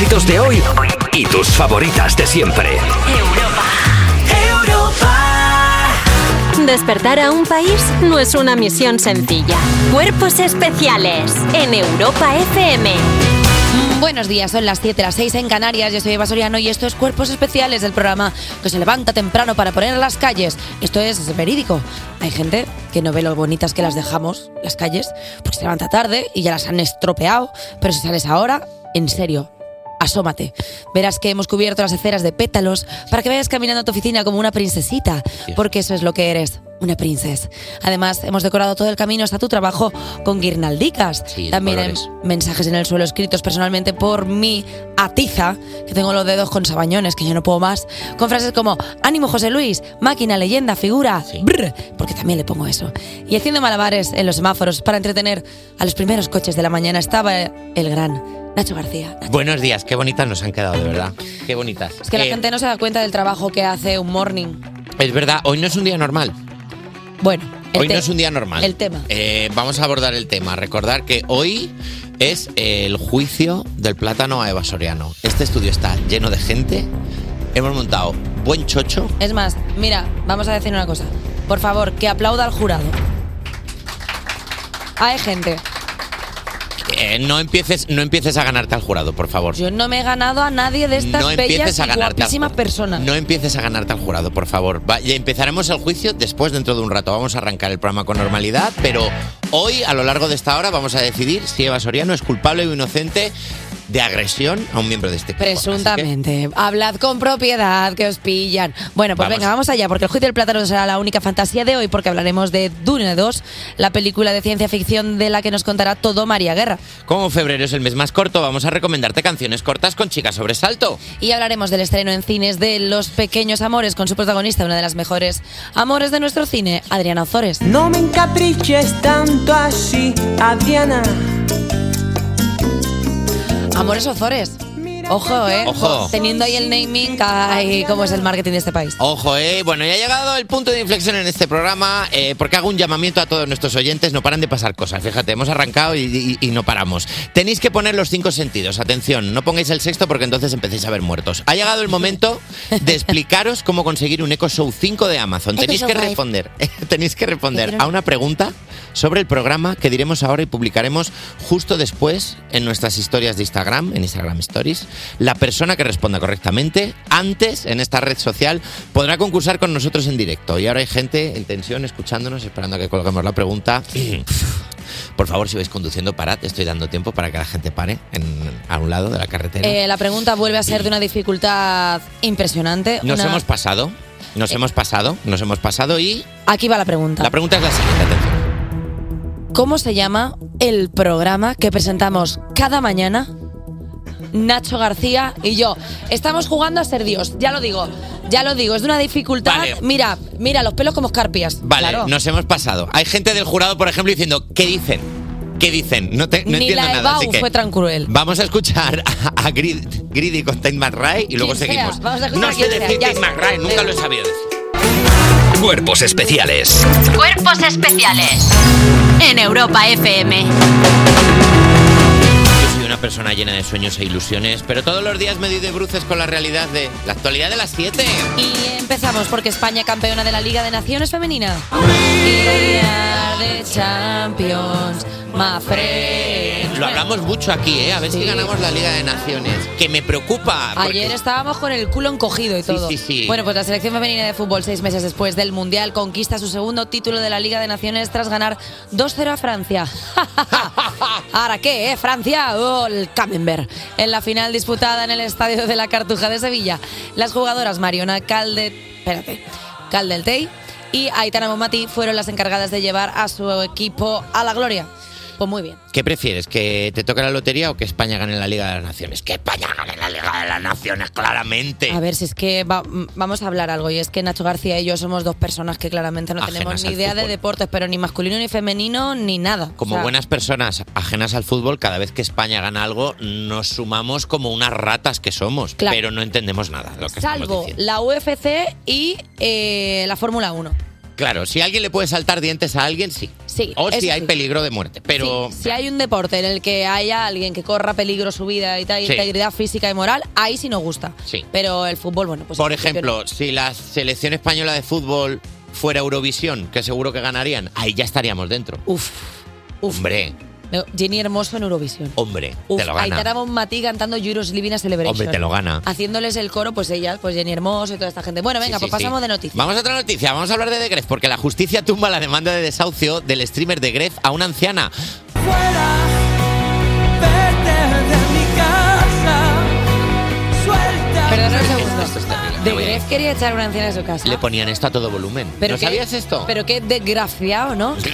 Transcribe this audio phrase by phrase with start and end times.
[0.00, 0.62] éxitos de hoy
[1.12, 2.78] y tus favoritas de siempre.
[6.64, 9.58] Despertar a un país no es una misión sencilla.
[9.92, 12.94] Cuerpos especiales en Europa FM.
[14.00, 15.92] Buenos días, son las 7, las 6 en Canarias.
[15.92, 19.54] Yo soy Eva Soriano y esto es Cuerpos Especiales del programa que se levanta temprano
[19.54, 20.56] para poner las calles.
[20.80, 21.78] Esto es verídico.
[22.20, 25.10] Hay gente que no ve lo bonitas que las dejamos, las calles,
[25.42, 27.52] porque se levanta tarde y ya las han estropeado.
[27.82, 29.50] Pero si sales ahora, en serio,
[30.00, 30.52] asómate.
[30.92, 34.24] Verás que hemos cubierto las aceras de pétalos para que vayas caminando a tu oficina
[34.24, 35.22] como una princesita,
[35.54, 36.60] porque eso es lo que eres.
[36.80, 37.50] Una princesa.
[37.82, 39.92] Además, hemos decorado todo el camino hasta tu trabajo
[40.24, 41.36] con guirnaldicas.
[41.36, 42.08] de También colores.
[42.24, 44.64] mensajes en el suelo escritos personalmente por mi
[44.96, 48.78] atiza, que tengo los dedos con sabañones, que yo no puedo más, con frases como
[49.02, 52.90] ánimo José Luis, máquina, leyenda, figura, brr, porque también le pongo eso.
[53.28, 55.44] Y haciendo malabares en los semáforos para entretener
[55.78, 59.18] a los primeros coches de la mañana estaba el gran Nacho García.
[59.30, 61.12] Buenos días, qué bonitas nos han quedado, de verdad.
[61.46, 61.92] Qué bonitas.
[62.00, 64.60] Es que la Eh, gente no se da cuenta del trabajo que hace un morning.
[64.98, 66.32] Es verdad, hoy no es un día normal.
[67.22, 68.64] Bueno, el Hoy no es un día normal.
[68.64, 69.02] El tema.
[69.08, 70.56] Eh, vamos a abordar el tema.
[70.56, 71.70] Recordar que hoy
[72.18, 75.14] es el juicio del plátano a Eva Soriano.
[75.22, 76.84] Este estudio está lleno de gente.
[77.54, 78.12] Hemos montado
[78.44, 79.08] buen chocho.
[79.20, 81.04] Es más, mira, vamos a decir una cosa.
[81.48, 82.82] Por favor, que aplauda al jurado.
[84.96, 85.56] Hay gente.
[86.98, 89.54] Eh, no, empieces, no empieces a ganarte al jurado, por favor.
[89.54, 93.00] Yo no me he ganado a nadie de estas no bellas y guapísimas personas.
[93.00, 94.82] No empieces a ganarte al jurado, por favor.
[94.88, 97.12] Va, y empezaremos el juicio después, dentro de un rato.
[97.12, 99.08] Vamos a arrancar el programa con normalidad, pero
[99.50, 102.66] hoy, a lo largo de esta hora, vamos a decidir si Eva Soriano es culpable
[102.66, 103.32] o inocente
[103.90, 105.44] de agresión a un miembro de este equipo.
[105.44, 106.48] Presuntamente.
[106.54, 108.74] Hablad con propiedad, que os pillan.
[108.94, 109.38] Bueno, pues Vamos.
[109.38, 112.08] venga, vamos allá, porque el juicio del plátano será la única fantasía de hoy, porque
[112.08, 113.42] hablaremos de Dune 2,
[113.78, 116.78] la película de ciencia ficción de la que nos contará todo María Guerra.
[117.06, 120.98] Como febrero es el mes más corto, vamos a recomendarte canciones cortas con chicas sobresalto.
[121.20, 124.82] Y hablaremos del estreno en cines de Los Pequeños Amores con su protagonista, una de
[124.82, 125.42] las mejores
[125.74, 127.60] amores de nuestro cine, Adriana Ozores.
[127.60, 131.02] No me encapriches tanto así, Adriana.
[133.80, 134.69] Amores Ozores.
[135.10, 135.64] Ojo, ¿eh?
[135.66, 136.08] Ojo.
[136.10, 138.94] Teniendo ahí el naming, ay, cómo es el marketing de este país.
[138.98, 139.62] Ojo, eh.
[139.64, 142.78] Bueno, ya ha llegado el punto de inflexión en este programa, eh, porque hago un
[142.78, 144.12] llamamiento a todos nuestros oyentes.
[144.12, 145.02] No paran de pasar cosas.
[145.02, 147.08] Fíjate, hemos arrancado y, y- y no paramos.
[147.34, 148.78] Tenéis que poner los cinco sentidos.
[148.78, 151.42] Atención, no pongáis el sexto porque entonces empecéis a ver muertos.
[151.46, 152.40] Ha llegado el momento
[152.80, 155.56] de explicaros cómo conseguir un Echo Show 5 de Amazon.
[155.56, 156.00] Tenéis que 5.
[156.00, 156.50] responder,
[156.88, 158.52] tenéis que responder a una pregunta
[158.92, 161.12] sobre el programa que diremos ahora y publicaremos
[161.48, 164.86] justo después en nuestras historias de Instagram, en Instagram Stories.
[165.18, 168.60] La persona que responda correctamente antes en esta red social
[168.92, 170.58] podrá concursar con nosotros en directo.
[170.58, 173.82] Y ahora hay gente en tensión escuchándonos, esperando a que colguemos la pregunta.
[175.16, 176.38] Por favor, si vais conduciendo, parad.
[176.42, 178.22] Estoy dando tiempo para que la gente pare en,
[178.68, 179.68] a un lado de la carretera.
[179.68, 183.00] Eh, la pregunta vuelve a ser de una dificultad impresionante.
[183.02, 183.92] nos una- hemos pasado,
[184.34, 187.22] nos hemos pasado, nos hemos pasado y Aquí va la pregunta.
[187.22, 188.02] la pregunta es la siguiente.
[188.04, 189.50] Atención.
[189.54, 193.28] ¿Cómo se llama el programa que presentamos cada mañana?
[194.32, 195.76] Nacho García y yo.
[196.10, 197.88] Estamos jugando a ser Dios, ya lo digo.
[198.30, 199.56] Ya lo digo, es de una dificultad.
[199.58, 199.76] Vale.
[199.82, 201.58] Mira, mira, los pelos como escarpias.
[201.62, 202.06] Vale, Claro.
[202.08, 202.88] nos hemos pasado.
[202.92, 205.00] Hay gente del jurado, por ejemplo, diciendo, ¿qué dicen?
[205.58, 206.10] ¿Qué dicen?
[206.12, 207.16] No, te, no Ni entiendo la nada.
[207.16, 208.06] Así que fue tan cruel.
[208.08, 212.00] Vamos a escuchar a, a Grid- Greedy con Tate McRae y luego Quien sea, seguimos.
[212.00, 213.20] vamos a escuchar no sé decir Tate.
[213.20, 215.60] McRae, nunca lo he sabido decir.
[215.60, 218.48] Cuerpos especiales Cuerpos especiales
[219.20, 220.46] en Europa FM.
[222.90, 226.02] Una persona llena de sueños e ilusiones, pero todos los días me doy de bruces
[226.02, 228.04] con la realidad de la actualidad de las 7.
[228.36, 231.54] Y empezamos porque España campeona de la Liga de Naciones Femenina.
[232.24, 235.06] Día de Champions.
[236.78, 237.92] Lo hablamos mucho aquí, ¿eh?
[237.92, 239.54] A ver si ganamos la Liga de Naciones.
[239.78, 240.72] Que me preocupa.
[240.74, 242.88] porque- Ayer estábamos con el culo encogido y todo.
[242.88, 243.26] sí, sí.
[243.26, 246.86] Bueno, pues la selección femenina de fútbol, seis meses después del Mundial, conquista su segundo
[246.86, 248.56] título de la Liga de Naciones tras ganar
[248.92, 249.86] 2-0 a Francia.
[251.32, 251.96] ¿Ahora qué, eh?
[251.96, 253.70] Francia, oh, el Camembert.
[253.96, 256.78] En la final disputada en el estadio de la Cartuja de Sevilla,
[257.16, 258.66] las jugadoras Mariona Calde...
[258.98, 259.44] Espérate.
[259.90, 260.48] Caldeltey
[260.92, 264.86] y Aitana Momati fueron las encargadas de llevar a su equipo a la gloria.
[265.40, 265.76] Pues muy bien.
[265.94, 266.46] ¿Qué prefieres?
[266.46, 269.22] ¿Que te toque la lotería o que España gane la Liga de las Naciones?
[269.22, 271.90] Que España gane la Liga de las Naciones, claramente.
[271.92, 274.44] A ver, si es que va- m- vamos a hablar algo, y es que Nacho
[274.44, 277.22] García y yo somos dos personas que claramente no Ajenas tenemos ni al idea de
[277.22, 277.28] fútbol.
[277.30, 279.72] deportes, pero ni masculino ni femenino ni nada.
[279.76, 283.68] Como O sea, buenas personas ajenas al fútbol, cada vez que España gana algo, nos
[283.68, 285.96] sumamos como unas ratas que somos, Claro.
[285.96, 286.90] pero no entendemos nada.
[286.90, 287.82] de Lo que estamos Salvo diciendo.
[287.82, 290.89] la UFC y eh, la Fórmula 1.
[291.20, 293.28] Claro, si alguien le puede saltar dientes a alguien, sí.
[293.44, 294.26] Sí, O si eso hay sí.
[294.26, 295.02] peligro de muerte.
[295.02, 298.46] Pero Sí, si hay un deporte en el que haya alguien que corra peligro su
[298.46, 299.12] vida y tal, Sí.
[299.12, 301.12] integridad física y moral, ahí sí nos gusta.
[301.26, 301.44] Sí.
[301.52, 302.56] Pero el fútbol, bueno, pues.
[302.56, 305.42] Por en principio ejemplo, si la selección española de fútbol
[305.74, 308.78] fuera Eurovisión, que seguro que ganarían, ahí ya estaríamos dentro.
[308.86, 309.10] Uf.
[309.82, 310.32] Hombre,
[310.96, 312.12] Jenny Hermoso en Eurovisión.
[312.14, 313.04] hombre, Uf, te lo gana.
[313.04, 315.12] Aitana Bonmatí cantando Euros Living a Celebration.
[315.14, 315.82] Hombre, te lo gana.
[315.84, 318.40] Haciéndoles el coro, pues ellas, pues Jenny Hermoso y toda esta gente.
[318.40, 319.22] Bueno, venga, Sí, sí, pues pasamos sí.
[319.22, 319.56] de noticias.
[319.56, 322.20] Vamos a otra noticia, vamos a hablar de The Gref, porque la justicia tumba la
[322.20, 324.90] demanda de desahucio del streamer de Gref a una anciana.
[325.32, 325.88] Fuera,
[327.20, 327.76] vete
[328.10, 329.36] de mi casa,
[330.64, 331.30] suelta.
[331.30, 332.39] Perdona un segundo.
[332.64, 334.28] De Gref quería echar una anciana de su casa.
[334.28, 335.50] Le ponían esto a todo volumen.
[335.58, 336.44] Pero ¿No qué- sabías esto?
[336.46, 337.96] Pero qué desgraciado, ¿no?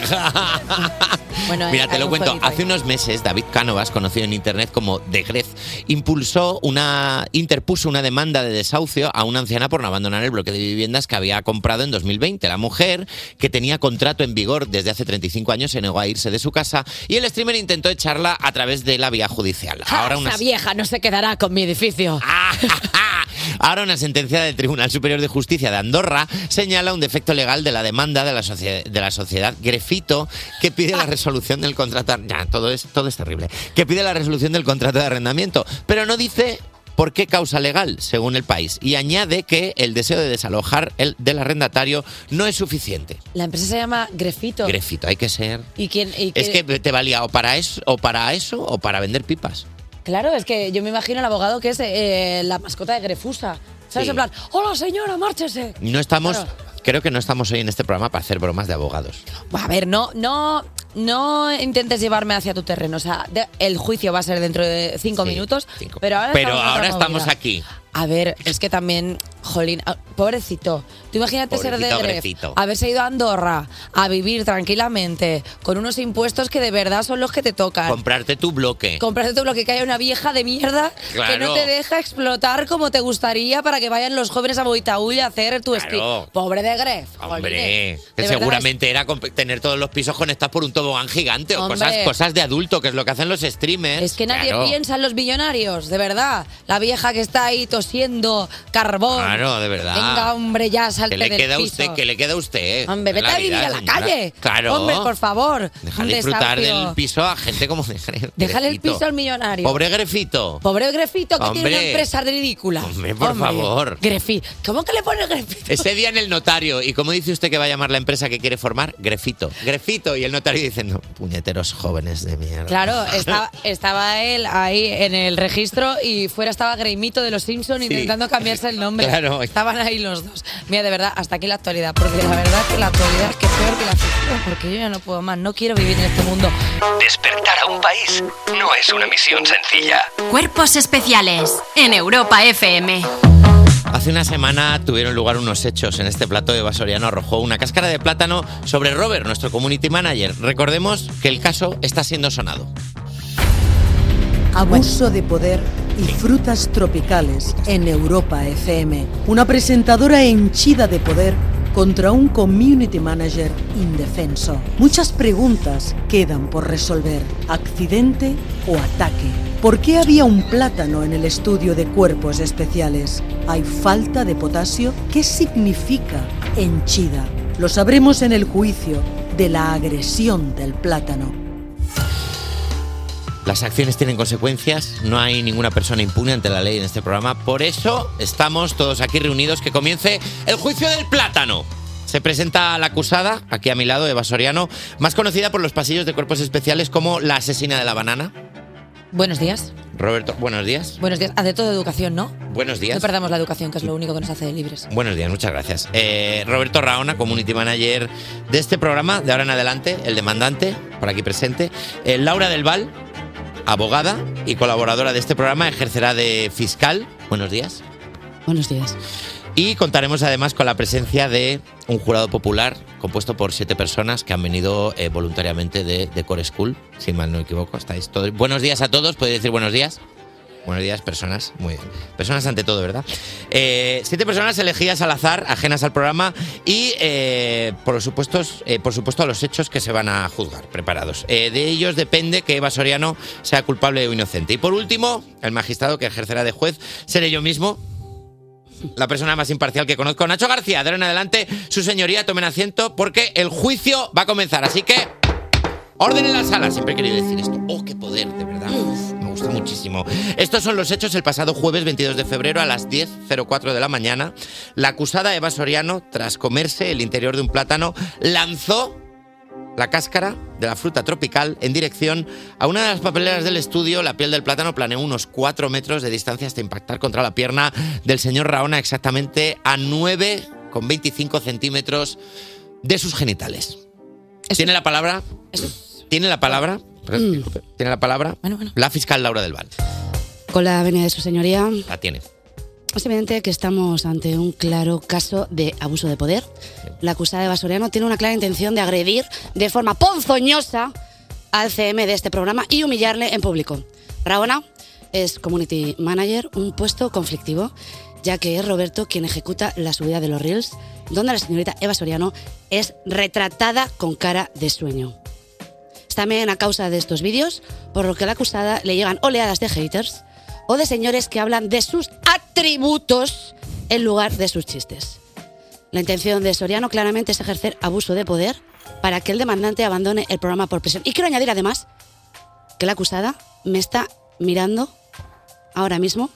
[1.49, 2.37] Bueno, Mira, te lo cuento.
[2.43, 5.47] Hace unos meses, David Cánovas, conocido en internet como The Gref,
[5.87, 10.51] impulsó una, interpuso una demanda de desahucio a una anciana por no abandonar el bloque
[10.51, 12.49] de viviendas que había comprado en 2020.
[12.49, 13.07] La mujer,
[13.39, 16.51] que tenía contrato en vigor desde hace 35 años, se negó a irse de su
[16.51, 19.83] casa y el streamer intentó echarla a través de la vía judicial.
[19.85, 22.19] Ja, Ahora esa una, vieja no se quedará con mi edificio.
[23.59, 27.73] Ahora una sentencia del Tribunal Superior de Justicia de Andorra señala un defecto legal de
[27.73, 30.29] la demanda de la, de la sociedad Grefito
[30.61, 32.17] que pide la resolución del contrato.
[32.27, 33.49] Ya, todo es, todo es terrible.
[33.75, 36.59] Que pide la resolución del contrato de arrendamiento, pero no dice
[36.97, 41.15] por qué causa legal, según el país, y añade que el deseo de desalojar el
[41.19, 43.19] del arrendatario no es suficiente.
[43.35, 44.67] La empresa se llama Grefito.
[44.67, 45.61] Grefito, hay que ser.
[45.77, 46.13] ¿Y quién?
[46.19, 49.67] y Es que te valía o para eso, o para eso, o para vender pipas.
[50.07, 53.57] Claro, es que yo me imagino al abogado que es eh, la mascota de Grefusa.
[53.89, 54.07] ¿Sabes?
[54.07, 54.11] Sí.
[54.11, 55.75] En plan, hola señora, márchese.
[55.81, 56.53] No estamos, Claro.
[56.85, 59.17] creo que no estamos hoy en este programa para hacer bromas de abogados.
[59.53, 60.65] A ver, no, no,
[60.95, 62.99] no intentes llevarme hacia tu terreno.
[62.99, 65.67] O sea, de- el juicio va a ser dentro de cinco minutos.
[65.77, 65.99] cinco.
[66.01, 67.65] Pero ahora, Pero estamos, en otra ahora estamos aquí.
[67.99, 70.85] A ver, es que también, jolín, ah, pobrecito.
[71.11, 76.51] Tú imagínate ser de Gref, haberse ido a Andorra a vivir tranquilamente con unos impuestos
[76.51, 77.89] que de verdad son los que te tocan.
[77.89, 78.99] Comprarte tu bloque.
[78.99, 81.47] Comprarte todo lo que cae una vieja de mierda que Claro.
[81.47, 85.27] no te deja explotar como te gustaría para que vayan los jóvenes a Boitaúl a
[85.29, 85.87] hacer tu Claro.
[85.87, 86.31] stream.
[86.33, 87.09] Pobre de Gref.
[87.23, 91.57] Hombre, que verdad seguramente era comp- tener todos los pisos conectados por un tobogán gigante
[91.57, 91.79] o Hombre.
[91.79, 94.03] cosas, cosas de adulto, que es lo que hacen los streamers.
[94.03, 94.67] Es que nadie Claro.
[94.67, 96.47] piensa en los millonarios, de verdad.
[96.67, 99.23] La vieja que está ahí tosiendo carbón.
[99.25, 99.95] Claro, de verdad.
[99.95, 101.69] Venga, hombre, ya salte ¿Qué le del queda a piso.
[101.83, 101.95] usted?
[101.95, 102.89] ¿Qué le queda a usted?
[102.89, 104.01] Hombre, vete a vivir a la señora.
[104.01, 104.35] calle.
[104.41, 104.75] Claro.
[104.75, 105.71] Hombre, por favor.
[105.83, 106.87] Deja Un de disfrutar desahucio.
[106.87, 108.95] del piso a gente como de Gre- Déjale el Grefito.
[108.95, 109.65] piso al millonario.
[109.65, 110.59] Pobre Grefito.
[110.63, 111.75] Pobre Grefito que tiene Hombre.
[111.79, 112.85] una empresa ridícula.
[112.85, 113.99] Hombre, por favor.
[114.01, 114.49] Grefito.
[114.65, 115.73] ¿Cómo que le pone Grefito?
[115.73, 118.29] Ese día en el notario, ¿y cómo dice usted que va a llamar la empresa
[118.29, 118.95] que quiere formar?
[118.99, 119.51] Grefito.
[119.65, 120.17] Grefito.
[120.17, 122.67] Y el notario diciendo, puñeteros jóvenes de mierda.
[122.67, 127.85] Claro, estaba, estaba él ahí en el registro y fuera estaba Greimito de los Simpsons
[127.91, 129.07] intentando cambiarse el nombre.
[129.07, 129.43] Claro.
[129.43, 130.45] Estaban ahí los dos.
[130.69, 131.95] Mira, de verdad, hasta aquí la actualidad.
[131.95, 134.41] Porque la verdad que la actualidad es que es peor que la ficción.
[134.45, 135.39] Porque yo ya no puedo más.
[135.39, 136.51] No quiero vivir en este mundo.
[137.01, 138.23] Despertar a un país
[138.59, 140.03] no es una misión sencilla.
[140.31, 143.03] Cuerpos especiales en Europa FM.
[143.93, 147.89] Hace una semana tuvieron lugar unos hechos en este plato de Basoriano arrojó una cáscara
[147.89, 150.35] de plátano sobre Robert, nuestro community manager.
[150.41, 152.69] Recordemos que el caso está siendo sonado.
[154.55, 155.61] Abuso de poder
[155.99, 159.07] y frutas tropicales en Europa FM.
[159.27, 161.35] Una presentadora henchida de poder
[161.75, 164.59] contra un community manager indefenso.
[164.79, 167.21] Muchas preguntas quedan por resolver.
[167.49, 168.35] ¿Accidente
[168.67, 169.31] o ataque?
[169.61, 173.23] ¿Por qué había un plátano en el estudio de cuerpos especiales?
[173.47, 174.93] ¿Hay falta de potasio?
[175.13, 176.27] ¿Qué significa
[176.57, 177.27] henchida?
[177.59, 179.03] Lo sabremos en el juicio
[179.37, 181.47] de la agresión del plátano.
[183.47, 187.39] Las acciones tienen consecuencias, no hay ninguna persona impune ante la ley en este programa,
[187.45, 191.65] por eso estamos todos aquí reunidos, que comience el juicio del plátano.
[192.07, 196.05] Se presenta la acusada, aquí a mi lado, Eva Soriano, más conocida por los pasillos
[196.07, 198.33] de cuerpos especiales como la asesina de la banana.
[199.13, 199.73] Buenos días.
[199.97, 200.99] Roberto, buenos días.
[201.01, 201.33] Buenos días.
[201.37, 202.33] Hace todo educación, ¿no?
[202.53, 202.97] Buenos días.
[202.97, 204.89] No perdamos la educación, que es lo único que nos hace libres.
[204.93, 205.89] Buenos días, muchas gracias.
[205.93, 208.11] Eh, Roberto Raona, community manager
[208.51, 211.71] de este programa, de ahora en adelante, el demandante, por aquí presente.
[212.05, 212.91] Eh, Laura del Val,
[213.67, 217.07] abogada y colaboradora de este programa, ejercerá de fiscal.
[217.29, 217.83] Buenos días.
[218.47, 218.97] Buenos días.
[219.55, 224.33] Y contaremos además con la presencia de un jurado popular compuesto por siete personas que
[224.33, 227.77] han venido eh, voluntariamente de, de Core School, si mal no me equivoco.
[227.77, 228.33] Estáis todos.
[228.33, 230.01] Buenos días a todos, podéis decir buenos días.
[230.67, 231.53] Buenos días, personas.
[231.61, 231.89] Muy bien.
[232.17, 233.05] Personas ante todo, ¿verdad?
[233.51, 238.93] Eh, siete personas elegidas al azar, ajenas al programa y, eh, por, supuesto, eh, por
[238.93, 241.25] supuesto, a los hechos que se van a juzgar, preparados.
[241.29, 244.55] Eh, de ellos depende que Eva Soriano sea culpable o inocente.
[244.55, 247.79] Y por último, el magistrado que ejercerá de juez seré yo mismo.
[248.97, 250.27] la persona más imparcial que conozco.
[250.27, 254.27] Nacho García, de ahora en adelante, su señoría, tomen asiento porque el juicio va a
[254.27, 254.65] comenzar.
[254.65, 254.97] Así que,
[255.97, 256.71] orden en la sala.
[256.71, 257.59] Siempre he querido decir esto.
[257.69, 259.16] Oh, qué poder, de verdad.
[259.43, 260.05] Muchísimo.
[260.37, 263.89] Estos son los hechos el pasado jueves 22 de febrero a las 10.04 de la
[263.89, 264.35] mañana.
[264.75, 268.97] La acusada Eva Soriano, tras comerse el interior de un plátano, lanzó
[269.77, 272.27] la cáscara de la fruta tropical en dirección
[272.59, 274.03] a una de las papeleras del estudio.
[274.03, 277.73] La piel del plátano planeó unos 4 metros de distancia hasta impactar contra la pierna
[278.05, 282.19] del señor Raona exactamente a 9,25 centímetros
[282.83, 283.87] de sus genitales.
[284.55, 285.23] ¿Tiene la palabra?
[286.09, 286.81] ¿Tiene la palabra?
[287.07, 288.37] ¿Tiene la palabra?
[288.75, 289.67] La fiscal Laura del Val.
[290.53, 292.21] Con la venia de su señoría, La tiene.
[292.95, 296.45] es evidente que estamos ante un claro caso de abuso de poder.
[297.01, 300.93] La acusada de Basoriano tiene una clara intención de agredir de forma ponzoñosa
[301.53, 303.83] al CM de este programa y humillarle en público.
[304.25, 304.63] Raona
[305.13, 307.71] es Community Manager, un puesto conflictivo,
[308.23, 310.71] ya que es Roberto quien ejecuta la subida de los Reels,
[311.11, 312.33] donde la señorita Eva Soriano
[312.71, 315.15] es retratada con cara de sueño.
[316.17, 319.19] Es también a causa de estos vídeos, por lo que a la acusada le llegan
[319.21, 320.25] oleadas de haters
[320.67, 323.55] o de señores que hablan de sus atributos
[323.91, 325.21] en lugar de sus chistes.
[325.93, 328.57] La intención de Soriano claramente es ejercer abuso de poder
[329.03, 331.03] para que el demandante abandone el programa por presión.
[331.05, 331.87] Y quiero añadir además
[332.79, 333.35] que la acusada
[333.67, 334.09] me está
[334.39, 334.89] mirando
[335.75, 336.31] ahora mismo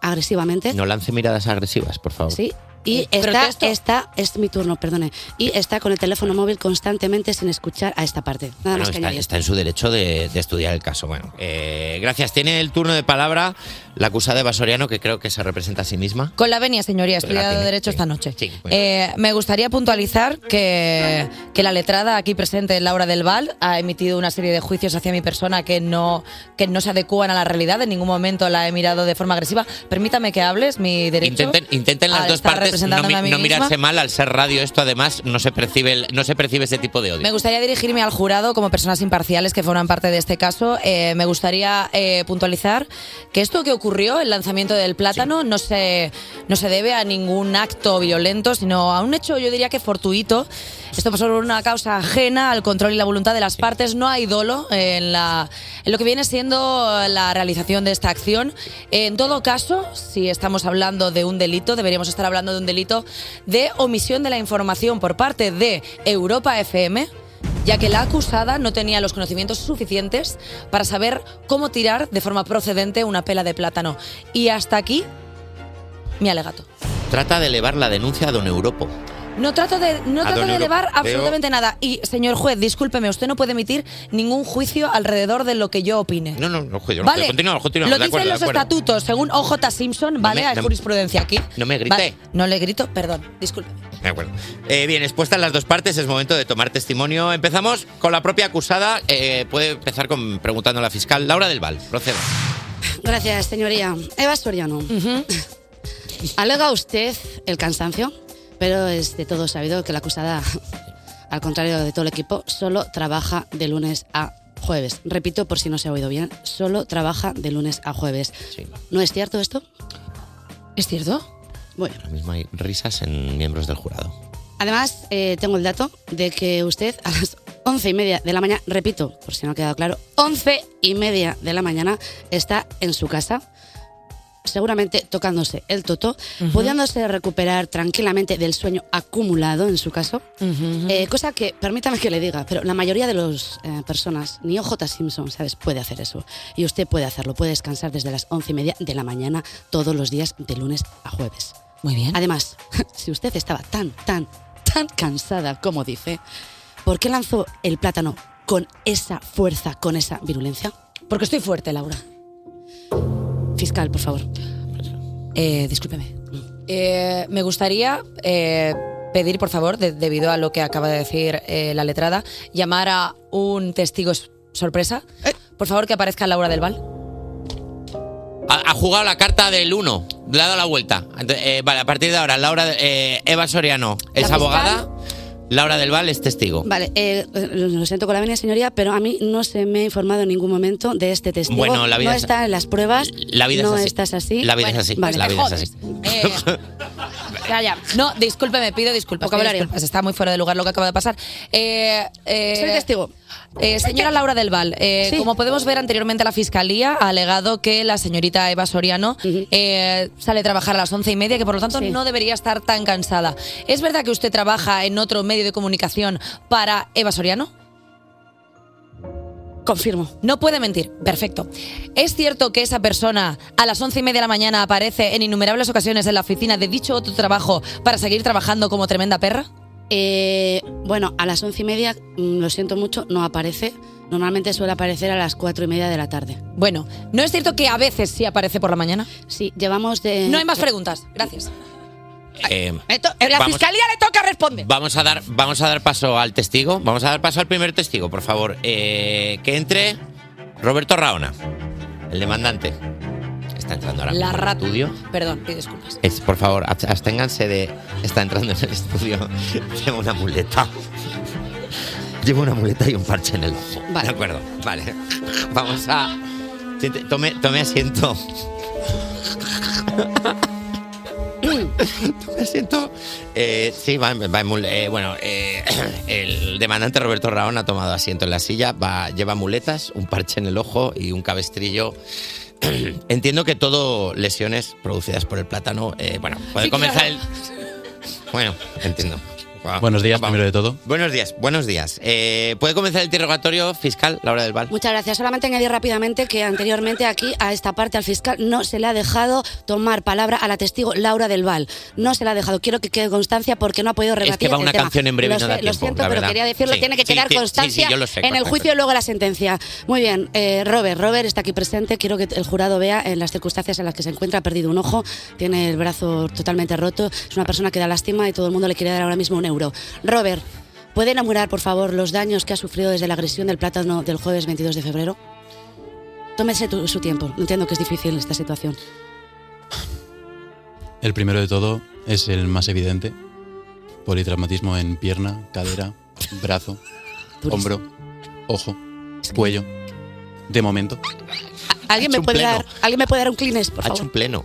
[0.00, 0.72] agresivamente.
[0.72, 2.32] No lance miradas agresivas, por favor.
[2.32, 2.54] Sí.
[2.84, 5.10] Y está, está, es mi turno, perdone.
[5.38, 8.48] Y está con el teléfono móvil constantemente sin escuchar a esta parte.
[8.62, 9.20] Nada Bueno, más que está, añadir.
[9.20, 11.06] está en su derecho de, de estudiar el caso.
[11.06, 12.32] Bueno, eh, gracias.
[12.32, 13.54] Tiene el turno de palabra
[13.96, 16.32] la acusada Eva Soriano, que creo que se representa a sí misma.
[16.36, 17.94] Con la venia, señoría, he la estudiado tiene, Derecho sí.
[17.94, 18.34] esta noche.
[18.36, 23.78] Sí, Eh, me gustaría puntualizar que, que la letrada aquí presente, Laura del Val, ha
[23.78, 26.24] emitido una serie de juicios hacia mi persona que no,
[26.56, 27.80] que no se adecúan a la realidad.
[27.82, 29.66] En ningún momento la he mirado de forma agresiva.
[29.88, 31.44] Permítame que hables, mi derecho.
[31.44, 33.56] Intenten, intenten las dos estar partes no, representándome mi- a mí no misma.
[33.56, 34.62] mirarse mal al ser radio.
[34.62, 37.22] Esto además no se percibe, el- no se percibe ese tipo de odio.
[37.22, 40.78] Me gustaría dirigirme al jurado como personas imparciales que forman parte de este caso.
[40.82, 42.86] Eh, me gustaría eh, puntualizar
[43.32, 46.10] que esto que ocurrió, el lanzamiento del plátano, no, se,
[46.48, 50.46] no se debe a ningún acto violento, sino a un hecho, yo diría que fortuito.
[50.96, 53.94] Esto pasó por una causa ajena al control y la voluntad de las partes.
[53.94, 55.50] No hay dolo en, la,
[55.84, 56.56] en lo que viene siendo
[57.08, 58.54] la realización de esta acción.
[58.90, 63.04] En todo caso, si estamos hablando de un delito, deberíamos estar hablando de un delito
[63.44, 67.06] de omisión de la información por parte de Europa FM
[67.64, 70.38] ya que la acusada no tenía los conocimientos suficientes
[70.70, 73.96] para saber cómo tirar de forma procedente una pela de plátano.
[74.32, 75.04] Y hasta aquí
[76.20, 76.64] mi alegato.
[77.10, 78.88] Trata de elevar la denuncia a Don Europo.
[79.38, 81.00] No trato de, no trato de elevar Europeo.
[81.00, 81.76] absolutamente nada.
[81.80, 85.98] Y, señor juez, discúlpeme, usted no puede emitir ningún juicio alrededor de lo que yo
[86.00, 86.36] opine.
[86.38, 87.88] No, no, no, yo no Vale, continúa, continúa.
[87.88, 88.60] lo de dicen acuerdo, los de acuerdo.
[88.60, 90.42] estatutos, según OJ Simpson, ¿vale?
[90.42, 91.38] me- Hay no- jurisprudencia aquí.
[91.56, 91.90] No me grite.
[91.90, 93.70] Vale, no le grito, perdón, disculpe.
[94.02, 94.30] De acuerdo.
[94.68, 97.32] Eh, bien, expuestas las dos partes, es momento de tomar testimonio.
[97.32, 99.00] Empezamos con la propia acusada.
[99.08, 101.78] Eh, puede empezar con preguntando a la fiscal Laura del Val.
[101.90, 102.18] Proceda.
[103.02, 103.96] Gracias, señoría.
[104.16, 104.80] Eva Soriano.
[106.36, 107.14] Alega usted
[107.46, 108.12] el cansancio,
[108.58, 110.42] pero es de todo sabido que la acusada,
[111.30, 115.00] al contrario de todo el equipo, solo trabaja de lunes a jueves.
[115.04, 118.32] Repito, por si no se ha oído bien, solo trabaja de lunes a jueves.
[118.90, 119.62] ¿No es cierto esto?
[120.76, 121.26] ¿Es cierto?
[121.76, 121.94] Bueno.
[121.96, 124.12] Ahora mismo hay risas en miembros del jurado.
[124.58, 128.40] Además, eh, tengo el dato de que usted a las once y media de la
[128.40, 131.98] mañana, repito, por si no ha quedado claro, once y media de la mañana
[132.30, 133.42] está en su casa,
[134.44, 136.50] seguramente tocándose el toto, Ujú.
[136.52, 142.20] pudiéndose recuperar tranquilamente del sueño acumulado en su caso, Eh, cosa que, permítame que le
[142.20, 146.24] diga, pero la mayoría de las personas, ni OJ Simpson, ¿sabes?, puede hacer eso.
[146.56, 149.96] Y usted puede hacerlo, puede descansar desde las once y media de la mañana todos
[149.96, 151.54] los días de lunes a jueves.
[151.82, 152.14] Muy bien.
[152.14, 152.56] Además,
[152.94, 154.28] si usted estaba tan, tan,
[154.72, 156.20] tan cansada como dice,
[156.84, 160.70] ¿por qué lanzó el plátano con esa fuerza, con esa virulencia?
[161.08, 161.96] Porque estoy fuerte, Laura.
[163.56, 164.20] Fiscal, por favor.
[165.34, 166.14] Eh, discúlpeme.
[166.66, 168.74] Eh, me gustaría eh,
[169.12, 172.88] pedir, por favor, de- debido a lo que acaba de decir eh, la letrada, llamar
[172.88, 174.12] a un testigo
[174.52, 175.02] sorpresa.
[175.58, 176.82] Por favor, que aparezca Laura del Val.
[178.48, 181.04] Ha, ha jugado la carta del 1, le ha dado la vuelta.
[181.28, 184.88] Eh, vale, a partir de ahora, Laura, eh, Eva Soriano es abogada,
[185.50, 186.62] Laura del Val es testigo.
[186.66, 189.80] Vale, eh, eh, lo siento con la venia, señoría, pero a mí no se me
[189.80, 191.56] ha informado en ningún momento de este testigo.
[191.58, 193.10] Bueno, la vida no es- está en las pruebas.
[193.28, 193.86] La vida no es así.
[193.86, 194.42] estás así.
[194.42, 194.94] La vida Bueno, es así.
[194.98, 195.18] vale.
[195.18, 195.72] La vida es así.
[196.02, 196.22] Eh,
[197.48, 197.78] Ya, ya.
[197.96, 199.26] No, discúlpeme, pido disculpas.
[199.28, 199.60] pido Vocabulario.
[199.62, 201.14] disculpas, Está muy fuera de lugar lo que acaba de pasar.
[201.52, 203.10] Eh, eh, Soy testigo.
[203.60, 205.16] Eh, señora Laura del Val, eh, Sí.
[205.18, 210.40] como podemos ver anteriormente, la Fiscalía ha alegado que la señorita Eva Soriano eh, sale
[210.40, 211.90] a trabajar a las once y media, que por lo tanto Sí.
[211.90, 213.36] no debería estar tan cansada.
[213.66, 216.18] ¿Es verdad que usted trabaja en otro medio de comunicación
[216.48, 217.48] para Eva Soriano?
[219.64, 220.10] Confirmo.
[220.20, 220.90] No puede mentir.
[221.04, 221.46] Perfecto.
[221.94, 225.22] ¿Es cierto que esa persona a las once y media de la mañana aparece en
[225.22, 229.46] innumerables ocasiones en la oficina de dicho otro trabajo para seguir trabajando como tremenda perra?
[229.90, 233.72] Eh, bueno, a las once y media, mm, lo siento mucho, no aparece.
[234.10, 236.38] Normalmente suele aparecer a las cuatro y media de la tarde.
[236.56, 239.06] Bueno, ¿no es cierto que a veces sí aparece por la mañana?
[239.26, 240.28] Sí, llevamos de...
[240.28, 241.06] No hay más preguntas.
[241.14, 241.50] Gracias.
[242.50, 243.56] Eh, en la Vamos.
[243.56, 244.66] fiscalía le toca responder.
[244.66, 246.80] Vamos a dar, vamos a dar paso al testigo.
[246.80, 248.56] Vamos a dar paso al primer testigo, por favor.
[248.62, 249.96] Eh, que entre
[250.60, 251.32] Roberto Raona,
[252.10, 252.72] el demandante.
[253.74, 254.64] Está entrando ahora La mismo al rata.
[254.64, 254.94] estudio.
[255.12, 255.98] Perdón, pido disculpas.
[256.02, 257.70] Es, por favor, abs- absténganse de.
[258.02, 259.28] Está entrando en el estudio.
[259.84, 260.66] Lleva una muleta.
[262.24, 263.82] Lleva una muleta y un parche en el ojo.
[263.92, 264.08] Vale.
[264.08, 264.94] De acuerdo, vale.
[265.52, 266.16] Vamos a.
[267.08, 268.16] Tome, tome asiento.
[272.24, 272.90] Tome asiento.
[273.34, 275.62] Eh, sí, va, va en eh, bueno, eh,
[276.06, 278.72] el demandante Roberto Raón ha tomado asiento en la silla.
[278.72, 281.94] Va, lleva muletas, un parche en el ojo y un cabestrillo.
[283.08, 285.94] Entiendo que todo lesiones producidas por el plátano.
[285.98, 287.14] eh, bueno, puede Sí, comenzar claro.
[287.14, 288.32] el.
[288.32, 289.20] Bueno, entiendo.
[289.80, 290.34] Buenos días, vamos.
[290.34, 290.76] primero de todo.
[290.84, 291.98] Buenos días, buenos días.
[292.02, 294.68] Eh, ¿Puede comenzar el interrogatorio fiscal, Laura del Val?
[294.70, 295.16] Muchas gracias.
[295.16, 298.92] Solamente añadir rápidamente que anteriormente aquí, a esta parte, al fiscal, no se le ha
[298.92, 301.66] dejado tomar palabra a la testigo Laura del Val.
[301.96, 302.60] No se le ha dejado.
[302.60, 304.84] Quiero que quede constancia porque no ha podido rebatir Es que va el una tema.
[304.84, 306.74] canción en breve y Lo no da sé, Lo tiempo, siento, la pero quería decirlo.
[306.74, 309.00] Sí, Tiene que sí, quedar sí, constancia lo sé, en el juicio y luego la
[309.02, 309.58] sentencia.
[309.86, 310.28] Muy bien.
[310.34, 311.96] eh, Robert, Robert está aquí presente.
[311.96, 314.40] Quiero que el jurado vea en las circunstancias en las que se encuentra.
[314.40, 315.04] Ha perdido un ojo,
[315.38, 317.06] tiene el brazo totalmente roto.
[317.06, 319.38] Es una persona que da lástima y todo el mundo le quiere dar ahora mismo
[319.38, 319.53] un euro.
[320.02, 320.42] Robert,
[320.94, 324.16] ¿puede enumerar, por favor, los daños que ha sufrido desde la agresión del plátano del
[324.16, 325.16] jueves 22 de febrero?
[326.36, 327.32] Tómese tu- su tiempo.
[327.38, 328.76] Entiendo que es difícil esta situación.
[331.02, 333.12] El primero de todo es el más evidente.
[334.06, 335.92] Politraumatismo en pierna, cadera,
[336.42, 336.76] brazo,
[337.50, 337.80] hombro,
[338.48, 338.76] ojo,
[339.34, 339.64] cuello.
[340.48, 340.98] De momento.
[341.88, 344.02] ¿Alguien me, puede dar, ¿Alguien me puede dar un Kleenex, por Ha hecho favor?
[344.06, 344.44] un pleno.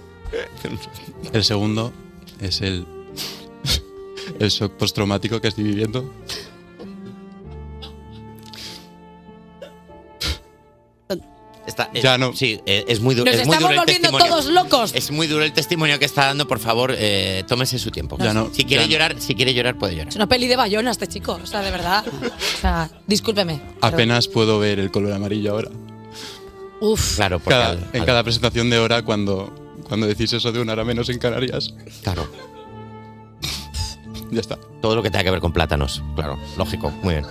[1.34, 1.92] El segundo
[2.40, 2.86] es el,
[4.40, 6.10] el shock postraumático que estoy viviendo.
[11.68, 12.34] Está- eh, Ya no.
[12.34, 14.92] Sí, eh, es muy, du- Nos es muy estamos duro volviendo todos locos.
[14.96, 18.18] Es muy duro el testimonio que está dando, por favor, eh, tómese su tiempo.
[18.20, 18.92] Ya no, si quiere ya no.
[18.94, 20.08] llorar, si quiere llorar, puede llorar.
[20.10, 22.04] Es una peli de Bayona este chico, o sea, de verdad.
[22.08, 23.60] O sea, discúlpeme.
[23.62, 25.70] pero- Apenas puedo ver el color amarillo ahora.
[26.82, 27.18] Uf.
[27.18, 29.54] Claro, porque Cada- al- en al- cada presentación de hora cuando,
[29.88, 31.74] cuando decís eso de una hora menos en Canarias.
[32.02, 32.28] claro,
[34.32, 34.58] Ya está.
[34.82, 37.26] todo lo que tenga que ver con plátanos, claro, lógico, muy bien.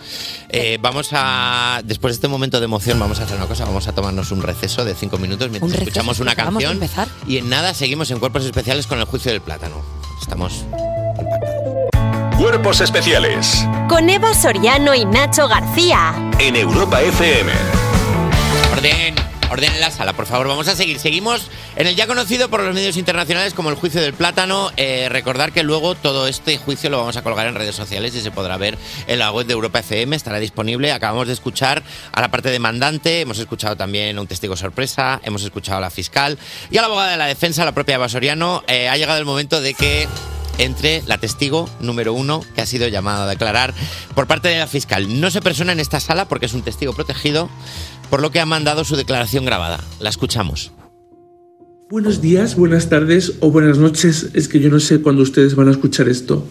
[0.48, 3.86] Eh, vamos a, después de este momento de emoción, vamos a hacer una cosa, vamos
[3.88, 7.08] a tomarnos un receso de cinco minutos mientras Un escuchamos una acabamos de canción empezar.
[7.26, 9.76] y en nada seguimos en Cuerpos Especiales con el juicio del plátano.
[10.20, 10.64] Estamos
[12.36, 16.14] Cuerpos especiales Con Eva Soriano y Nacho García.
[16.38, 17.50] en Europa FM.
[18.72, 19.14] Orden,
[19.50, 20.48] orden en la sala, por favor.
[20.48, 20.98] Vamos a seguir.
[20.98, 24.70] Seguimos en el ya conocido por los medios internacionales como el juicio del plátano.
[24.76, 28.20] Eh, recordar que luego todo este juicio lo vamos a colgar en redes sociales y
[28.20, 30.14] se podrá ver en la web de Europa FM.
[30.14, 30.92] Estará disponible.
[30.92, 31.82] Acabamos de escuchar
[32.12, 36.38] a la parte demandante, hemos escuchado también un testigo sorpresa, hemos escuchado a la fiscal
[36.70, 38.64] y a la abogada de la defensa, la propia Eva Soriano.
[38.66, 40.08] Eh, ha llegado el momento de que
[40.58, 43.74] entre la testigo número uno que ha sido llamada a declarar
[44.14, 45.20] por parte de la fiscal.
[45.20, 47.48] No se persona en esta sala porque es un testigo protegido,
[48.10, 49.82] por lo que ha mandado su declaración grabada.
[50.00, 50.72] La escuchamos.
[51.90, 54.28] Buenos días, buenas tardes o buenas noches.
[54.34, 56.46] Es que yo no sé cuándo ustedes van a escuchar esto.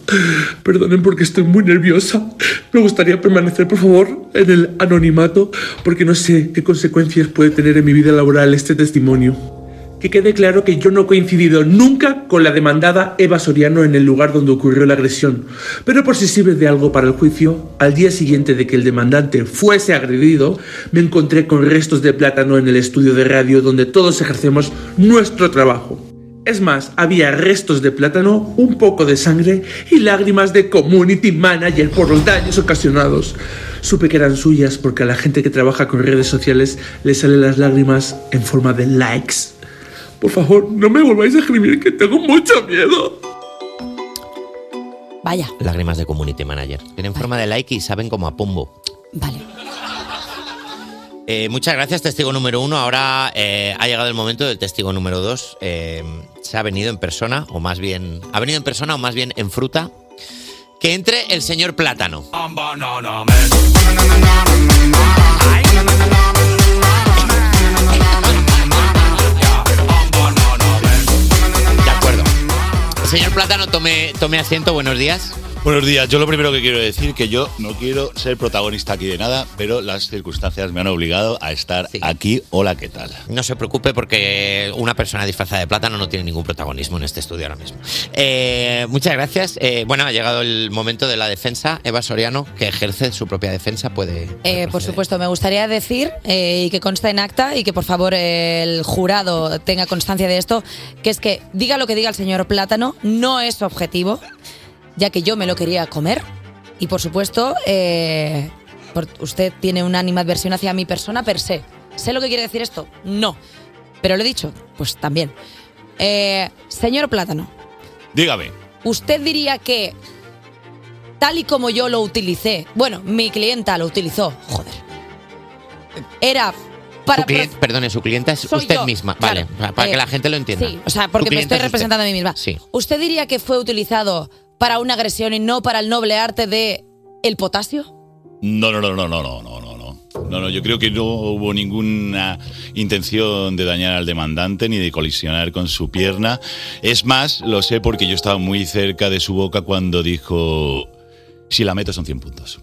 [0.64, 2.28] Perdonen porque estoy muy nerviosa.
[2.74, 5.52] Me gustaría permanecer, por favor, en el anonimato
[5.84, 9.57] porque no sé qué consecuencias puede tener en mi vida laboral este testimonio.
[10.00, 13.96] Que quede claro que yo no he coincidido nunca con la demandada Eva Soriano en
[13.96, 15.46] el lugar donde ocurrió la agresión.
[15.86, 18.84] Pero por si sirve de algo para el juicio, al día siguiente de que el
[18.84, 20.60] demandante fuese agredido,
[20.92, 25.50] me encontré con restos de plátano en el estudio de radio donde todos ejercemos nuestro
[25.50, 26.00] trabajo.
[26.46, 31.90] Es más, había restos de plátano, un poco de sangre y lágrimas de community manager
[31.90, 33.36] por los daños ocasionados.
[33.82, 37.42] Supe que eran suyas porque a la gente que trabaja con redes sociales le salen
[37.42, 39.57] las lágrimas en forma de likes.
[40.20, 43.20] Por favor, no me volváis a escribir que tengo mucho miedo.
[45.24, 46.82] Vaya, Lágrimas de Community Manager.
[46.96, 48.82] Tienen forma de like y saben como a pombo.
[49.14, 49.40] vale.
[51.30, 52.78] Eh, muchas gracias, testigo número uno.
[52.78, 55.58] Ahora eh, ha llegado el momento del testigo número dos.
[55.60, 56.02] Eh,
[56.42, 59.34] se ha venido en persona, o más bien, ha venido en persona, o más bien
[59.36, 59.92] en fruta.
[60.80, 62.22] Que entre el señor Plátano.
[62.22, 62.28] De
[73.08, 74.74] Señor Plátano, tome, tome asiento.
[74.74, 75.32] Buenos días.
[75.64, 76.08] Buenos días.
[76.08, 79.46] Yo lo primero que quiero decir que yo no quiero ser protagonista aquí de nada,
[79.58, 82.42] pero las circunstancias me han obligado a estar aquí.
[82.52, 83.12] Hola, ¿qué tal?
[83.28, 87.20] No se preocupe porque una persona disfrazada de plátano no tiene ningún protagonismo en este
[87.20, 87.80] estudio ahora mismo.
[88.14, 89.58] Eh, muchas gracias.
[89.60, 91.82] Eh, bueno, ha llegado el momento de la defensa.
[91.84, 94.30] Eva Soriano, que ejerce su propia defensa, puede...
[94.46, 97.84] Eh, por supuesto, me gustaría decir, eh, y que consta en acta, y que por
[97.84, 100.64] favor el jurado tenga constancia de esto,
[101.04, 104.22] que es que diga lo que diga el señor Plátano, no es objetivo,
[104.98, 106.22] ya que yo me lo quería comer.
[106.80, 108.50] Y por supuesto, eh,
[108.94, 111.64] por- usted tiene una animadversión hacia mi persona per se.
[111.96, 112.88] ¿Sé lo que quiere decir esto?
[113.04, 113.36] No.
[114.02, 115.32] Pero lo he dicho, pues también.
[115.98, 117.50] Eh, señor Plátano,
[118.14, 118.52] Dígame.
[118.84, 119.96] ¿usted diría que
[121.18, 124.74] tal y como yo lo utilicé, bueno, mi clienta lo utilizó, joder,
[126.22, 126.54] era
[127.06, 127.24] para...
[127.24, 129.16] Su cliente, perdone, su clienta es usted yo, misma.
[129.16, 129.48] claro.
[129.60, 130.68] Vale, para Eh, que la gente lo entienda.
[130.68, 131.66] Sí, o sea, porque me estoy usted.
[131.66, 132.36] representando a mí misma.
[132.36, 132.58] Sí.
[132.72, 136.86] ¿Usted diría que fue utilizado para una agresión y no para el noble arte de
[137.24, 137.86] el potasio?
[138.42, 139.78] No, no, no, no, no, no, no, no.
[140.30, 142.40] No, no, yo creo que no hubo ninguna
[142.74, 146.40] intención de dañar al demandante ni de colisionar con su pierna.
[146.82, 150.90] Es más, lo sé porque yo estaba muy cerca de su boca cuando dijo,
[151.50, 152.60] si la meto son 100 puntos.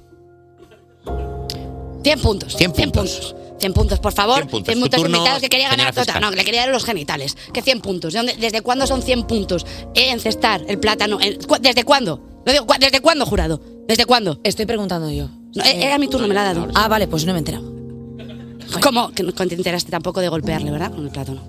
[2.02, 2.56] 100 puntos.
[2.56, 2.76] 100 puntos.
[2.76, 4.38] 100 puntos por favor.
[4.38, 4.74] 100 puntos.
[4.74, 6.04] Tu puntos turno, invitados que quería ganar tota.
[6.04, 6.20] fiscal.
[6.22, 7.36] No, que le quería dar los genitales.
[7.52, 8.12] Que 100 puntos.
[8.12, 9.64] ¿De dónde- ¿Desde cuándo son 100 puntos?
[9.94, 11.18] Eh, encestar el plátano.
[11.20, 12.20] el- cu- ¿Desde cuándo?
[12.44, 13.60] Lo digo, ¿cu- ¿Desde cuándo, jurado?
[13.88, 14.38] ¿Desde cuándo?
[14.44, 15.28] Estoy preguntando yo.
[15.54, 16.68] No, eh, era mi turno, me la ha dado.
[16.74, 17.72] Ah, vale, pues no me he enterado.
[18.82, 19.10] ¿Cómo?
[19.12, 20.90] Que no te enteraste tampoco de golpearle, ¿verdad?
[20.92, 21.42] Con el plátano.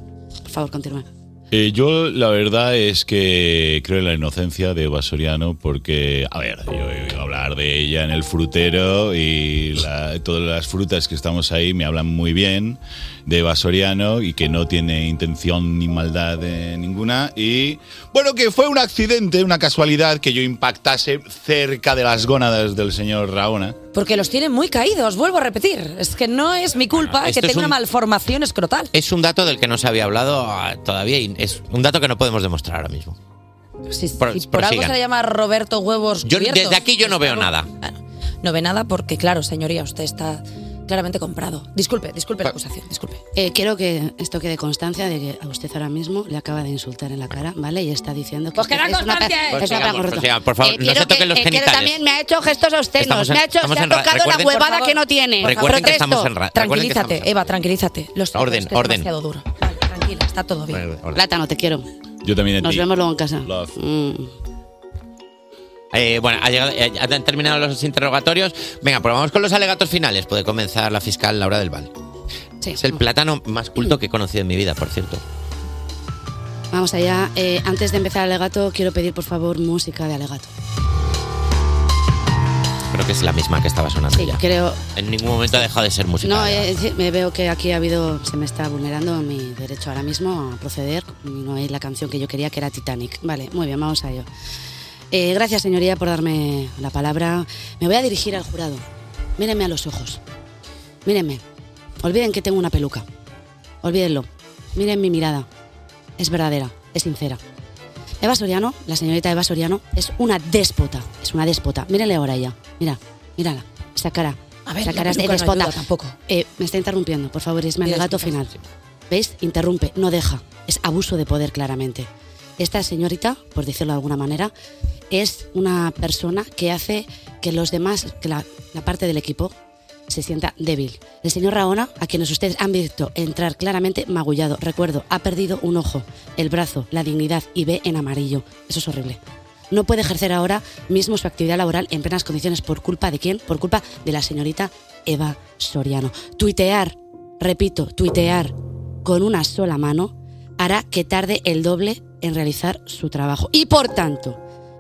[0.44, 1.04] Por favor, continúa.
[1.52, 6.40] Eh, yo la verdad es que creo en la inocencia de Eva Soriano porque, a
[6.40, 7.15] ver, yo
[7.54, 12.08] de ella en el frutero y la- todas las frutas que estamos ahí me hablan
[12.08, 12.80] muy bien
[13.28, 17.78] de Eva Soriano y que no tiene intención ni maldad eh, ninguna y,
[18.14, 22.92] bueno, que fue un accidente, una casualidad que yo impactase cerca de las gónadas del
[22.92, 23.76] señor Raona.
[23.94, 25.96] Porque los tiene muy caídos, vuelvo a repetir.
[26.00, 28.90] Es que no es mi culpa Bueno, que tenga un- una malformación escrotal.
[28.94, 32.00] Es un dato del que no se había hablado ah, todavía y es un dato
[32.02, 33.18] que no podemos demostrar ahora mismo.
[33.92, 36.64] Si, Por- si por algo se le llama Roberto Huevos Yo Cubiertos.
[36.64, 37.66] desde aquí yo no veo nada.
[38.44, 40.44] No ve nada porque, claro, señoría, usted está
[40.88, 41.64] claramente comprado.
[41.74, 43.18] Disculpe, disculpe la acusación, disculpe.
[43.36, 46.70] Eh, quiero que esto quede constancia de que a usted ahora mismo le acaba de
[46.70, 47.82] insultar en la cara, ¿vale?
[47.82, 49.92] Y está diciendo que Pues que da es una, constancia, pe- es una Prosigamos, perra
[49.94, 50.12] corrupta.
[50.12, 51.74] prosigamos, por favor, no se toquen los eh, genitales.
[51.74, 54.94] también me ha hecho gestos obscenos, en- me ha hecho, se tocado la huevada que
[54.94, 55.44] no tiene.
[55.44, 58.10] Recuerden que estamos en Tranquilízate, Eva, tranquilízate.
[58.16, 58.92] Lo sé, Orden, orden.
[59.02, 59.42] demasiado duro.
[59.60, 61.00] Vale, tranquila, está todo bien.
[61.16, 61.82] Plátano, te quiero.
[62.26, 62.78] Yo también a Nos ti.
[62.78, 63.40] vemos luego en casa.
[63.40, 63.72] Love.
[63.78, 64.12] Mm.
[65.94, 68.54] Eh, bueno, ha llegado- eh, han terminado los interrogatorios.
[68.82, 70.26] Venga, pues vamos con los alegatos finales.
[70.26, 71.90] Puede comenzar la fiscal Laura del Val.
[72.66, 75.18] Es el plátano más culto que he conocido en mi vida, por cierto.
[76.72, 77.30] Vamos allá.
[77.36, 80.46] Eh, antes de empezar el alegato, quiero pedir por favor música de alegato.
[82.96, 84.38] Creo que es la misma que estaba sonando Sí, ya.
[84.38, 84.74] creo.
[84.96, 86.34] En ningún momento ha dejado de ser música.
[86.34, 86.46] No,
[86.80, 90.52] sí, me veo que aquí ha habido, se me está vulnerando mi derecho ahora mismo
[90.54, 93.20] a proceder no es la canción que yo quería, que era Titanic.
[93.22, 94.24] Vale, muy bien, vamos a ello.
[95.12, 97.46] Eh, gracias, señoría, por darme la palabra.
[97.82, 98.76] Me voy a dirigir al jurado.
[99.38, 100.22] Mírenme a los ojos.
[101.06, 101.40] Mírenme.
[102.02, 103.04] Olviden que tengo una peluca.
[103.82, 104.24] Olvídenlo.
[104.76, 105.46] Miren mi mirada.
[106.18, 107.38] Es verdadera, es sincera.
[108.22, 111.02] Eva Soriano, la señorita Eva Soriano, es una déspota.
[111.22, 111.86] Es una déspota.
[111.90, 112.54] Mírenle ahora ella.
[112.80, 112.98] Mira,
[113.38, 113.64] mírala.
[113.96, 114.36] Esa cara.
[114.66, 115.70] A ver, esa la cara es de no déspota.
[115.70, 116.06] tampoco.
[116.28, 118.48] Eh, me está interrumpiendo, por favor, es mi alegato final.
[119.10, 119.36] ¿Veis?
[119.42, 120.42] Interrumpe, no deja.
[120.68, 122.08] Es abuso de poder, claramente.
[122.58, 124.52] Esta señorita, por decirlo de alguna manera,
[125.12, 127.06] es una persona que hace
[127.42, 129.52] que los demás, que la, la parte del equipo,
[130.08, 131.00] se sienta débil.
[131.24, 135.78] El señor Raona, a quienes ustedes han visto entrar claramente magullado, recuerdo, ha perdido un
[135.78, 136.02] ojo,
[136.38, 138.44] el brazo, la dignidad y ve en amarillo.
[138.70, 139.20] Eso es horrible.
[139.72, 143.40] No puede ejercer ahora mismo su actividad laboral en plenas condiciones por culpa de quién?
[143.40, 144.72] Por culpa de la señorita
[145.06, 146.12] Eva Soriano.
[146.38, 146.96] Tuitear,
[147.40, 148.54] repito, tuitear
[149.04, 150.16] con una sola mano
[150.58, 153.50] hará que tarde el doble en realizar su trabajo.
[153.52, 154.40] Y por tanto,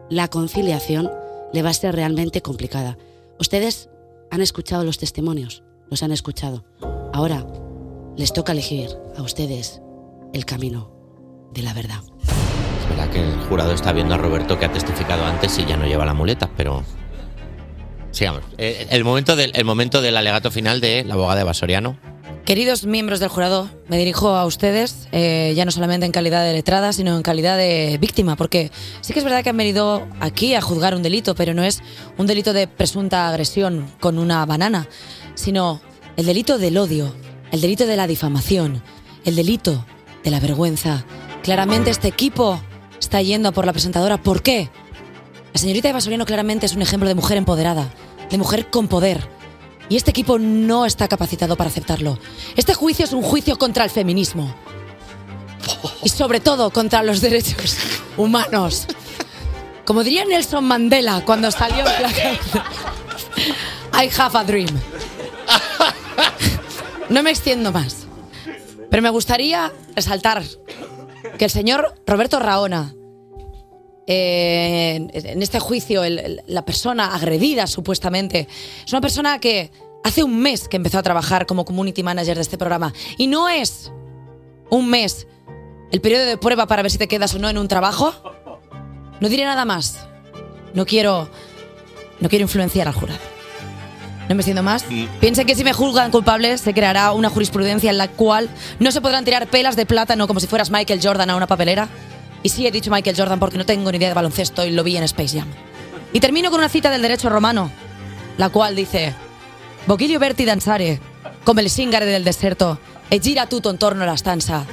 [0.09, 1.09] la conciliación
[1.53, 2.97] le va a ser realmente complicada.
[3.39, 3.89] Ustedes
[4.31, 6.65] han escuchado los testimonios, los han escuchado.
[7.13, 7.45] Ahora
[8.17, 9.81] les toca elegir a ustedes
[10.33, 10.91] el camino
[11.53, 11.99] de la verdad.
[12.81, 15.77] Es verdad que el jurado está viendo a Roberto que ha testificado antes y ya
[15.77, 16.83] no lleva la muleta, pero.
[18.11, 18.43] Sigamos.
[18.57, 21.97] Eh, El momento del, el momento del alegato final de la abogada de Basoriano.
[22.45, 26.53] Queridos miembros del jurado, me dirijo a ustedes, eh, ya no solamente en calidad de
[26.53, 30.53] letrada, sino en calidad de víctima, porque sí que es verdad que han venido aquí
[30.53, 31.81] a juzgar un delito, pero no es
[32.17, 34.87] un delito de presunta agresión con una banana,
[35.33, 35.81] sino
[36.17, 37.15] el delito del odio,
[37.51, 38.83] el delito de la difamación,
[39.25, 39.83] el delito
[40.23, 41.03] de la vergüenza.
[41.41, 42.61] Claramente este equipo
[42.99, 44.21] está yendo por la presentadora.
[44.21, 44.69] ¿Por qué?
[45.53, 47.91] La señorita Eva Soriano claramente es un ejemplo de mujer empoderada,
[48.29, 49.34] de mujer con poder.
[49.89, 52.17] Y este equipo no está capacitado para aceptarlo.
[52.55, 54.55] Este juicio es un juicio contra el feminismo.
[56.03, 57.77] Y sobre todo contra los derechos
[58.17, 58.87] humanos.
[59.85, 62.09] Como diría Nelson Mandela cuando salió en la.
[64.03, 64.69] I have a dream.
[67.09, 68.07] No me extiendo más.
[68.89, 70.43] Pero me gustaría resaltar
[71.37, 72.94] que el señor Roberto Raona,
[74.07, 78.47] eh, en este juicio, el- el- la persona agredida supuestamente,
[78.85, 79.71] es una persona que
[80.03, 82.93] hace un mes que empezó a trabajar como community manager de este programa.
[83.17, 83.91] Y no es
[84.69, 85.27] un mes
[85.91, 88.13] el periodo de prueba para ver si te quedas o no en un trabajo.
[89.19, 90.07] No diré nada más.
[90.73, 91.29] No quiero,
[92.19, 93.19] no quiero influenciar al jurado.
[94.27, 94.83] No me extiendo más.
[95.19, 98.99] Piensen que si me juzgan culpable se creará una jurisprudencia en la cual no se
[98.99, 101.87] podrán tirar pelas de plátano como si fueras Michael Jordan a una papelera.
[102.45, 104.83] Y sí he dicho Michael Jordan porque no tengo ni idea de baloncesto y lo
[104.83, 105.47] vi en Space Jam.
[106.13, 107.71] Y termino con una cita del derecho romano,
[108.37, 109.15] la cual dice:
[109.87, 111.01] Boquilio verti danzare,
[111.43, 112.77] come il singare del deserto,
[113.07, 114.63] e gira tutto intorno alla stanza,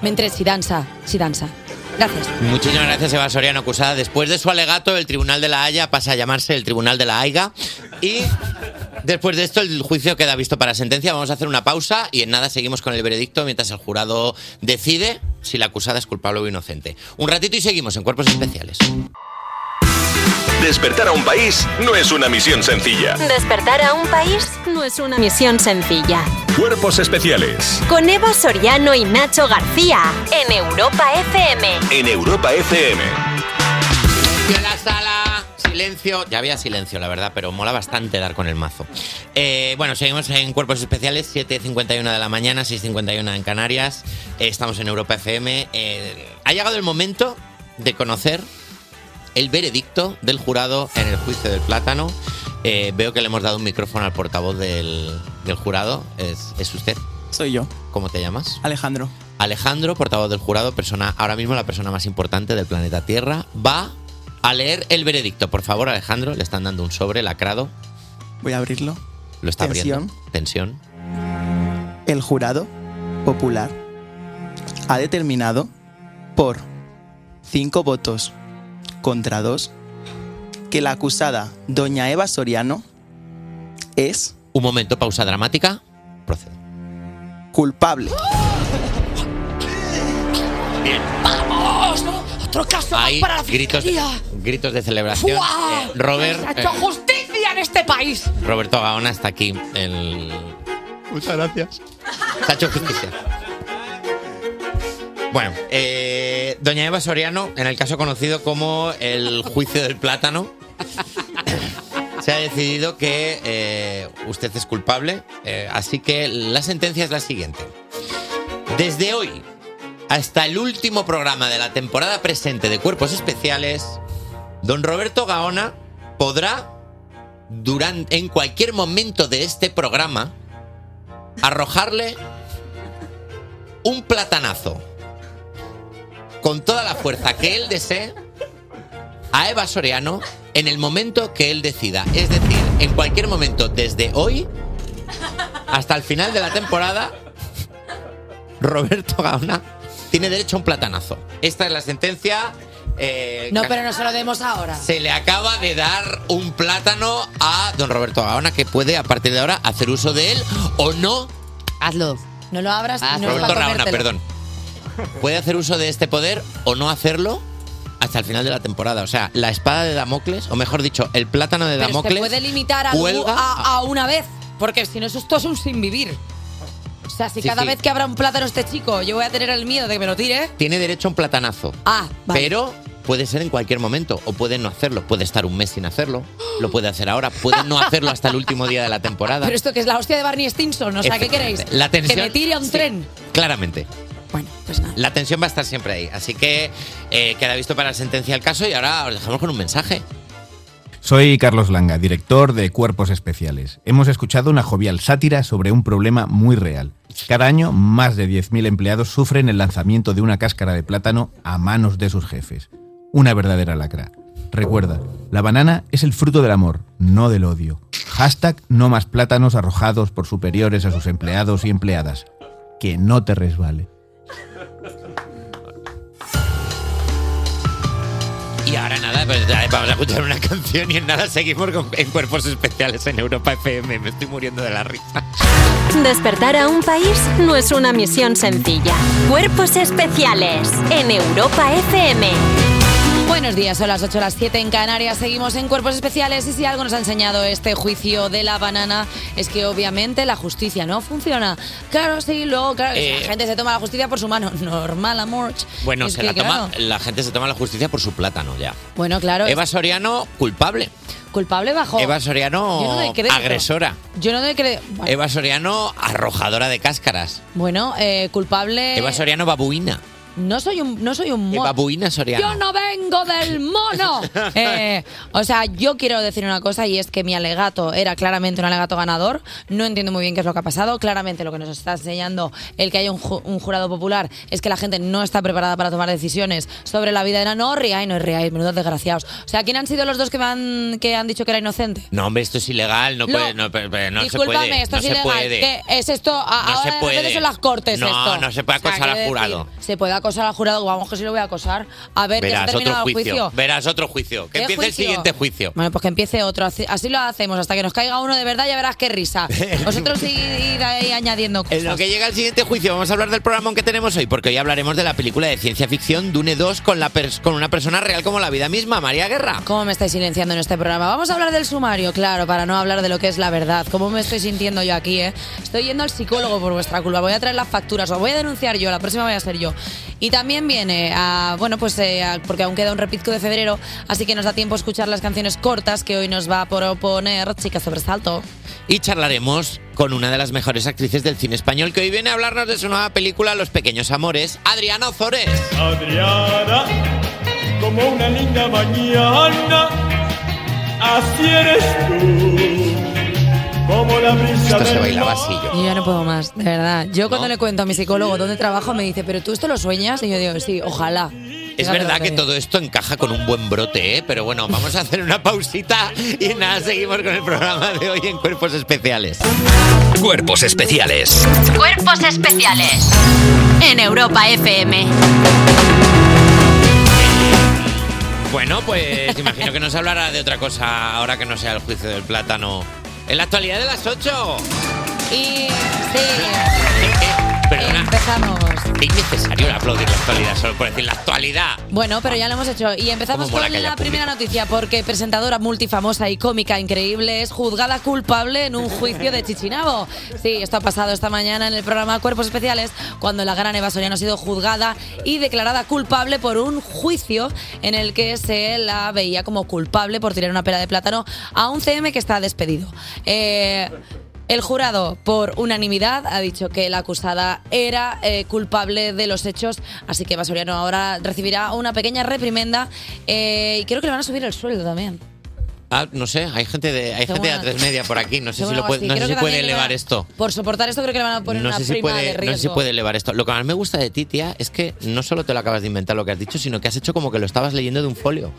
[0.00, 1.59] mentre si danza, si danza.
[1.96, 2.28] Gracias.
[2.42, 3.94] Muchísimas gracias, Eva Soriano, acusada.
[3.94, 7.06] Después de su alegato, el Tribunal de la Haya pasa a llamarse el Tribunal de
[7.06, 7.52] la Haiga.
[8.00, 8.22] Y
[9.04, 11.12] después de esto, el juicio queda visto para sentencia.
[11.12, 14.34] Vamos a hacer una pausa y en nada seguimos con el veredicto mientras el jurado
[14.60, 16.96] decide si la acusada es culpable o inocente.
[17.16, 18.78] Un ratito y seguimos en Cuerpos Especiales.
[20.62, 23.16] Despertar a un país no es una misión sencilla.
[23.16, 26.22] Despertar a un país no es una misión sencilla.
[26.56, 31.78] Cuerpos especiales Con Eva Soriano y Nacho García en Europa FM.
[31.90, 33.02] en Europa FM.
[34.54, 36.24] En la sala, silencio.
[36.28, 38.86] Ya había silencio, la verdad, pero mola bastante dar con el mazo.
[39.34, 44.04] Eh, bueno, seguimos en Cuerpos Especiales, 7.51 de la mañana, 6.51 en Canarias.
[44.38, 45.68] Eh, estamos en Europa FM.
[45.72, 47.36] Eh, ha llegado el momento
[47.78, 48.40] de conocer
[49.34, 52.10] el veredicto del jurado en el juicio del plátano.
[52.64, 56.04] Eh, veo que le hemos dado un micrófono al portavoz del, del jurado.
[56.18, 56.96] ¿Es, ¿Es usted?
[57.30, 57.66] Soy yo.
[57.92, 58.60] ¿Cómo te llamas?
[58.62, 59.08] Alejandro.
[59.38, 63.90] Alejandro, portavoz del jurado, persona ahora mismo la persona más importante del planeta Tierra, va
[64.42, 65.48] a leer el veredicto.
[65.48, 67.68] Por favor, Alejandro, le están dando un sobre lacrado.
[68.42, 68.96] Voy a abrirlo.
[69.42, 70.02] Lo está Tensión.
[70.02, 70.30] abriendo.
[70.32, 70.80] Tensión.
[72.06, 72.66] El jurado
[73.24, 73.70] popular
[74.88, 75.68] ha determinado
[76.36, 76.58] por
[77.42, 78.32] cinco votos
[79.02, 79.70] contra dos
[80.70, 82.82] que la acusada doña Eva Soriano
[83.96, 85.82] es Un momento, pausa dramática.
[87.52, 88.10] culpable.
[90.84, 91.00] Bien.
[91.22, 92.04] ¡Vamos!
[92.46, 94.20] Otro caso más para la gritos, fiscalía.
[94.42, 95.36] gritos de celebración.
[95.36, 95.84] ¡Fua!
[95.84, 98.24] Eh, Robert, Se ha hecho eh, justicia en este país.
[98.42, 99.54] Roberto Gaona está aquí.
[99.74, 100.32] El...
[101.12, 101.80] Muchas gracias.
[102.46, 103.10] Se ha hecho justicia.
[105.32, 106.19] Bueno, eh,
[106.60, 110.50] doña Eva Soriano, en el caso conocido como el juicio del plátano,
[112.22, 115.22] se ha decidido que eh, usted es culpable.
[115.44, 117.60] eh, así que la sentencia es la siguiente.
[118.78, 119.42] Desde hoy
[120.08, 124.00] hasta el último programa de la temporada presente de Cuerpos Especiales,
[124.62, 125.74] don Roberto Gaona
[126.18, 126.68] podrá,
[127.48, 130.32] durante, en cualquier momento de este programa,
[131.42, 132.16] arrojarle
[133.84, 134.82] un platanazo
[136.42, 138.14] con toda la fuerza que él desee
[139.32, 140.20] a Eva Soriano
[140.54, 142.04] en el momento que él decida.
[142.14, 144.48] Es decir, en cualquier momento, desde hoy
[145.68, 147.10] hasta el final de la temporada,
[148.60, 149.60] Roberto Gaona
[150.10, 151.18] tiene derecho a un platanazo.
[151.42, 152.52] Esta es la sentencia.
[152.98, 154.76] eh, No, pero no se lo demos ahora.
[154.76, 159.32] se le acaba de dar un plátano a don Roberto Gaona que puede a partir
[159.32, 160.42] de ahora hacer uso de él
[160.76, 161.28] o no.
[161.80, 162.18] Hazlo.
[162.50, 163.00] No lo abras.
[163.02, 164.20] Ah, no Roberto Gaona, perdón.
[165.20, 167.40] Puede hacer uso de este poder o no hacerlo
[168.00, 169.02] hasta el final de la temporada.
[169.02, 172.18] O sea, la espada de Damocles, o mejor dicho, el plátano de Pero se Damocles.
[172.18, 174.24] puede limitar a, cuelga a, a una vez.
[174.58, 176.14] Porque si no, eso esto es un sin vivir.
[177.06, 177.68] O sea, si Sí, cada sí.
[177.68, 179.98] vez que abra un plátano este chico, yo voy a tener el miedo de que
[179.98, 180.48] me lo tire.
[180.56, 181.72] Tiene derecho a un platanazo.
[181.84, 182.40] Ah, vale.
[182.40, 182.72] Pero
[183.06, 185.06] puede ser en cualquier momento o puede no hacerlo.
[185.06, 186.22] Puede estar un mes sin hacerlo.
[186.60, 187.28] Lo puede hacer ahora.
[187.30, 189.44] Puede no hacerlo hasta el último día de la temporada.
[189.46, 190.96] Pero esto que es la hostia de Barney Stinson.
[190.96, 191.64] O sea, ¿qué queréis?
[191.72, 192.70] La tensión- Que me tire a un sí.
[192.70, 193.06] tren.
[193.32, 193.86] Claramente.
[194.32, 194.94] Bueno, pues nada.
[194.96, 196.10] La tensión va a estar siempre ahí.
[196.12, 196.70] Así que
[197.10, 200.02] eh, queda visto para la sentencia el caso y ahora os dejamos con un mensaje.
[201.00, 203.80] Soy Carlos Langa, director de Cuerpos Especiales.
[203.86, 206.92] Hemos escuchado una jovial sátira sobre un problema muy real.
[207.26, 211.56] Cada año, más de 10.000 empleados sufren el lanzamiento de una cáscara de plátano a
[211.56, 212.68] manos de sus jefes.
[213.12, 214.12] Una verdadera lacra.
[214.52, 217.80] Recuerda, la banana es el fruto del amor, no del odio.
[218.08, 222.26] Hashtag no más plátanos arrojados por superiores a sus empleados y empleadas.
[222.78, 223.88] Que no te resbale.
[228.70, 232.10] Y ahora nada, pues vamos a escuchar una canción y en nada seguimos con- en
[232.10, 233.98] Cuerpos Especiales en Europa FM.
[233.98, 235.24] Me estoy muriendo de la risa.
[236.04, 238.94] Despertar a un país no es una misión sencilla.
[239.28, 242.30] Cuerpos especiales en Europa FM.
[243.30, 245.16] Buenos días, son las 8 las 7 en Canarias.
[245.16, 249.06] Seguimos en Cuerpos Especiales y si algo nos ha enseñado este juicio de la banana
[249.36, 251.56] es que obviamente la justicia no funciona.
[251.90, 254.50] Claro, sí, luego, claro, Eh, la gente se toma la justicia por su mano.
[254.60, 255.54] Normal, amor.
[255.84, 256.84] Bueno, Es se que, la, toma, claro.
[256.84, 258.74] la gente se toma la justicia por su plátano ya.
[258.96, 259.46] Bueno, claro.
[259.46, 260.90] Eva Soriano, culpable.
[261.32, 261.98] culpable bajo.
[262.00, 263.34] Eva Soriano, Yo no doy crédito.
[263.34, 263.94] agresora.
[264.18, 264.82] Yo no doy crédito.
[264.90, 267.42] Bueno, Eva Soriano, arrojadora de cáscaras.
[267.54, 268.98] bueno, eh, culpable.
[268.98, 270.00] Eva Soriano, babuina.
[270.48, 271.62] No soy un, no soy un mono.
[271.62, 272.52] babuina Soriano.
[272.52, 274.20] Yo no vengo del mono.
[274.54, 278.60] Eh, o sea, yo quiero decir una cosa y es que mi alegato era claramente
[278.60, 279.42] un alegato ganador.
[279.68, 280.98] No entiendo muy bien qué es lo que ha pasado.
[280.98, 284.60] Claramente lo que nos está enseñando el que haya un, ju- un jurado popular es
[284.60, 287.74] que la gente no está preparada para tomar decisiones sobre la vida de la no
[287.76, 289.24] riáis, no riáis, menudos desgraciados.
[289.24, 291.58] O sea, ¿quién han sido los dos que, me han, que han dicho que era
[291.58, 292.02] inocente?
[292.10, 293.18] No, hombre, esto es ilegal.
[293.18, 294.82] No, puede, no, se Discúlpame, puede.
[294.82, 295.22] esto no es se ilegal.
[295.24, 295.60] puede.
[295.60, 296.32] ¿Qué es esto?
[296.34, 297.32] A- No se ahora puede.
[297.34, 298.38] son las cortes No, esto.
[298.38, 299.64] no se puede O sea, acosar al quiero jurado.
[299.64, 300.84] decir, se puede acosar al jurado.
[300.84, 301.86] Vamos, que sí lo voy a acosar.
[302.14, 303.32] A ver, que se ha Verás otro terminado el juicio.
[303.32, 303.52] juicio.
[303.54, 304.46] Verás otro juicio.
[304.46, 305.04] Que ¿Qué empiece el juicio?
[305.04, 305.72] siguiente juicio.
[305.74, 306.64] Bueno, pues que empiece otro.
[306.64, 308.66] Así, así lo hacemos hasta que nos caiga uno de verdad.
[308.66, 309.48] Ya verás qué risa.
[309.84, 311.78] Vosotros id, ahí añadiendo cosas.
[311.78, 314.26] En lo que llega el siguiente juicio, vamos a hablar del programa que tenemos hoy,
[314.26, 317.10] porque hoy hablaremos de la película de ciencia ficción Dune 2 con, la
[317.42, 319.60] con una persona real como la vida misma, María Guerra.
[319.64, 321.08] ¿Cómo me estáis silenciando en este programa?
[321.08, 323.86] Vamos a hablar del sumario, claro, para no hablar de lo que es la verdad.
[323.90, 325.34] ¿Cómo me estoy sintiendo yo aquí, eh?
[325.62, 327.20] Estoy yendo al psicólogo por vuestra culpa.
[327.20, 329.58] Voy a traer las facturas, os voy a denunciar yo, la próxima voy a ser
[329.58, 329.74] yo.
[330.20, 333.78] Y también viene a, bueno, pues eh, a- porque aún queda un repizco de febrero,
[334.06, 336.68] así que nos da tiempo a escuchar las canciones cortas que hoy nos va a
[336.68, 338.42] proponer Chica Sobresalto.
[338.86, 342.34] Y charlaremos con una de las mejores actrices del cine español que hoy viene a
[342.34, 345.48] hablarnos de su nueva película Los Pequeños Amores, Adriana Ozores.
[345.78, 346.84] Adriana,
[347.80, 349.88] como una linda mañana,
[351.00, 353.19] así eres tú,
[353.90, 355.74] Esto se bailaba así yo.
[355.74, 357.06] Yo ya no puedo más, de verdad.
[357.12, 359.76] Yo cuando le cuento a mi psicólogo dónde trabajo me dice, pero tú esto lo
[359.76, 361.30] sueñas y yo digo, sí, ojalá.
[361.76, 364.24] Es verdad que todo esto encaja con un buen brote, ¿eh?
[364.26, 368.20] Pero bueno, vamos a hacer una pausita y nada, seguimos con el programa de hoy
[368.22, 369.38] en Cuerpos Especiales.
[370.20, 371.48] Cuerpos especiales.
[371.74, 373.10] Cuerpos especiales
[373.82, 375.06] en Europa FM.
[378.52, 382.10] Bueno, pues imagino que nos hablará de otra cosa ahora que no sea el juicio
[382.10, 382.84] del plátano.
[383.30, 384.56] En la actualidad de las 8.
[385.30, 385.70] Y sí,
[387.70, 388.79] Perdona, empezamos.
[389.00, 391.78] Qué innecesario aplaudir la actualidad solo por decir la actualidad.
[391.90, 392.92] Bueno, pero ya lo hemos hecho.
[392.94, 398.66] Y empezamos con la primera noticia, porque presentadora multifamosa y cómica increíble es juzgada culpable
[398.66, 400.06] en un juicio de Chichinabo.
[400.42, 403.90] Sí, esto ha pasado esta mañana en el programa Cuerpos Especiales, cuando la gran Eva
[403.90, 407.48] Soriano ha sido juzgada y declarada culpable por un juicio
[407.80, 411.70] en el que se la veía como culpable por tirar una pera de plátano a
[411.70, 412.86] un CM que está despedido.
[413.24, 413.88] Eh,
[414.50, 419.78] el jurado, por unanimidad, ha dicho que la acusada era eh, culpable de los hechos,
[420.06, 422.88] así que Eva Soriano ahora recibirá una pequeña reprimenda
[423.26, 425.20] eh, y creo que le van a subir el sueldo también.
[425.92, 428.52] Ah, no sé, hay gente de, hay gente de Seguro- A3 Media por aquí, no
[428.52, 430.24] sé si, lo puede, no sé si elevar esto.
[430.36, 432.32] Por soportar esto creo que le van a poner No una sé, si prima de
[432.34, 432.44] riesgo.
[432.46, 433.32] no sé si puede elevar esto.
[433.32, 435.80] Lo que más me gusta de ti, tía, es que no solo te lo acabas
[435.82, 438.02] de inventar lo que has dicho, sino que has hecho como que lo estabas leyendo
[438.02, 438.52] de un folio.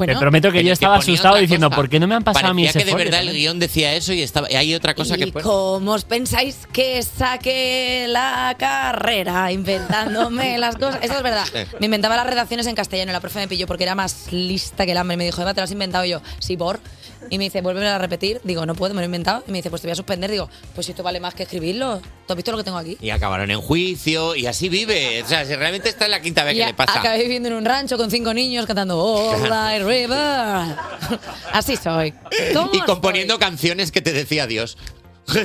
[0.00, 1.76] Bueno, Te prometo que yo es estaba ponía asustado diciendo, cosa.
[1.76, 3.26] ¿por qué no me han pasado a mí Parecía ese que de folio verdad el
[3.26, 3.42] también?
[3.44, 6.66] guion decía eso y estaba y hay otra cosa ¿Y que pues, cómo os pensáis
[6.72, 11.00] que saqué la carrera inventándome las cosas?
[11.02, 11.44] Eso es verdad.
[11.78, 13.12] Me inventaba las redacciones en castellano.
[13.12, 15.16] La profe me pilló porque era más lista que el hambre.
[15.16, 16.22] Me dijo, Eva, ¿te lo has inventado Y yo?
[16.38, 16.80] Sí, por.
[17.28, 18.40] Y me dice, vuelve a repetir.
[18.44, 19.44] Digo, no puedo, me lo he inventado.
[19.46, 20.30] Y me dice, pues te voy a suspender.
[20.30, 22.00] Digo, pues si esto vale más que escribirlo.
[22.26, 22.96] ¿Tú has visto lo que tengo aquí?
[23.00, 25.22] y acabaron en juicio y así vive.
[25.22, 26.98] O sea, si realmente esta es la quinta vez Y que le pasa.
[27.00, 30.76] acabé viviendo en un rancho con cinco niños cantando All Night River.
[31.52, 32.14] Así soy.
[32.54, 34.78] ¿Cómo y componiendo canciones que te decía Dios.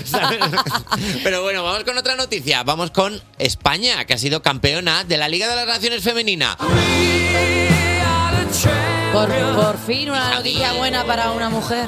[0.06, 0.40] ¿Sabes?
[1.24, 2.64] Pero bueno, vamos con otra noticia.
[2.64, 6.58] Vamos con España, que ha sido campeona de la Liga de las Naciones Femenina.
[9.16, 11.88] Por, por fin una noticia buena para una mujer.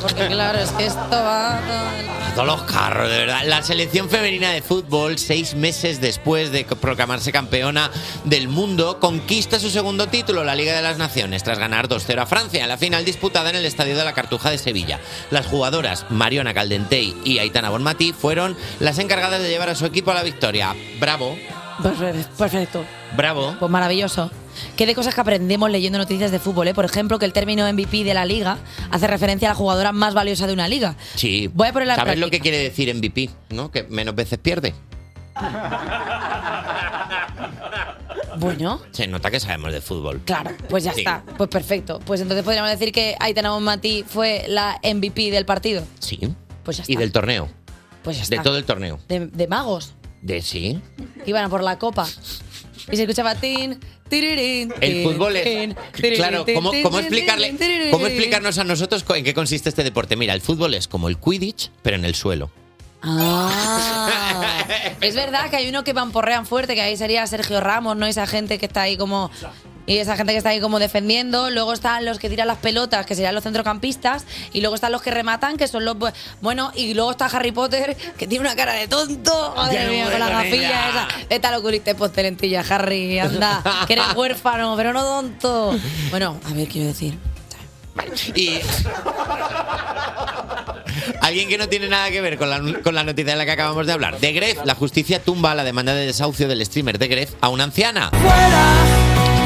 [0.00, 1.58] Porque claro, es que esto va...
[1.58, 3.40] A todos los carros, de verdad.
[3.46, 7.90] La selección femenina de fútbol, seis meses después de proclamarse campeona
[8.22, 12.26] del mundo, conquista su segundo título, la Liga de las Naciones, tras ganar 2-0 a
[12.26, 15.00] Francia en la final disputada en el Estadio de la Cartuja de Sevilla.
[15.32, 20.12] Las jugadoras Mariona Caldentey y Aitana Bonmatí fueron las encargadas de llevar a su equipo
[20.12, 20.76] a la victoria.
[21.00, 21.36] Bravo,
[21.82, 22.84] Perfe- Perfecto.
[23.16, 23.56] bravo.
[23.58, 24.30] Pues maravilloso.
[24.76, 26.74] Qué de cosas que aprendemos leyendo noticias de fútbol, ¿eh?
[26.74, 28.58] Por ejemplo, que el término MVP de la liga
[28.90, 30.96] hace referencia a la jugadora más valiosa de una liga.
[31.16, 31.48] Sí.
[31.54, 32.42] Voy a ponerla en ¿Sabes lo práctica.
[32.42, 33.30] que quiere decir MVP?
[33.50, 33.70] ¿No?
[33.70, 34.74] Que menos veces pierde.
[38.38, 40.20] Bueno, Se nota que sabemos de fútbol.
[40.24, 41.00] claro, pues ya Sí.
[41.00, 41.22] está.
[41.36, 41.98] Pues perfecto.
[42.04, 45.82] Pues entonces podríamos decir que Aitana Bonmatí fue la MVP del partido.
[45.98, 46.18] Sí.
[46.64, 47.00] Pues ya Y está.
[47.00, 47.48] del torneo.
[48.02, 48.42] Pues ya De está.
[48.42, 48.98] todo el torneo.
[49.08, 49.94] De, de magos.
[50.22, 50.80] De sí.
[51.24, 52.06] que iban a por la copa.
[52.90, 53.78] Y se escuchaba tin,
[54.80, 55.74] El fútbol es.
[56.16, 57.54] Claro, ¿cómo, cómo explicarle,
[57.90, 60.16] cómo explicarnos a nosotros en qué consiste este deporte?
[60.16, 62.50] Mira, el fútbol es como el Quidditch, pero en el suelo.
[63.02, 64.64] Ah,
[65.00, 68.06] es verdad que hay uno que vamporrean fuerte, que ahí sería Sergio Ramos, ¿no?
[68.06, 69.30] Esa gente que está ahí como.
[69.90, 71.50] Y esa gente que está ahí como defendiendo.
[71.50, 74.24] Luego están los que tiran las pelotas, que serían los centrocampistas.
[74.52, 75.96] Y luego están los que rematan, que son los.
[75.96, 79.52] bu- Bueno, y luego está Harry Potter, que tiene una cara de tonto.
[79.56, 81.08] Madre mía, con la gafilla esa.
[81.28, 83.18] Vete a lo curiste poste lentilla, Harry.
[83.18, 85.76] Anda, que eres huérfano, pero no tonto.
[86.10, 87.18] Bueno, a ver, quiero decir.
[88.36, 88.60] Y.
[91.20, 93.50] Alguien que no tiene nada que ver con la, con la noticia de la que
[93.50, 94.20] acabamos de hablar.
[94.20, 97.64] De Gref, la justicia tumba la demanda de desahucio del streamer de Gref a una
[97.64, 98.10] anciana.
[98.12, 99.39] Hablando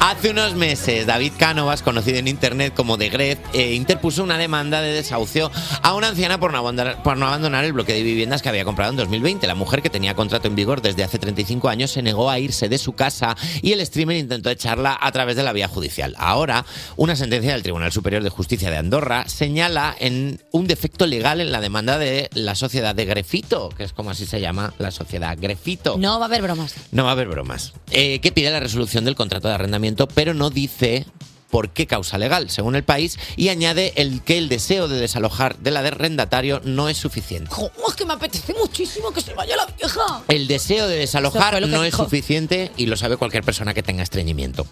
[0.00, 4.80] Hace unos meses, David Cánovas, conocido en internet como The Gref, eh, interpuso una demanda
[4.80, 5.50] de desahucio
[5.82, 8.64] a una anciana por no, abandonar, por no abandonar el bloque de viviendas que había
[8.64, 9.46] comprado en 2020.
[9.46, 12.68] La mujer, que tenía contrato en vigor desde hace 35 años, se negó a irse
[12.68, 16.14] de su casa y el streamer intentó echarla a través de la vía judicial.
[16.18, 16.64] Ahora,
[16.96, 21.52] una sentencia del Tribunal Superior de Justicia de Andorra señala en un defecto legal en
[21.52, 25.36] la demanda de la sociedad de Grefito, que es como así se llama la sociedad
[25.38, 25.96] Grefito.
[25.98, 26.74] No va a haber bromas.
[26.92, 27.72] No va a haber bromas.
[27.90, 31.06] Eh, que pide la resolución del contrato de arrendamiento, pero no dice
[31.50, 35.56] por qué causa legal, según el país, y añade el que el deseo de desalojar
[35.58, 37.48] del arrendatario no es suficiente.
[37.52, 40.22] Jo, es que me apetece muchísimo que se vaya la vieja.
[40.28, 42.02] El deseo de desalojar que no es dijo.
[42.04, 44.66] suficiente y lo sabe cualquier persona que tenga estreñimiento.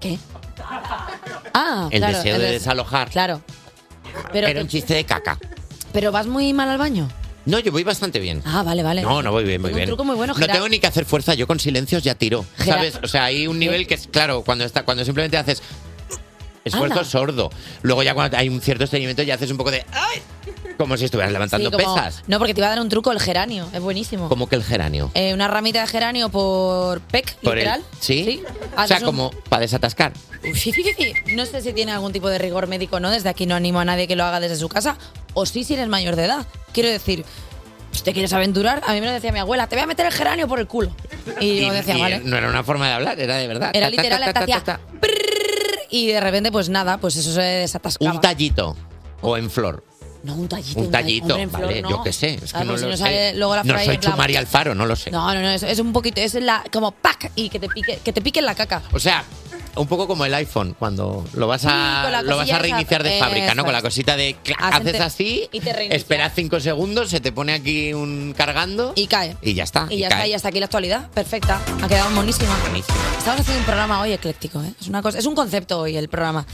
[0.00, 0.18] ¿Qué?
[1.54, 3.08] Ah, El claro, deseo el de des- desalojar.
[3.10, 3.40] Claro.
[4.32, 5.38] Pero, Era un chiste de caca.
[5.92, 7.08] pero vas muy mal al baño.
[7.46, 8.42] No, yo voy bastante bien.
[8.44, 9.02] Ah, vale, vale.
[9.02, 9.86] No, no voy bien, Tengo un bien.
[9.88, 10.56] truco muy bueno, no Gerard.
[10.56, 12.44] tengo ni que hacer fuerza, yo con silencios ya tiro.
[12.58, 12.98] Gerard- ¿Sabes?
[13.02, 15.62] O sea, hay un nivel que es, claro, cuando está, cuando simplemente haces
[16.64, 17.04] esfuerzo Anda.
[17.04, 17.50] sordo.
[17.82, 20.20] Luego ya cuando hay un cierto estreñimiento ya haces un poco de ¡ay!
[20.78, 22.22] Como si estuvieras levantando Sí, como- pesas.
[22.26, 23.68] No, porque te iba a dar un truco el geranio.
[23.72, 24.28] Es buenísimo.
[24.28, 25.10] Como que el geranio.
[25.14, 27.82] Eh, una ramita de geranio por PEC, Por el- literal.
[28.00, 28.42] ¿Sí?
[28.76, 30.12] O sea, un- como para desatascar.
[30.54, 31.12] Sí, sí, sí.
[31.34, 33.10] No sé si tiene algún tipo de rigor médico, ¿no?
[33.10, 34.96] Desde aquí no animo a nadie que lo haga desde su casa.
[35.34, 36.46] O sí, si eres mayor de edad.
[36.72, 37.24] Quiero decir,
[37.92, 40.04] si te quieres aventurar, a mí me lo decía mi abuela, te voy a meter
[40.06, 40.94] el geranio por el culo.
[41.40, 42.20] Y yo decía, y vale.
[42.20, 43.70] no era una forma de hablar, era de verdad.
[43.72, 44.80] Era Ta, ta, literal, ta, ta, hacía ta, ta.
[45.90, 48.12] Y de repente, pues nada, pues eso se desatascaba.
[48.12, 48.76] Un tallito.
[49.22, 49.82] O en flor.
[50.26, 50.80] No, un tallito.
[50.80, 51.90] Un tallito, flor, vale, no.
[51.90, 52.40] yo qué sé.
[52.42, 53.02] Es que no si lo no sé.
[53.04, 55.12] sale luego la no soy Chumari Alfaro, no lo sé.
[55.12, 58.00] No, no, no, es, es un poquito, es la, como pack y que te pique,
[58.02, 58.82] que te pique en la caca.
[58.92, 59.22] O sea,
[59.76, 63.18] un poco como el iPhone, cuando lo vas con a, lo vas a reiniciar de
[63.18, 63.64] fábrica, ¿no?
[63.64, 67.92] Con la cosita de haces así, y te esperas cinco segundos, se te pone aquí
[67.94, 69.36] un cargando Y cae.
[69.42, 69.86] y ya está.
[69.90, 70.18] Y ya cae.
[70.18, 71.08] está, y hasta aquí la actualidad.
[71.10, 71.60] Perfecta.
[71.82, 72.56] Ha quedado monísima.
[73.18, 74.72] Estamos haciendo un programa hoy ecléctico, ¿eh?
[74.80, 76.46] Es una cosa, es un concepto hoy el programa.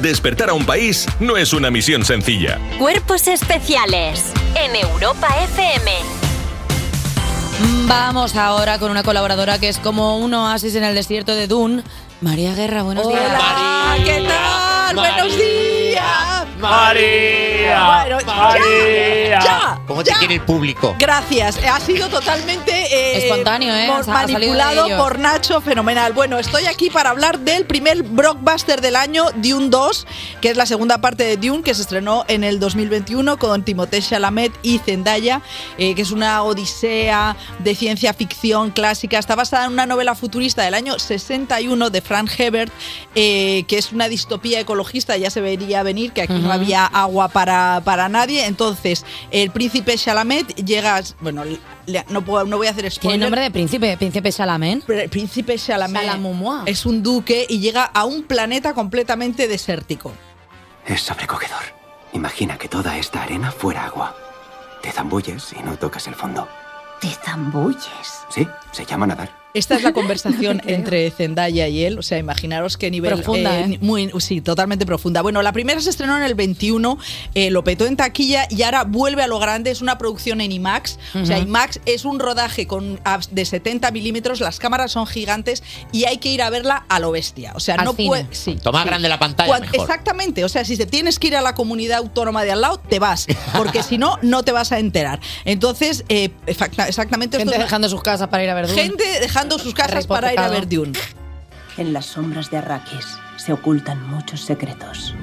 [0.00, 2.58] Despertar a un país no es una misión sencilla.
[2.78, 4.24] Cuerpos especiales
[4.54, 5.90] en Europa FM.
[7.86, 11.82] Vamos ahora con una colaboradora que es como un oasis en el desierto de Dune.
[12.20, 13.20] María Guerra, buenos días.
[13.20, 14.96] Hola, ¿qué tal?
[14.96, 15.79] Buenos días.
[16.58, 18.02] María.
[18.02, 20.18] Bueno, ya, ya, ¿Cómo te ya.
[20.18, 20.94] quiere el público?
[20.98, 23.86] Gracias, ha sido totalmente eh, Espontáneo, ¿eh?
[23.86, 26.12] de manipulado por Nacho, fenomenal.
[26.12, 30.06] Bueno, estoy aquí para hablar del primer blockbuster del año, Dune 2,
[30.40, 34.02] que es la segunda parte de Dune, que se estrenó en el 2021 con Timothée
[34.02, 35.42] Chalamet y Zendaya,
[35.78, 39.18] eh, que es una odisea de ciencia ficción clásica.
[39.18, 42.72] Está basada en una novela futurista del año 61 de Frank Hebert,
[43.14, 47.28] eh, que es una distopía ecologista, ya se vería venir que aquí no había agua
[47.28, 48.46] para, para nadie.
[48.46, 53.20] Entonces, el príncipe Chalamet llega, bueno, le- no, puedo, no voy a hacer Tiene spoiler.
[53.20, 54.84] nombre de príncipe, príncipe Chalamet.
[54.86, 56.20] Pero el príncipe Chalamet
[56.66, 60.12] es un duque y llega a un planeta completamente desértico.
[60.86, 61.62] Es sobrecogedor.
[62.12, 64.14] Imagina que toda esta arena fuera agua.
[64.82, 66.48] Te zambulles y no tocas el fondo.
[67.00, 68.20] ¿Te zambulles?
[68.30, 69.39] Sí, se llama nadar.
[69.54, 73.78] Esta es la conversación entre Zendaya y él, o sea, imaginaros qué nivel Profunda, ¿eh?
[73.80, 75.22] muy sí, totalmente profunda.
[75.22, 76.98] Bueno, la primera se estrenó en el 21,
[77.34, 80.52] eh, lo petó en taquilla y ahora vuelve a lo grande, es una producción en
[80.52, 81.38] IMAX, o sea.
[81.38, 86.28] IMAX es un rodaje con de 70 milímetros, las cámaras son gigantes y hay que
[86.28, 88.08] ir a verla a lo bestia, o sea, Al no cine.
[88.08, 88.88] puede, sí, Toma sí.
[88.88, 89.80] grande la pantalla, mejor.
[89.80, 92.78] Exactamente, o sea, si te tienes que ir a la comunidad autónoma de al lado,
[92.78, 93.26] te vas,
[93.56, 95.18] porque si no, no te vas a enterar.
[95.44, 98.68] Entonces, eh, exactamente Gente esto es- dejando sus casas para ir a ver.
[98.68, 100.92] Gente dejando sus casas para ir a ver Dune.
[101.76, 105.14] En las sombras de Arrakis se ocultan muchos secretos.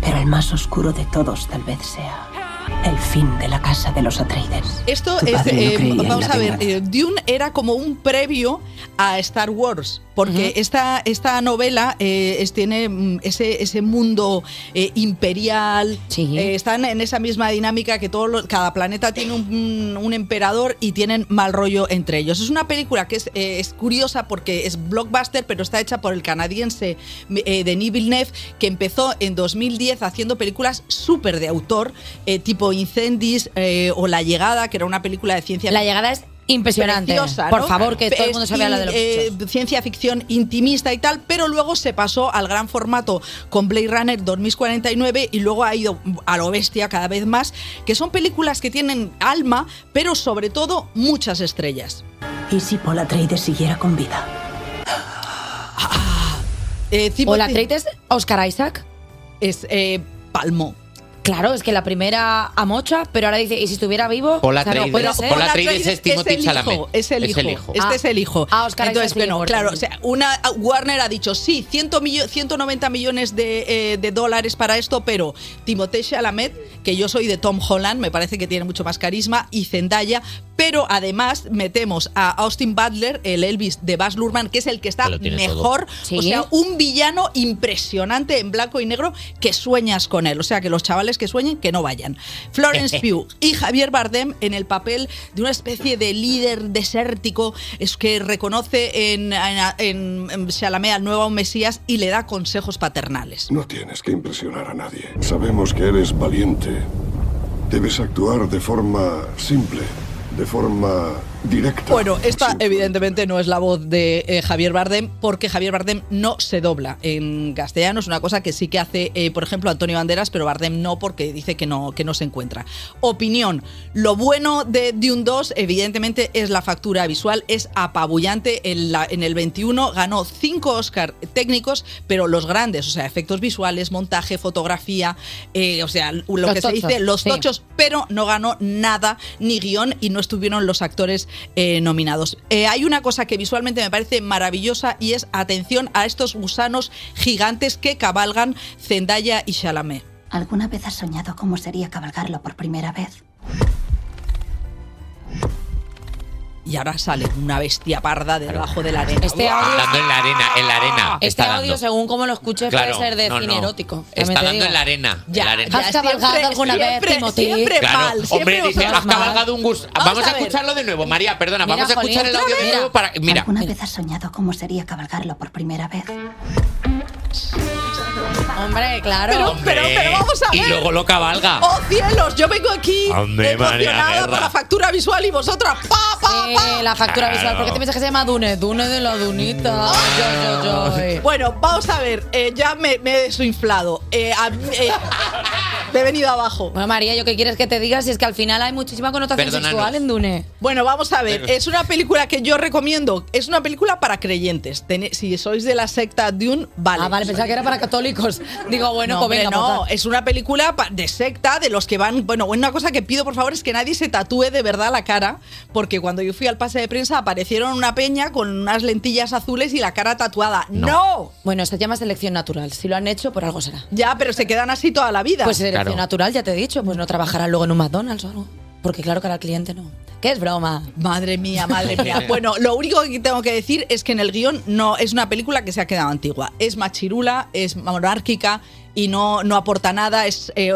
[0.00, 2.37] Pero el más oscuro de todos tal vez sea
[2.84, 4.82] el fin de la casa de los Atreides.
[4.86, 8.60] Esto es, no eh, vamos a ver, eh, Dune era como un previo
[8.96, 14.42] a Star Wars, porque esta, esta novela eh, es- tiene mm, ese, ese mundo
[14.74, 15.98] eh, imperial,
[16.54, 20.92] están en esa misma dinámica que todos los- cada planeta tiene un, un emperador y
[20.92, 22.40] tienen mal rollo entre ellos.
[22.40, 26.22] Es una película que es, es curiosa porque es blockbuster, pero está hecha por el
[26.22, 26.96] canadiense
[27.28, 31.92] Denis Villeneuve, que empezó en 2010 haciendo películas súper de autor,
[32.26, 36.10] eh, tipo Incendies eh, o La Llegada, que era una película de ciencia La Llegada
[36.10, 37.12] es impresionante.
[37.14, 37.66] preciosa, Por ¿no?
[37.68, 40.98] favor, que todo el mundo Es- sabe hablar de los eh, Ciencia ficción intimista y
[40.98, 45.74] tal, pero luego se pasó al gran formato con Blade Runner 2049 y luego ha
[45.76, 47.54] ido a lo bestia cada vez más,
[47.86, 52.02] que son películas que tienen alma, pero sobre todo muchas estrellas.
[52.50, 54.26] ¿Y si Paul Atreides siguiera con vida?
[56.90, 58.84] Eh, ¿O la Atreides, Oscar Isaac?
[59.40, 60.00] Es eh,
[60.32, 60.74] Palmo.
[61.28, 64.40] Claro, es que la primera a mocha, pero ahora dice, ¿y si estuviera vivo?
[64.40, 65.28] Paul O sea, no Atreides- puede ser.
[65.28, 66.74] Paul Atreides es Timothée el Chalamet.
[66.74, 67.40] hijo, es el Es hijo.
[67.40, 67.72] el hijo.
[67.74, 67.94] Este Ah.
[67.94, 68.48] es el hijo.
[68.50, 69.52] Ah, Oscar Entonces, bueno, muerto.
[69.52, 74.10] claro, o sea, una Warner ha dicho sí, 100 millo- 190 millones de, eh, de
[74.12, 78.46] dólares para esto, pero Timothée Chalamet, que yo soy de Tom Holland, me parece que
[78.46, 80.22] tiene mucho más carisma, y Zendaya,
[80.58, 84.88] pero además metemos a Austin Butler, el Elvis de Baz Luhrmann, que es el que
[84.88, 90.26] está Que mejor, o sea, un villano impresionante en blanco y negro que sueñas con
[90.26, 92.16] él, o sea, que los chavales que sueñen que no vayan.
[92.50, 97.96] Florence Pugh y Javier Bardem en el papel de una especie de líder desértico es
[97.96, 99.32] que reconoce en,
[99.78, 103.52] en, en Chalamet al nuevo Mesías y le da consejos paternales.
[103.52, 105.08] No tienes que impresionar a nadie.
[105.20, 106.82] Sabemos que eres valiente.
[107.70, 109.82] Debes actuar de forma simple,
[110.38, 111.14] de forma
[111.44, 111.82] directa.
[111.88, 116.40] Bueno, esta evidentemente no es la voz de eh, Javier Bardem porque Javier Bardem no
[116.40, 119.96] se dobla en castellano, es una cosa que sí que hace, eh, por ejemplo, Antonio
[119.96, 122.66] Banderas, pero Bardem no porque dice que no, que no se encuentra.
[123.00, 123.62] Opinión,
[123.94, 129.22] lo bueno de Dune 2 evidentemente es la factura visual, es apabullante, en, la- en
[129.22, 135.16] el 21 ganó 5 Oscar técnicos, pero los grandes, o sea, efectos visuales, montaje, fotografía,
[135.54, 137.30] eh, o sea, lo Los que se dice, los sí.
[137.30, 142.38] tochos pero no ganó nada, ni guion, y no estuvieron los actores eh, nominados.
[142.50, 146.92] Eh, hay una cosa que visualmente me parece maravillosa y es atención a estos gusanos
[147.14, 150.04] gigantes que cabalgan Zendaya y Chalamet.
[150.30, 153.24] ¿Alguna vez has soñado cómo sería cabalgarlo por primera vez?
[156.68, 159.20] Y ahora sale una bestia parda debajo de la arena.
[159.24, 161.12] Este audio- Dando en la arena, en la arena.
[161.14, 161.78] Este está audio, dando.
[161.78, 163.58] según como lo escuches, Claro, puede ser de no, cine no.
[163.60, 164.04] erótico.
[164.12, 165.24] Está dando en la arena.
[165.28, 165.78] Ya, la arena.
[165.78, 167.44] ¿Has cabalgado Siempre- alguna vez, siempre- Timothy?
[167.46, 169.88] siempre Claro, mal, siempre hombre, dice, has cabalgado un gusto.
[169.94, 172.36] Vamos Vamos, a a, escucharlo de nuevo, María, perdona, Mira, vamos a Jolín, escuchar el
[172.36, 173.12] audio de nuevo para.
[173.20, 173.40] Mira.
[173.40, 176.04] ¿Alguna vez has soñado cómo sería cabalgarlo por primera vez?
[178.56, 179.32] Hombre, claro.
[179.32, 180.68] Pero, pero, pero vamos a Y ver.
[180.70, 181.60] luego lo cabalga.
[181.62, 182.34] ¡Oh cielos!
[182.34, 186.82] Yo vengo aquí Hombre, María emocionada por la factura visual y vosotras ¡pa, pa, Eh,
[186.82, 187.34] la factura Claro.
[187.38, 187.56] visual.
[187.56, 188.56] ¿Por qué te piensas que se llama Dune?
[188.56, 189.92] Dune de la Dunita.
[190.18, 191.22] Yo, yo, yo.
[191.22, 194.02] Bueno, vamos a ver, eh, ya me, me he desinflado.
[194.10, 194.90] Eh, a- eh,
[195.92, 196.70] me he venido abajo.
[196.70, 198.02] Bueno, María, ¿yo qué quieres que te diga?
[198.02, 199.70] Si es que al final hay muchísima connotación Perdónanos.
[199.70, 200.44] sexual en Dune.
[200.60, 201.48] Bueno, vamos a ver.
[201.50, 203.24] Es una película que yo recomiendo.
[203.32, 204.84] Es una película para creyentes.
[205.12, 207.04] Si sois de la secta Dune, vale.
[207.04, 208.37] Ah, vale, pensaba que era para católicos.
[208.70, 212.26] Digo, bueno, no, pues hombre, no, es una película de secta de los que van.
[212.26, 215.04] Bueno, una cosa que pido por favor es que nadie se tatúe de verdad la
[215.04, 215.38] cara,
[215.72, 219.74] porque cuando yo fui al pase de prensa aparecieron una peña con unas lentillas azules
[219.74, 220.66] y la cara tatuada.
[220.68, 221.32] ¡No!
[221.44, 222.72] Bueno, se llama selección natural.
[222.72, 223.84] Si lo han hecho, por algo será.
[223.90, 225.44] Ya, pero se quedan así toda la vida.
[225.44, 226.82] Pues selección natural, ya te he dicho.
[226.84, 228.67] Pues no trabajarán luego en un McDonald's o algo.
[228.82, 229.90] Porque claro que ahora el cliente no.
[230.20, 230.82] ¿Qué es broma?
[230.96, 232.24] Madre mía, madre mía.
[232.28, 235.28] Bueno, lo único que tengo que decir es que en el guion no es una
[235.28, 236.52] película que se ha quedado antigua.
[236.58, 238.60] Es machirula, es monárquica
[238.96, 240.26] y no, no aporta nada.
[240.26, 240.72] Es eh,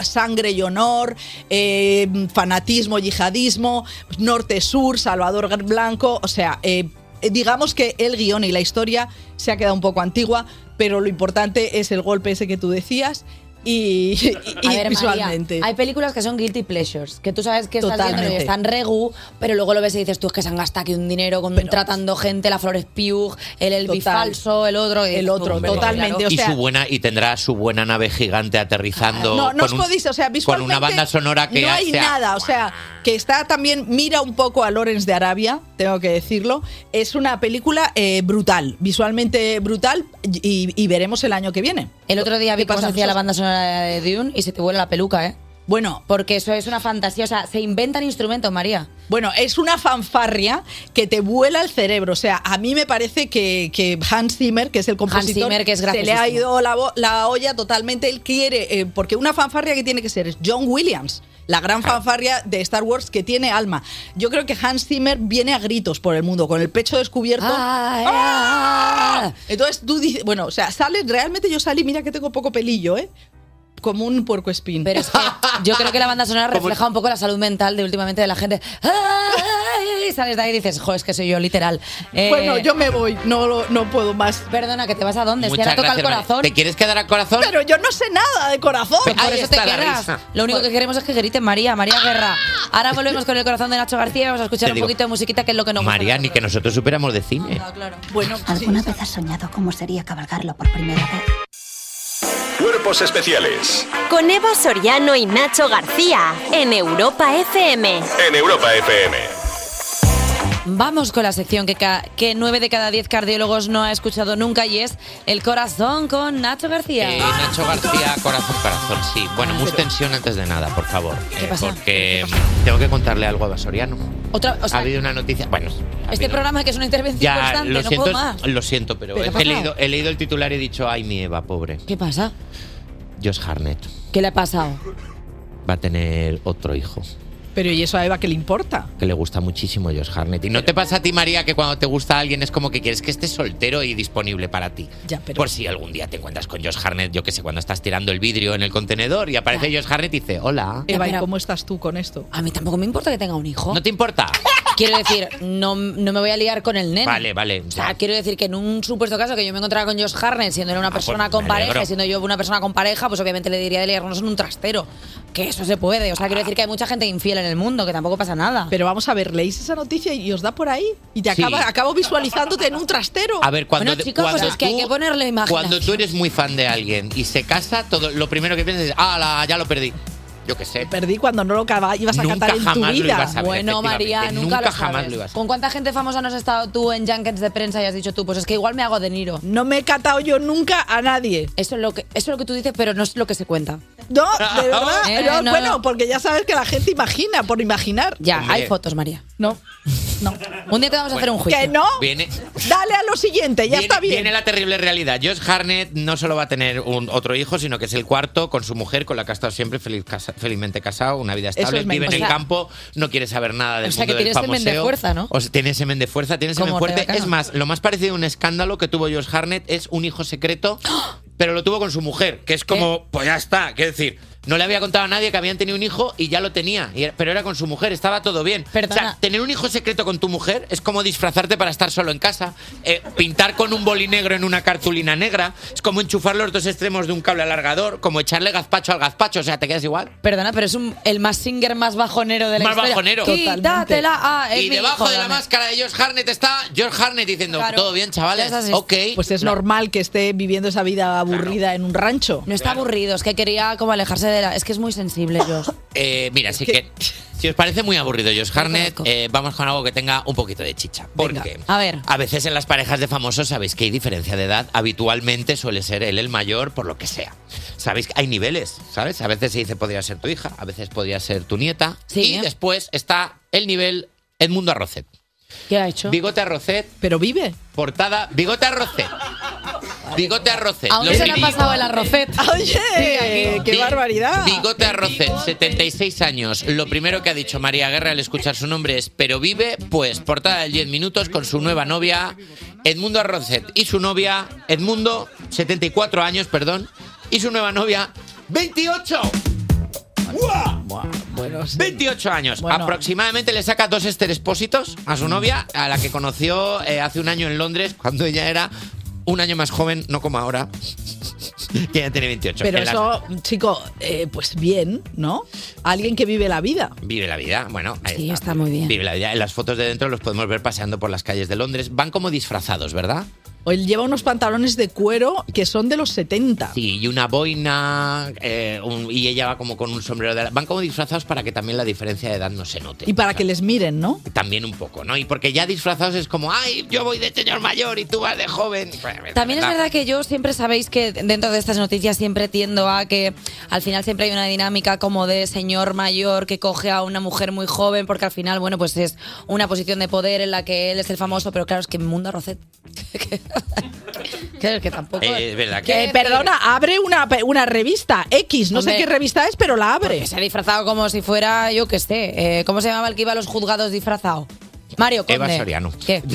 [0.00, 1.14] sangre y honor,
[1.50, 3.84] eh, fanatismo, yihadismo,
[4.18, 6.18] norte-sur, Salvador Blanco.
[6.22, 6.88] O sea, eh,
[7.22, 10.46] digamos que el guion y la historia se ha quedado un poco antigua,
[10.76, 13.24] pero lo importante es el golpe ese que tú decías.
[13.64, 14.28] Y, y-
[14.62, 15.60] y A ver, María, visualmente.
[15.62, 18.36] hay películas que son guilty pleasures, que tú sabes que estás viendo y Totalmente.
[18.38, 20.94] están regu, pero luego lo ves y dices tú es que se han gastado aquí
[20.94, 25.32] un dinero con tratando gente, la Flores Pugh, el Elvis falso, el otro, El tú,
[25.32, 26.28] otro, hombre, totalmente, claro.
[26.28, 29.60] o y sea- su buena y tendrá su buena nave gigante aterrizando No, no con,
[29.66, 32.40] os un- podéis, o sea, con una banda sonora que no hay sea- nada, o
[32.40, 32.72] sea,
[33.04, 36.62] que está también mira un poco a Lawrence de Arabia, tengo que decirlo.
[36.92, 41.88] Es una película eh, brutal, visualmente brutal y, y veremos el año que viene.
[42.10, 44.50] El otro día vi ¿Qué cómo se hacía la banda sonora de Dune y se
[44.50, 45.36] te vuela la peluca, ¿eh?
[45.68, 46.02] Bueno.
[46.08, 48.88] Porque eso es una fantasía, o sea, se inventan instrumentos, María.
[49.08, 52.12] Bueno, es una fanfarria que te vuela el cerebro.
[52.12, 55.64] O sea, a mí me parece que, que Hans Zimmer, que es el compositor, Zimmer,
[55.64, 58.08] que es se le ha ido la olla totalmente.
[58.08, 61.22] Él quiere, eh, porque una fanfarria que tiene que ser es John Williams.
[61.50, 63.82] La gran fanfarria de Star Wars que tiene alma.
[64.14, 67.44] Yo creo que Hans Zimmer viene a gritos por el mundo, con el pecho descubierto.
[67.48, 69.32] ¡Ah!
[69.48, 72.96] Entonces tú dices, bueno, o sea, sales, realmente yo salí, mira que tengo poco pelillo,
[72.96, 73.10] ¿eh?
[73.80, 74.84] Como un puerco espín.
[74.84, 75.18] Pero es que
[75.64, 78.28] yo creo que la banda sonora refleja un poco la salud mental de últimamente de
[78.28, 78.60] la gente.
[79.80, 80.12] ¡Ay!
[80.12, 81.80] Sales de ahí y dices, jo, es que soy yo, literal.
[82.12, 84.42] Eh, Bueno, yo me voy, no, lo- no puedo más.
[84.50, 85.46] Perdona, que te vas a dónde?
[85.46, 86.26] Es que Muchas ahora toca el gracias, María.
[86.26, 86.42] corazón.
[86.42, 87.40] ¿Te quieres quedar al corazón?
[87.44, 88.98] Pero yo no sé nada de corazón.
[89.04, 89.98] Pues por Ahí eso te está la quedas.
[89.98, 90.20] risa.
[90.34, 92.36] Lo único que queremos es que griten María, María Guerra.
[92.72, 94.86] Ahora volvemos con el corazón de Nacho García y vamos a escuchar Te un digo,
[94.86, 95.96] poquito de musiquita que es lo que nos gusta.
[95.98, 97.60] María, ni que nosotros supiéramos de cine.
[98.12, 101.22] Bueno, ¿Alguna vez has soñado cómo sería cabalgarlo por primera vez?
[102.58, 108.02] Cuerpos especiales Con Eva Soriano y Nacho García en Europa FM.
[108.28, 109.39] en Europa FM.
[110.72, 111.76] Vamos con la sección que,
[112.16, 114.96] que 9 de cada 10 cardiólogos no ha escuchado nunca y es
[115.26, 117.16] El corazón con Nacho García.
[117.16, 119.26] Eh, Nacho García, corazón, corazón, sí.
[119.36, 121.16] Bueno, mus tensión antes de nada, por favor.
[121.36, 121.66] ¿Qué Eh, pasa?
[121.68, 123.96] Porque mm, tengo que contarle algo a Basoriano.
[124.32, 125.46] Otra, o sea, ha habido una noticia.
[125.50, 128.14] Bueno, ha este habido- programa que es una intervención ya constante, lo no siento, puedo
[128.16, 128.46] más.
[128.46, 131.20] lo siento, pero, ¿Pero he, leído, he leído el titular y he dicho, ay, mi
[131.20, 131.78] Eva, pobre.
[131.86, 132.32] ¿Qué pasa?
[133.22, 133.78] Josh Harnett
[134.12, 134.70] ¿Qué le ha pasado?
[135.68, 137.02] va a tener otro hijo.
[137.54, 138.86] Pero ¿y eso a Eva qué le importa?
[138.98, 140.44] que le gusta muchísimo Josh Harnett.
[140.44, 142.80] ¿Y no te pasa a ti, María, que cuando te gusta alguien es como que
[142.80, 144.88] quieres que esté soltero y disponible para ti?
[145.08, 147.58] Ya, pero- Por si algún día te encuentras con Josh Harnett, yo que sé, cuando
[147.58, 150.84] estás tirando el vidrio en el contenedor y aparece Josh Harnett y dice, hola.
[150.86, 152.26] Eva, ¿y pero- cómo estás tú con esto?
[152.30, 153.74] A mí tampoco me importa que tenga un hijo.
[153.74, 154.30] ¿No te importa?
[154.76, 157.04] Quiero decir, no, no me voy a liar con el nene.
[157.04, 157.62] Vale, vale.
[157.68, 160.14] O sea, quiero decir que en un supuesto caso que yo me encontrara con Josh
[160.18, 163.20] Harnett, siendo él una persona pues con pareja, siendo yo una persona con pareja, pues
[163.20, 164.86] obviamente le diría de liarnos en un trastero.
[165.32, 166.12] Que eso se puede.
[166.12, 168.34] O sea, quiero decir que hay mucha gente infiel en el mundo, que tampoco pasa
[168.34, 168.66] nada.
[168.70, 171.42] Pero vamos a ver, leéis esa noticia y os da por ahí y te Sí.
[171.42, 173.38] acaba, acabo visualizándote en un trastero.
[173.42, 175.68] A ver, cuando, Bueno, chicos, pues cuando es que hay que ponerle imaginación.
[175.70, 178.86] Cuando tú eres muy fan de alguien y se casa, todo lo primero que piensas
[178.88, 179.92] es, ah, la- ya lo perdí.
[180.48, 180.86] Yo qué sé.
[180.90, 183.14] Perdí cuando no lo acaba- ibas a Nunca cantar en tu jamás lo vida.
[183.14, 184.34] ibas a ver, Bueno, María, efectivamente.
[184.42, 185.10] nunca, Nunca lo jamás sabes.
[185.10, 187.80] lo ibas a ¿Con cuánta gente famosa no has estado tú en junkets de prensa
[187.80, 189.38] y has dicho tú, pues es que igual me hago de Niro?
[189.42, 191.48] No me he catado yo nunca a nadie.
[191.56, 193.34] Eso es lo que, eso es lo que tú dices, pero no es lo que
[193.36, 193.78] se cuenta.
[194.10, 194.26] No,
[194.60, 195.08] de verdad.
[195.08, 195.82] Eh, no, no, bueno, no.
[195.82, 198.16] porque ya sabes que la gente imagina por imaginar.
[198.18, 198.54] Ya, Hombre.
[198.54, 199.22] hay fotos, María.
[199.38, 199.56] No,
[200.20, 200.34] no.
[200.70, 201.60] Un día te vamos a hacer un juicio.
[201.60, 201.84] Que no.
[202.00, 202.28] Viene,
[202.68, 204.14] Dale a lo siguiente, ya viene, está bien.
[204.16, 205.18] viene la terrible realidad.
[205.22, 208.50] Josh Harnett no solo va a tener un, otro hijo, sino que es el cuarto
[208.50, 211.48] con su mujer, con la que ha estado siempre feliz casa- felizmente casado, una vida
[211.50, 214.06] estable, es vive en el O sea- campo, no quiere saber nada del O sea,
[214.06, 215.26] que mundo del tiene semen de fuerza, ¿no?
[215.30, 217.06] O sea, tiene semen de fuerza, tiene semen fuerte.
[217.08, 220.24] Es más, lo más parecido a un escándalo que tuvo Josh Harnett es un hijo
[220.24, 220.78] secreto,
[221.40, 224.18] pero lo tuvo con su mujer, que es como, pues ya está, quiero decir.
[224.46, 226.90] No le había contado a nadie que habían tenido un hijo y ya lo tenía,
[226.94, 228.64] y era- pero era con su mujer, estaba todo bien.
[228.68, 229.00] O Perdona.
[229.00, 232.18] sea, tener un hijo secreto con tu mujer es como disfrazarte para estar solo en
[232.18, 236.52] casa, eh, pintar con un boli negro en una cartulina negra, es como enchufar los
[236.52, 239.84] dos extremos de un cable alargador, como echarle gazpacho al gazpacho, o sea, te quedas
[239.84, 240.10] igual.
[240.22, 242.90] Perdona, pero es un, el más singer más bajonero de la Más historia.
[242.94, 243.24] bajonero.
[243.26, 244.18] Quítatela.
[244.22, 245.34] Ah, es Y mi debajo hijo, de la dame.
[245.34, 247.76] máscara de George Harnett está George Harnett diciendo, Claro.
[247.76, 248.92] todo bien, chavales, ok.
[249.16, 252.42] Pues es normal que esté viviendo esa vida aburrida en un rancho.
[252.46, 255.68] No está aburrido, es que quería como alejarse Es que es muy sensible, Josh.
[255.94, 256.88] Eh, mira, sí que...
[257.40, 260.62] Si os parece muy aburrido Josh Harnett, eh, vamos con algo que tenga un poquito
[260.62, 261.08] de chicha.
[261.16, 261.98] Porque A ver.
[262.06, 264.68] a veces en las parejas de famosos sabéis que hay diferencia de edad.
[264.74, 267.34] Habitualmente suele ser él el mayor por lo que sea.
[267.78, 269.20] Sabéis que hay niveles, ¿sabes?
[269.22, 271.96] A veces se dice podría ser tu hija, a veces podría ser tu nieta.
[272.14, 274.08] y después está el nivel
[274.38, 275.06] Edmundo Arrocet.
[275.68, 276.10] ¿Qué ha hecho?
[276.10, 276.86] Bigote Arrocet.
[277.00, 277.54] Pero vive.
[277.74, 278.28] Portada.
[278.32, 279.08] Bigote Arrocet.
[280.16, 280.90] Bigote Arrocet.
[280.90, 282.30] Aún Lo se le ha pasado el arrocet.
[282.54, 284.44] Oye, qué barbaridad.
[284.44, 286.64] Bigote Arrocet, 76 años.
[286.66, 290.20] Lo primero que ha dicho María Guerra al escuchar su nombre es Pero vive, pues,
[290.20, 292.36] portada del 10 minutos con su nueva novia,
[292.84, 293.64] Edmundo Arrocet.
[293.74, 296.88] Y su novia, Edmundo, 74 años, perdón.
[297.30, 298.10] Y su nueva novia,
[298.48, 299.20] 28.
[301.34, 302.60] Bueno, 28 años.
[302.60, 302.84] Bueno.
[302.84, 307.28] Aproximadamente le saca dos esterespósitos a su novia, a la que conoció eh, hace un
[307.28, 308.70] año en Londres, cuando ella era
[309.24, 310.68] un año más joven, no como ahora.
[311.92, 312.64] que ya tiene 28.
[312.64, 315.42] Pero las- eso, chico, eh, pues bien, ¿no?
[315.82, 316.90] Alguien que vive la vida.
[317.02, 317.96] Vive la vida, bueno.
[318.04, 318.88] ahí Sí, está muy bien.
[318.88, 319.32] Vive la vida.
[319.32, 321.94] En las fotos de dentro los podemos ver paseando por las calles de Londres.
[321.94, 323.24] Van como disfrazados, ¿verdad?
[323.64, 326.72] O él lleva unos pantalones de cuero que son de los 70.
[326.74, 330.44] Sí, y una boina, eh, un- y ella va como con un sombrero de...
[330.44, 333.04] la- Van como disfrazados para que también la diferencia de edad no se note.
[333.08, 334.20] Y para que les miren, ¿no?
[334.32, 335.16] También un poco, ¿no?
[335.16, 338.38] Y porque ya disfrazados es como, ay, yo voy de señor mayor y tú vas
[338.38, 338.90] de joven.
[339.34, 343.04] También es verdad que yo siempre sabéis que dentro de estas noticias siempre tiendo a
[343.06, 343.34] que
[343.68, 347.52] al final siempre hay una dinámica como de señor mayor que coge a una mujer
[347.52, 350.92] muy joven porque al final, bueno, pues es una posición de poder en la que
[350.92, 352.58] él es el famoso, pero claro, es que Mundo Roset.
[354.60, 355.24] Claro, que tampoco...
[355.24, 355.92] Eh, es verdad que...
[355.92, 359.94] Que, Eh, perdona, abre una, una revista X, no sé qué revista es, pero la
[359.94, 360.26] abre.
[360.26, 363.22] Se ha disfrazado como si fuera, yo qué sé, eh, ¿cómo se llamaba el que
[363.22, 364.46] iba a los juzgados disfrazado?
[365.00, 365.34] Mario Conde.
[365.34, 365.92] Eva Soriano.
[366.06, 366.22] ¿Qué?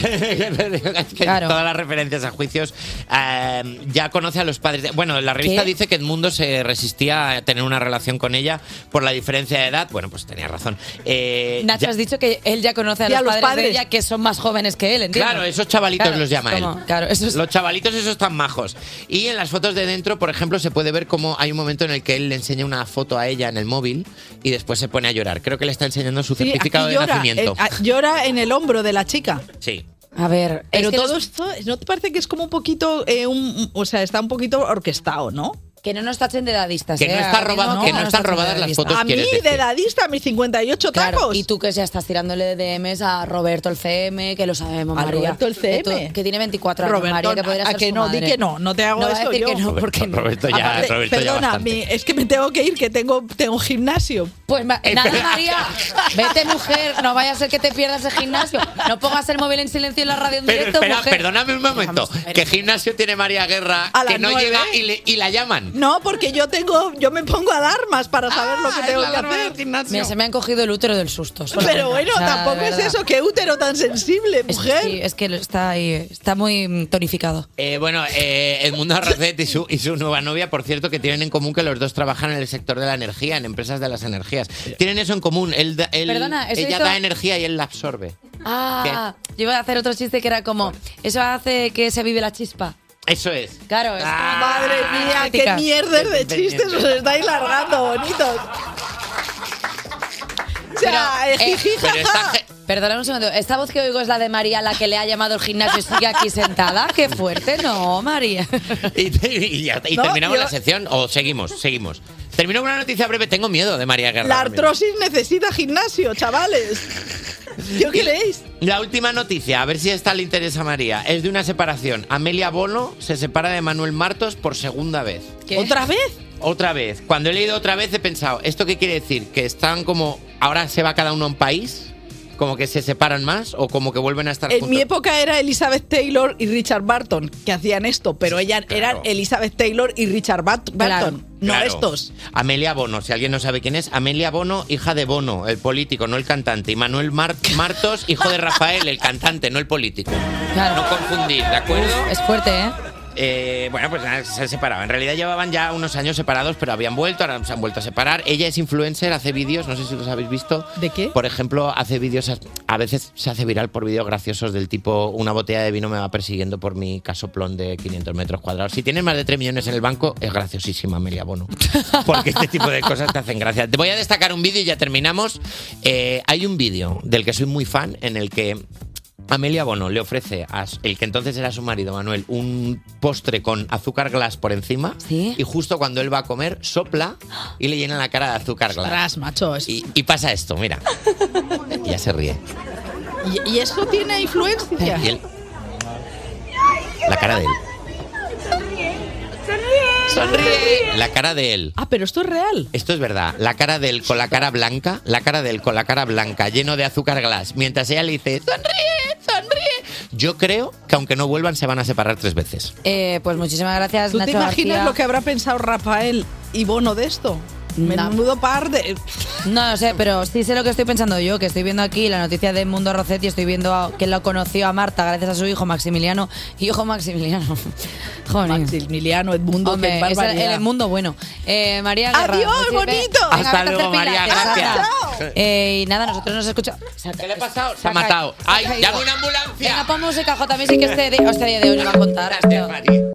[1.15, 2.73] que todas las referencias a juicios
[3.11, 4.81] eh, ya conoce a los padres.
[4.83, 5.67] de- bueno, la revista ¿Qué?
[5.67, 8.59] dice que Edmundo se resistía a tener una relación con ella
[8.91, 9.87] por la diferencia de edad.
[9.91, 10.77] Bueno, pues tenía razón.
[11.05, 13.63] Eh, Nacho, ya- has dicho que él ya conoce a los, a los padres, padres.
[13.65, 15.31] de ella que son más jóvenes que él, ¿entiendes?
[15.31, 16.65] Claro, esos chavalitos Claro, los llama él.
[16.87, 18.75] Claro, eso es- Los chavalitos esos tan majos.
[19.07, 21.85] Y en las fotos de dentro, por ejemplo, se puede ver cómo hay un momento
[21.85, 24.05] en el que él le enseña una foto a ella en el móvil
[24.43, 25.41] y después se pone a llorar.
[25.41, 27.53] Creo que le está enseñando su Sí, certificado de llora, nacimiento.
[27.53, 29.41] eh, a- llora en el hombro de la chica.
[29.59, 29.85] Sí.
[30.17, 32.49] A ver, Pero es que todo los- esto, ¿no te parece que es como un
[32.49, 35.51] poquito, eh, un, o sea, está un poquito orquestado, ¿no?
[35.85, 36.97] Que no nos tachen de dadistas.
[36.97, 37.19] Que no ¿eh?
[37.21, 39.57] está robado- mismo que no están robadas las fotos, A mí, quieres de decir.
[39.59, 41.35] dadista, mis 58 Claro, tacos.
[41.35, 45.01] y tú que ya estás tirándole DMs a Roberto el CM, que lo sabemos, ¿A
[45.05, 45.11] María.
[45.19, 46.11] Roberto el Que tú- CM?
[46.11, 48.31] Que, tiene 24 años, Roberto, María, que podría a que su no, di madre.
[48.31, 49.47] que no, no te hago no a eso decir yo.
[49.55, 50.17] que no, porque no.
[50.17, 53.59] Roberto ya, Aparte, Roberto perdona, mi- es que me tengo que ir, que tengo, tengo
[53.59, 54.27] gimnasio.
[54.47, 54.81] Pues nada,
[55.23, 55.67] María,
[56.15, 58.59] vete mujer, no vaya a ser que te pierdas el gimnasio.
[58.87, 61.13] No pongas el móvil en silencio en la radio en Pero directo, espera, mujer.
[61.17, 62.09] perdóname un momento.
[62.33, 65.73] ¿Qué gimnasio tiene María Guerra que no llega y, le- y la llaman?
[65.75, 69.07] No, porque yo tengo, yo me pongo alarmas para saber lo que es tengo que
[69.17, 69.85] hacer.
[69.91, 71.45] Mira, se me han cogido el útero del susto.
[71.65, 74.83] Pero bueno, O sea, tampoco es eso, qué útero tan sensible, Es- mujer.
[74.83, 77.47] sí, es que está ahí, está muy tonificado.
[77.57, 81.21] Eh, bueno, eh, Edmundo Arrocet y su, y su nueva novia, por cierto, que tienen
[81.23, 83.89] en común que los dos trabajan en el sector de la energía, en empresas de
[83.89, 84.47] las energías.
[84.77, 85.53] Tienen eso en común.
[85.53, 88.15] Él, da- él- Perdona, eso ella hizo- da energía y él la absorbe.
[88.45, 90.71] Ah, yo iba a hacer otro chiste que era como,
[91.03, 92.75] eso hace que se vive la chispa.
[93.05, 93.51] Eso es.
[93.67, 98.39] Claro, es Madre mía, qué mierder de chistes os estáis largando, bonitos.
[100.75, 102.33] O sea, Pero, eh, pero jaja.
[102.67, 105.05] Perdona un segundo, ¿esta voz que oigo es la de María, la que le ha
[105.05, 106.87] llamado al gimnasio y sigue aquí sentada?
[106.95, 107.57] ¡Qué fuerte!
[107.61, 108.47] No, María.
[108.95, 109.89] Y, y ya está.
[109.89, 112.01] Y No, terminamos yo- la sección o seguimos, seguimos.
[112.35, 113.27] Termino con una noticia breve.
[113.27, 114.27] Tengo miedo de María Guerra.
[114.27, 116.79] La artrosis necesita gimnasio, chavales.
[117.79, 118.43] ¿Qué queréis?
[118.59, 122.05] La última noticia, a ver si esta le interesa a María, es de una separación.
[122.09, 125.23] Amelia Bono se separa de Manuel Martos por segunda vez.
[125.57, 126.19] ¿Otra vez?
[126.39, 127.01] Otra vez.
[127.05, 129.27] Cuando he leído otra vez he pensado, ¿esto qué quiere decir?
[129.27, 131.93] ¿Que están como, ahora se va cada uno a un país?
[132.37, 133.55] ¿Como que se separan más?
[133.57, 134.69] ¿O como que vuelven a estar En juntos?
[134.75, 139.55] mi época era Elizabeth Taylor y Richard Barton que hacían esto, pero ellas eran Elizabeth
[139.55, 141.65] Taylor y Richard Bat- Barton, no Claro.
[141.67, 142.11] estos.
[142.33, 146.07] Amelia Bono, si alguien no sabe quién es, Amelia Bono, hija de Bono, el político,
[146.07, 146.71] no el cantante.
[146.71, 150.11] Y Manuel Mar- Martos, hijo de Rafael, el cantante, no el político.
[150.55, 152.05] No confundir, ¿de acuerdo?
[152.11, 152.71] Es fuerte, ¿eh?
[153.15, 154.83] Eh, bueno, pues se han separado.
[154.83, 157.83] En realidad llevaban ya unos años separados, pero habían vuelto, ahora se han vuelto a
[157.83, 158.23] separar.
[158.25, 160.65] Ella es influencer, hace vídeos, no sé si los habéis visto.
[160.77, 161.07] ¿De qué?
[161.07, 162.31] Por ejemplo, hace vídeos,
[162.67, 165.97] a veces se hace viral por vídeos graciosos del tipo una botella de vino me
[165.97, 168.71] va persiguiendo por mi casoplón de 500 metros cuadrados.
[168.71, 171.47] Si tienes más de 3 millones en el banco, es graciosísima Amelia Bono.
[172.05, 173.67] Porque este tipo de cosas te hacen gracia.
[173.67, 175.39] Te voy a destacar un vídeo y ya terminamos.
[175.83, 178.57] Eh, hay un vídeo del que soy muy fan en el que
[179.29, 183.65] Amelia Bono le ofrece a el que entonces era su marido, Manuel, un postre con
[183.71, 184.95] azúcar glass por encima.
[185.09, 187.15] Y justo cuando él va a comer, sopla
[187.59, 188.85] y le llena la cara de azúcar glass.
[188.85, 189.55] Ostras, macho.
[189.55, 190.79] es- Y, y pasa esto, mira.
[191.83, 192.37] Y ya se ríe.
[193.45, 194.97] ¿Y, y eso tiene influencia?
[195.03, 195.21] Y él-
[197.09, 197.51] la cara de él.
[200.13, 200.95] Sonríe.
[200.97, 201.73] La cara de él.
[201.75, 202.67] Ah, pero esto es real.
[202.73, 203.35] Esto es verdad.
[203.37, 206.05] La cara de él con la cara blanca, la cara de él con la cara
[206.05, 210.09] blanca, lleno de azúcar glass, mientras ella le dice, sonríe, sonríe.
[210.11, 212.73] Yo creo que aunque no vuelvan, se van a separar tres veces.
[212.83, 214.85] Eh, pues muchísimas gracias, ¿Tú te Nacho imaginas García.
[214.85, 217.37] lo que habrá pensado Rafael y Bono de esto?
[217.77, 218.95] Menudo par de...
[219.45, 222.09] No lo sé, pero sí sé lo que estoy pensando yo, que estoy viendo aquí
[222.09, 225.35] la noticia de Mundo Rocetti, estoy viendo a- que lo conoció a Marta gracias a
[225.35, 226.29] su hijo Maximiliano.
[226.59, 227.55] Hijo Maximiliano.
[228.31, 228.49] Joder.
[228.49, 231.15] Maximiliano, Edmundo, Hombre, qué es el, el Edmundo bueno.
[231.45, 232.33] Eh, María Guerra.
[232.35, 233.19] Adiós, bonito.
[233.31, 234.87] Venga, Hasta luego, María, gracias.
[235.35, 236.81] Eh, y nada, nosotros nos escuchamos.
[237.19, 237.75] ¿Qué le ha pasado?
[237.75, 238.35] Se Se ha matado.
[238.45, 238.81] ¡Ay, caído.
[238.81, 239.51] llama una ambulancia!
[239.59, 241.99] Venga, pon música, J Music, que este, de- este día de hoy nos va a
[241.99, 242.31] contar.
[242.33, 243.14] esto.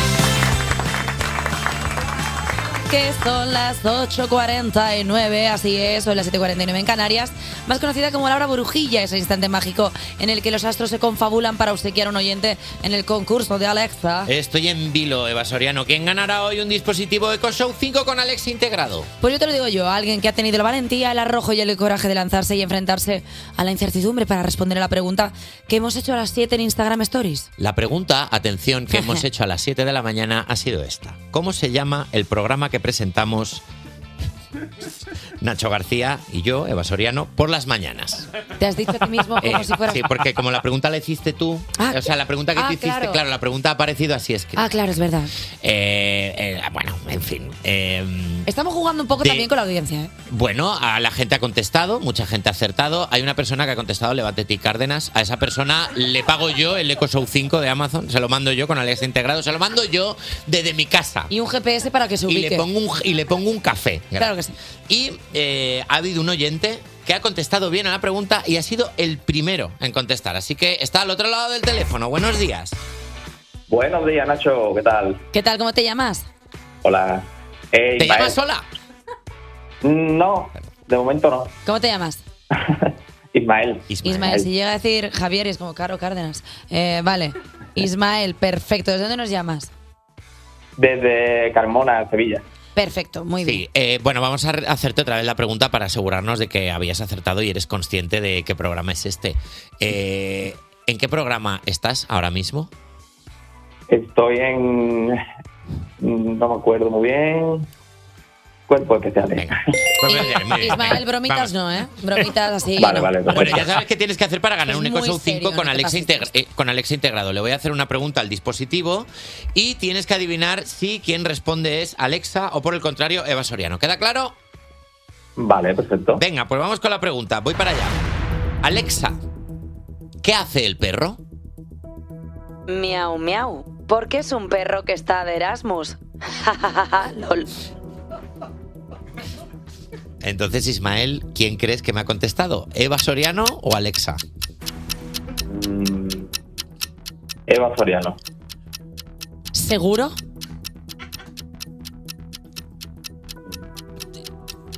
[2.91, 7.31] Que son las 8.49, así es, son las 7.49 en Canarias,
[7.65, 10.99] más conocida como la hora burujilla, ese instante mágico en el que los astros se
[10.99, 14.25] confabulan para obsequiar a un oyente en el concurso de Alexa.
[14.27, 15.85] Estoy en vilo, Eva Soriano.
[15.85, 19.05] ¿Quién ganará hoy un dispositivo EcoShow 5 con Alexa integrado?
[19.21, 21.61] Pues yo te lo digo yo, alguien que ha tenido la valentía, el arrojo y
[21.61, 23.23] el coraje de lanzarse y enfrentarse
[23.55, 25.31] a la incertidumbre para responder a la pregunta
[25.69, 27.51] que hemos hecho a las 7 en Instagram Stories.
[27.55, 31.15] La pregunta, atención, que hemos hecho a las 7 de la mañana ha sido esta.
[31.31, 33.61] ¿Cómo se llama el programa que presentamos
[35.41, 38.27] Nacho García y yo, Eva Soriano, por las mañañas?
[38.59, 39.93] Te has dicho a ti mismo como Eh, si fueras...
[39.95, 42.67] Sí, porque como la pregunta la hiciste tú, Ah, o sea, la pregunta que ah,
[42.67, 43.11] tú hiciste, claro.
[43.11, 43.29] claro.
[43.29, 44.57] la pregunta ha aparecido así es que...
[44.57, 45.23] Ah, claro, es verdad.
[45.63, 47.49] Eh, eh, bueno, en fin.
[47.63, 48.05] eh,
[48.45, 50.09] Estamos jugando un poco De- también con la audiencia, ¿eh?
[50.31, 53.07] bueno, a la gente ha contestado, mucha gente ha acertado.
[53.11, 55.11] Hay una persona que ha contestado, Levante Ti Cárdenas.
[55.13, 58.09] A esa persona le pago yo el Echo Show 5 de Amazon.
[58.09, 59.43] Se lo mando yo con Alexa integrado.
[59.43, 61.25] Se lo mando yo desde mi casa.
[61.29, 62.49] Y un GPS para que se Y ubique.
[62.51, 64.01] le pongo un, y le pongo un café.
[64.09, 64.53] Claro que sí.
[64.89, 68.63] Y eh, ha habido un oyente que ha contestado bien a la pregunta y ha
[68.63, 70.35] sido el primero en contestar.
[70.35, 72.09] Así que está al otro lado del teléfono.
[72.09, 72.71] Buenos días.
[73.67, 74.73] Buenos días, Nacho.
[74.75, 75.19] ¿Qué tal?
[75.31, 75.57] ¿Qué tal?
[75.57, 76.25] ¿Cómo te llamas?
[76.83, 77.23] Hola.
[77.71, 78.63] ¿Te llamas sola?
[79.81, 80.49] Mm, No,
[80.87, 81.43] de momento no.
[81.65, 82.19] ¿Cómo te llamas?
[83.33, 83.81] Ismael.
[83.87, 86.43] Ismael, si llega a decir Javier es como Caro Cárdenas.
[86.69, 87.33] Eh, vale.
[87.75, 88.91] Ismael, perfecto.
[88.91, 89.71] ¿Desde dónde nos llamas?
[90.75, 92.41] Desde Carmona, Sevilla.
[92.73, 93.57] Perfecto, muy bien.
[93.57, 96.71] Sí, eh, bueno, vamos a re- hacerte otra vez la pregunta para asegurarnos de que
[96.71, 99.35] habías acertado y eres consciente de qué programa es este.
[99.79, 100.55] Eh,
[100.87, 102.69] ¿En qué programa estás ahora mismo?
[103.89, 105.07] Estoy en.
[105.99, 107.67] No me acuerdo muy bien.
[108.71, 109.29] Cuerpo especial.
[110.63, 111.87] Ismael, bromitas no, ¿eh?
[112.03, 112.77] Bromitas así.
[112.79, 113.03] Vale, no.
[113.03, 115.19] vale, Bueno, ya sabes qué tienes que hacer para ganar Es un muy EcoShow 5
[115.19, 117.33] serio, con, no te Alexa pases integra- eh, con Alexa integrado.
[117.33, 119.05] Le voy a hacer una pregunta al dispositivo
[119.53, 123.77] y tienes que adivinar si quien responde es Alexa o por el contrario Eva Soriano.
[123.77, 124.35] ¿Queda claro?
[125.35, 126.15] Vale, perfecto.
[126.17, 127.41] Venga, pues vamos con la pregunta.
[127.41, 127.83] Voy para allá.
[128.63, 129.11] Alexa,
[130.23, 131.17] ¿qué hace el perro?
[132.69, 133.65] Miau, miau.
[133.85, 135.97] Porque es un perro que está de Erasmus.
[137.17, 137.45] Lol.
[140.23, 142.67] Entonces, Ismael, ¿quién crees que me ha contestado?
[142.73, 144.15] ¿Eva Soriano o Alexa?
[145.67, 146.07] Mm,
[147.47, 148.15] Eva Soriano.
[149.51, 150.11] ¿Seguro?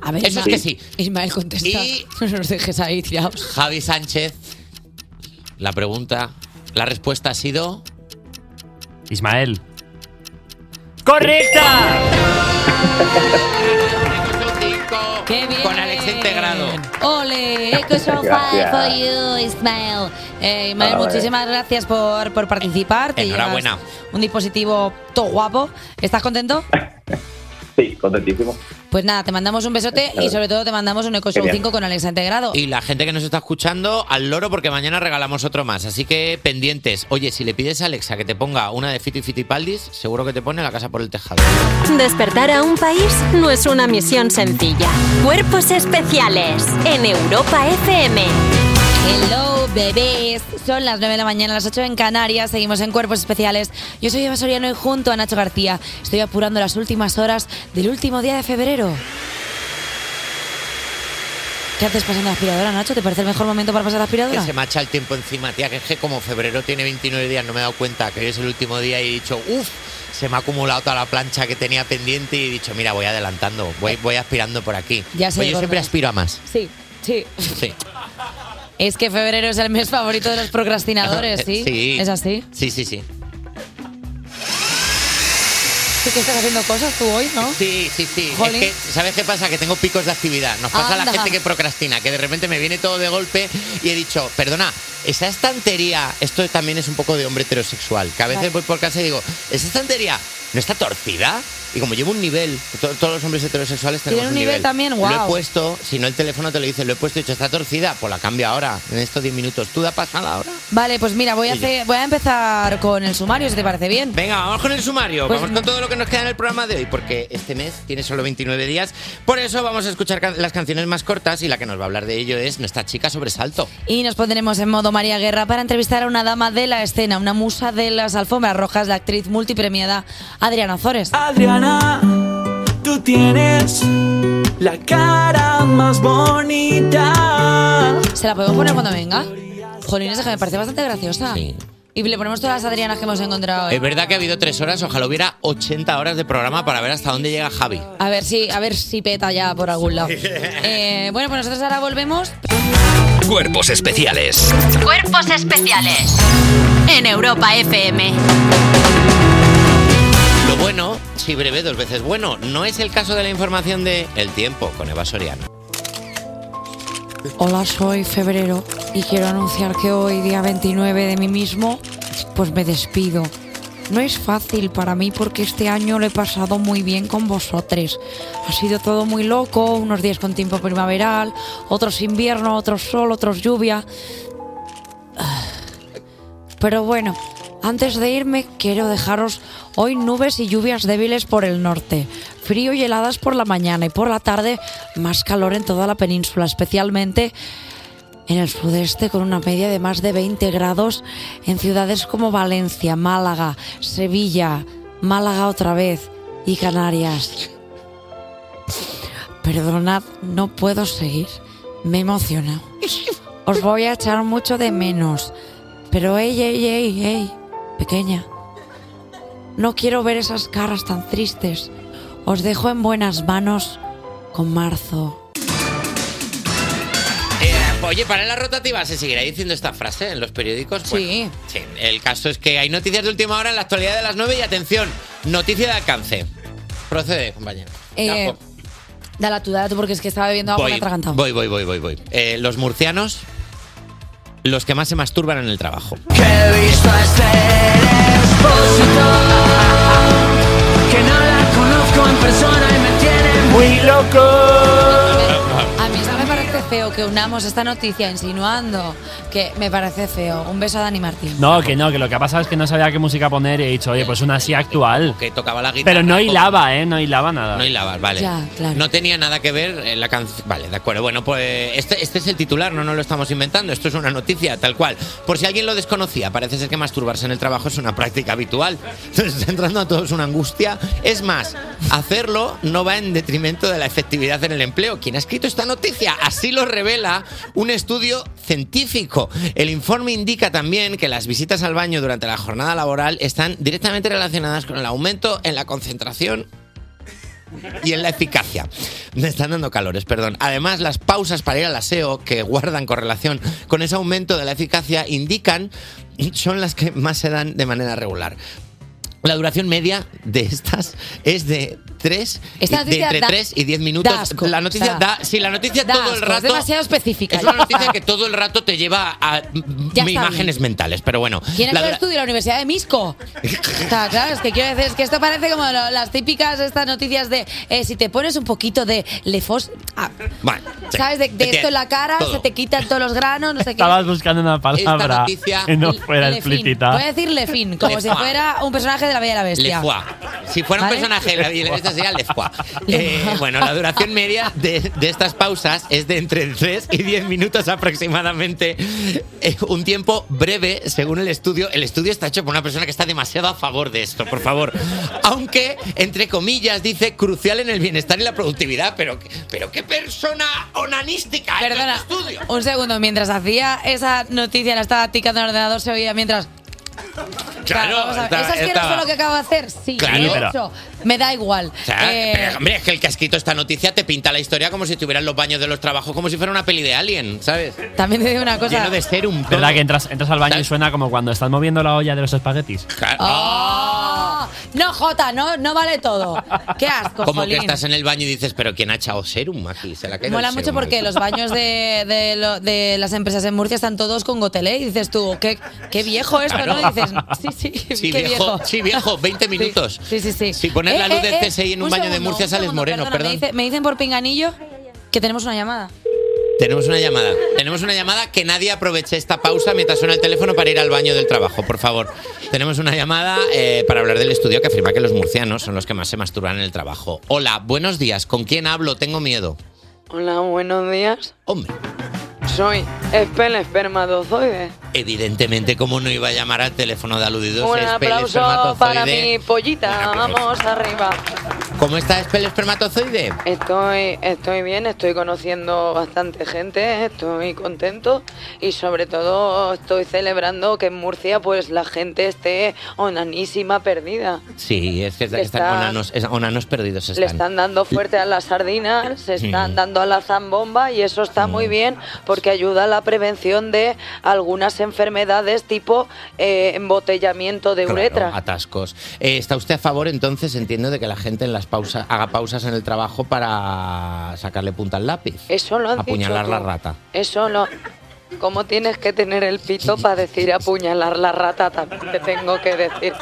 [0.02, 0.78] A ver, Eso es Ismael- que sí.
[0.98, 1.68] Ismael contesta.
[1.68, 3.02] Y- No nos dejes ahí.
[3.54, 4.34] Javi Sánchez,
[5.58, 6.30] la pregunta,
[6.74, 7.82] la respuesta ha sido...
[9.10, 9.60] Ismael.
[11.04, 12.00] ¡Correcta!
[15.26, 15.62] ¡Qué bien!
[15.62, 16.66] Con Alexa integrado.
[17.02, 17.76] ¡Ole!
[17.78, 18.70] Echo Show 5 Gracias.
[18.70, 20.10] for you, Ismael.
[20.40, 23.14] Eh, Ismael, muchísimas gracias por, por participar.
[23.14, 23.76] Te Enhorabuena.
[23.76, 25.70] llevas Un dispositivo todo guapo.
[26.00, 26.62] ¿Estás contento?
[27.76, 28.56] Sí, contentísimo.
[28.90, 31.56] Pues nada, te mandamos un besote y sobre todo te mandamos un Echo Show Genial.
[31.56, 32.52] 5 con Alexa integrado.
[32.54, 35.84] Y la gente que nos está escuchando, al loro, porque mañana regalamos otro más.
[35.84, 37.06] Así que pendientes.
[37.08, 40.24] Oye, si le pides a Alexa que te ponga una de Fito y Fitipaldis, seguro
[40.24, 41.42] que te pone la casa por el tejado.
[41.98, 44.88] Despertar a un país no es una misión sencilla.
[45.24, 48.73] Cuerpos especiales en Europa FM.
[49.06, 50.42] Hello, bebés.
[50.66, 52.50] Son las 9 de la mañana, las 8 en Canarias.
[52.50, 53.70] Seguimos en Cuerpos Especiales.
[54.00, 57.88] Yo soy Eva Soriano y junto a Nacho García estoy apurando las últimas horas del
[57.88, 58.94] último día de febrero.
[61.78, 62.94] ¿Qué haces pasando la aspiradora, Nacho?
[62.94, 64.44] ¿Te parece el mejor momento para pasar la Que aspiradora?
[64.46, 67.28] se me ha echado el tiempo encima, tía, que es que como febrero tiene 29
[67.28, 69.40] días, no me he dado cuenta que hoy es el último día y he dicho,
[69.48, 69.68] uff,
[70.12, 73.06] se me ha acumulado toda la plancha que tenía pendiente y he dicho, mira, voy
[73.06, 75.02] adelantando, voy, voy aspirando por aquí.
[75.14, 75.60] Ya sé, Pues yo gordo.
[75.62, 76.40] siempre aspiro a más.
[76.50, 76.68] Sí,
[77.02, 77.24] sí.
[77.58, 77.74] Sí.
[78.78, 81.62] Es que febrero es el mes favorito de los procrastinadores, ¿sí?
[81.64, 81.96] Sí.
[82.00, 82.44] ¿Es así?
[82.52, 83.02] Sí, sí, sí.
[86.04, 87.50] ¿Sí que estás haciendo cosas tú hoy, no?
[87.54, 88.30] Sí, sí, sí.
[88.36, 88.62] Jolín.
[88.62, 89.48] Es que, ¿sabes qué pasa?
[89.48, 90.54] Que tengo picos de actividad.
[90.58, 91.12] Nos pasa a la Anda.
[91.12, 93.48] gente que procrastina, que de repente me viene todo de golpe
[93.82, 94.70] y he dicho, perdona,
[95.06, 98.50] esa estantería, esto también es un poco de hombre heterosexual, que a veces Vale.
[98.50, 100.18] voy por casa y digo, ¿esa estantería
[100.54, 101.40] no está torcida?
[101.74, 104.90] Y como llevo un nivel, to- todos los hombres heterosexuales tenemos ¿Tiene un nivel también?
[104.90, 105.24] Lo Guau.
[105.24, 107.32] he puesto, si no el teléfono te lo dice, lo he puesto y he dicho,
[107.32, 109.66] está torcida, pues la cambio ahora, en estos 10 minutos.
[109.74, 110.52] ¿Tú da pasada ahora?
[110.70, 113.88] Vale, pues mira, voy a, hacer, voy a empezar con el sumario, si te parece
[113.88, 114.12] bien.
[114.14, 115.26] Venga, vamos con el sumario.
[115.26, 117.56] Pues- vamos con todo lo que nos queda en el programa de hoy, porque este
[117.56, 118.94] mes tiene solo 29 días.
[119.24, 121.82] Por eso vamos a escuchar can- las canciones más cortas y la que nos va
[121.82, 123.68] a hablar de ello es nuestra chica sobresalto.
[123.88, 127.18] Y nos pondremos en modo María Guerra para entrevistar a una dama de la escena,
[127.18, 130.04] una musa de las alfombras rojas, la actriz multipremiada
[130.44, 131.08] Adriana Ozores.
[131.14, 132.02] Adriana,
[132.82, 133.80] tú tienes
[134.58, 137.98] la cara más bonita.
[138.12, 139.24] ¿Se la podemos poner cuando venga?
[139.86, 141.34] Jolines, es que me parece bastante graciosa.
[141.94, 143.70] Y le ponemos todas las Adrianas que hemos encontrado.
[143.70, 143.76] ¿eh?
[143.76, 146.90] Es verdad que ha habido tres horas, ojalá hubiera 80 horas de programa para ver
[146.90, 147.80] hasta dónde llega Javi.
[147.98, 150.08] A ver si, a ver si peta ya por algún lado.
[150.66, 152.30] Eh, bueno, pues nosotros ahora volvemos.
[153.26, 154.54] Cuerpos especiales.
[154.82, 156.18] Cuerpos especiales
[156.88, 158.12] en Europa FM.
[160.60, 162.36] Bueno, si breve, dos veces bueno.
[162.36, 165.44] No es el caso de la información de El Tiempo con Eva Soriano.
[167.38, 168.62] Hola, soy Febrero
[168.94, 171.78] y quiero anunciar que hoy, día 29 de mí mismo,
[172.34, 173.22] pues me despido.
[173.90, 177.98] No es fácil para mí porque este año lo he pasado muy bien con vosotros.
[178.48, 181.32] Ha sido todo muy loco, unos días con tiempo primaveral,
[181.68, 183.84] otros invierno, otros sol, otros lluvia.
[185.16, 185.42] Ah.
[186.60, 187.14] Pero bueno,
[187.64, 189.40] antes de irme quiero dejaros
[189.74, 192.06] hoy nubes y lluvias débiles por el norte,
[192.42, 194.60] frío y heladas por la mañana y por la tarde
[194.96, 197.32] más calor en toda la península, especialmente
[198.28, 201.02] en el sudeste con una media de más de 20 grados
[201.46, 204.66] en ciudades como Valencia, Málaga, Sevilla,
[205.00, 206.10] Málaga otra vez
[206.44, 207.50] y Canarias.
[209.42, 211.28] Perdonad, no puedo seguir.
[211.82, 212.60] Me emociona.
[213.46, 215.32] Os voy a echar mucho de menos.
[215.90, 217.32] Pero ey, ey, ey, ey,
[217.78, 218.24] pequeña.
[219.56, 221.70] No quiero ver esas caras tan tristes.
[222.24, 223.78] Os dejo en buenas manos
[224.32, 225.20] con marzo.
[227.42, 230.82] Eh, oye, para la rotativa, ¿se seguirá diciendo esta frase en los periódicos?
[230.84, 231.30] sí.
[231.46, 234.16] Sí, el caso es que hay noticias de última hora en la actualidad de las
[234.16, 234.88] 9 y atención,
[235.24, 236.26] noticia de alcance.
[236.88, 237.70] Procede, compañero.
[237.96, 238.32] Eh,
[239.18, 241.14] dala tú, dala tú, porque es que estaba bebiendo agua y me he atragantado.
[241.14, 241.98] Voy, voy, voy, voy, voy.
[242.10, 243.20] Eh, los murcianos,
[244.50, 245.96] los que más se masturban en el trabajo.
[246.14, 247.24] Que he visto a este.
[256.64, 258.94] Feo que unamos esta noticia insinuando
[259.30, 260.42] que me parece feo.
[260.50, 261.36] Un beso a Dani Martín.
[261.38, 263.60] No, que no, que lo que ha pasado es que no sabía qué música poner
[263.60, 265.14] y he dicho, oye, pues una así actual.
[265.18, 265.84] Que tocaba la guitarra.
[265.84, 266.86] Pero no hilaba, ¿eh?
[266.86, 267.56] No hilaba nada.
[267.56, 268.20] No hilaba, vale.
[268.20, 268.74] Ya, claro.
[268.76, 270.46] No tenía nada que ver en la canción.
[270.46, 271.02] Vale, de acuerdo.
[271.02, 273.72] Bueno, pues este, este es el titular, no nos lo estamos inventando.
[273.72, 274.96] Esto es una noticia tal cual.
[275.26, 278.32] Por si alguien lo desconocía, parece ser que masturbarse en el trabajo es una práctica
[278.32, 278.78] habitual.
[279.06, 280.78] Entonces está entrando a todos una angustia.
[281.02, 281.56] Es más,
[281.90, 284.98] hacerlo no va en detrimento de la efectividad en el empleo.
[285.00, 286.14] ¿Quién ha escrito esta noticia?
[286.22, 287.24] Así lo revela
[287.54, 289.28] un estudio científico.
[289.54, 294.08] El informe indica también que las visitas al baño durante la jornada laboral están directamente
[294.08, 296.46] relacionadas con el aumento en la concentración
[297.82, 298.68] y en la eficacia.
[299.14, 300.36] Me están dando calores, perdón.
[300.40, 304.52] Además, las pausas para ir al aseo que guardan correlación con ese aumento de la
[304.52, 305.70] eficacia indican
[306.32, 308.36] son las que más se dan de manera regular.
[309.22, 310.94] La duración media de estas
[311.24, 314.12] es de 3 Esta de entre da- 3 y 10 minutos.
[314.12, 314.46] asco.
[314.46, 316.82] la noticia O sea, da, sí, la noticia da todo el asco, es rato demasiado
[316.82, 317.36] específica.
[317.38, 319.40] Es una noticia que todo el rato te lleva a
[319.94, 321.40] Ya imágenes mentales, pero bueno.
[321.56, 323.16] ¿Quién es la el estudio de la Universidad de Misco?
[323.86, 326.60] O sea, claro, es que quiero decir, es que esto parece como lo- las típicas
[326.60, 330.10] estas noticias de eh, si te pones un poquito de lefos, ah,
[330.42, 330.98] Bueno, sí.
[330.98, 331.18] ¿sabes?
[331.18, 332.32] De, de esto en la cara, Todo.
[332.34, 333.82] se te quitan todos los granos, no sé qué.
[333.82, 336.90] Estabas buscando una palabra noticia- que no fuera explícita.
[336.92, 339.76] Voy a decir Lefin, como si fuera un personaje de la Bella y la Bestia.
[339.76, 340.04] Le Foix.
[340.52, 341.00] Si fuera un ¿Vale?
[341.00, 342.50] personaje de la Bella y la Bestia sería Le Foix.
[342.88, 347.24] Eh, bueno, la duración media de, de estas pausas es de entre 3 y 10
[347.26, 348.76] minutos aproximadamente.
[349.40, 351.70] Eh, un tiempo breve, según el estudio.
[351.70, 354.40] El estudio está hecho por una persona que está demasiado a favor de esto, por
[354.40, 354.72] favor.
[355.22, 358.94] Aunque, entre comillas, dice crucial en el bienestar y la productividad.
[358.96, 359.18] Pero,
[359.50, 361.58] pero qué persona onanística.
[361.60, 362.40] en Perdona, este estudio.
[362.48, 366.48] un segundo, mientras hacía esa noticia, la estaba ticando en el ordenador, se oía mientras.
[367.64, 368.24] Claro, vamos a ver.
[368.24, 369.70] estaba- ¿Es asqueroso estaba- lo que acabo de hacer?
[369.70, 370.22] Sí, Claro.
[370.24, 370.72] de Pero- hecho,
[371.04, 371.66] me da igual.
[371.82, 374.32] O sea, Eh, pero, hombre, es que el que ha escrito esta noticia te pinta
[374.32, 376.82] la historia como si estuvieran los baños de los trabajos, como si fuera una peli
[376.82, 377.74] de Alien, ¿sabes?
[377.96, 378.70] También te digo una cosa.
[378.76, 379.44] Lleno de serum.
[379.48, 382.20] ¿Verdad que entras, entras al baño y suena como cuando estás moviendo la olla de
[382.22, 382.86] los espaguetis?
[383.18, 384.48] ¡Oh!
[384.74, 386.42] No, Jota, no, no vale todo.
[386.78, 387.60] Qué asco, Como que jolín.
[387.62, 389.94] estás en el baño y dices, pero ¿quién ha echado serum aquí?
[389.94, 391.04] Se la caído Mola mucho serum porque aquí.
[391.04, 394.86] los baños de, de lo- de las empresas en Murcia están todos con gotelé y
[394.86, 395.58] dices tú, qué,
[395.90, 396.74] qué viejo esto, Claro.
[396.74, 396.80] ¿no?
[396.90, 397.10] Y dices,
[397.40, 398.60] sí, sí, Sí, qué viejo, viejo.
[398.64, 400.00] sí, viejo, 20 minutos.
[400.08, 400.52] Sí, sí, sí.
[400.54, 402.48] Si pones la Eh, luz eh, del eh, CSI en un, un baño de Murcia
[402.48, 403.32] sales segundo, moreno, perdona, perdón.
[403.32, 404.52] Me, dice- me dicen por pinganillo
[405.10, 405.90] que tenemos una llamada.
[406.58, 407.32] Tenemos una llamada.
[407.56, 410.88] Tenemos una llamada que nadie aproveche esta pausa mientras suena el teléfono para ir al
[410.88, 412.12] baño del trabajo, por favor.
[412.52, 415.84] Tenemos una llamada eh, para hablar del estudio que afirma que los murcianos son los
[415.84, 417.20] que más se masturban en el trabajo.
[417.26, 418.24] Hola, buenos días.
[418.26, 418.94] ¿Con quién hablo?
[418.94, 419.56] Tengo miedo.
[420.10, 421.34] Hola, buenos días.
[421.44, 421.72] Hombre.
[422.56, 424.70] Soy Espel Espermatozoide.
[424.92, 427.68] Evidentemente, ¿cómo no iba a llamar al teléfono de aludidos?
[427.68, 430.12] Un aplauso para mi pollita.
[430.14, 431.10] Vamos arriba.
[431.78, 433.32] ¿Cómo está el espermatozoide?
[433.44, 438.22] Estoy, estoy bien, estoy conociendo bastante gente, estoy contento
[438.60, 444.40] y sobre todo estoy celebrando que en Murcia pues la gente esté onanísima perdida.
[444.56, 447.30] Sí, es que Le están está- onanos, onanos perdidos Le están.
[447.30, 449.74] están dando fuerte a las sardinas, se están Mm.
[449.74, 453.96] dando a la zambomba y eso está muy bien porque ayuda a la prevención de
[454.22, 456.08] algunas enfermedades tipo
[456.38, 458.30] eh, embotellamiento de Claro, uretra.
[458.36, 458.96] atascos.
[459.20, 461.66] Eh, ¿Está usted a favor, entonces, entiendo, de que la gente en las
[462.08, 465.40] haga pausas en el trabajo para sacarle punta al lápiz?
[465.48, 466.94] Eso lo han Apuñalar dicho la rata.
[467.12, 467.66] Eso no.
[468.38, 471.70] ¿Cómo tienes que tener el pito para decir apuñalar la rata?
[471.70, 473.12] También te tengo que decir.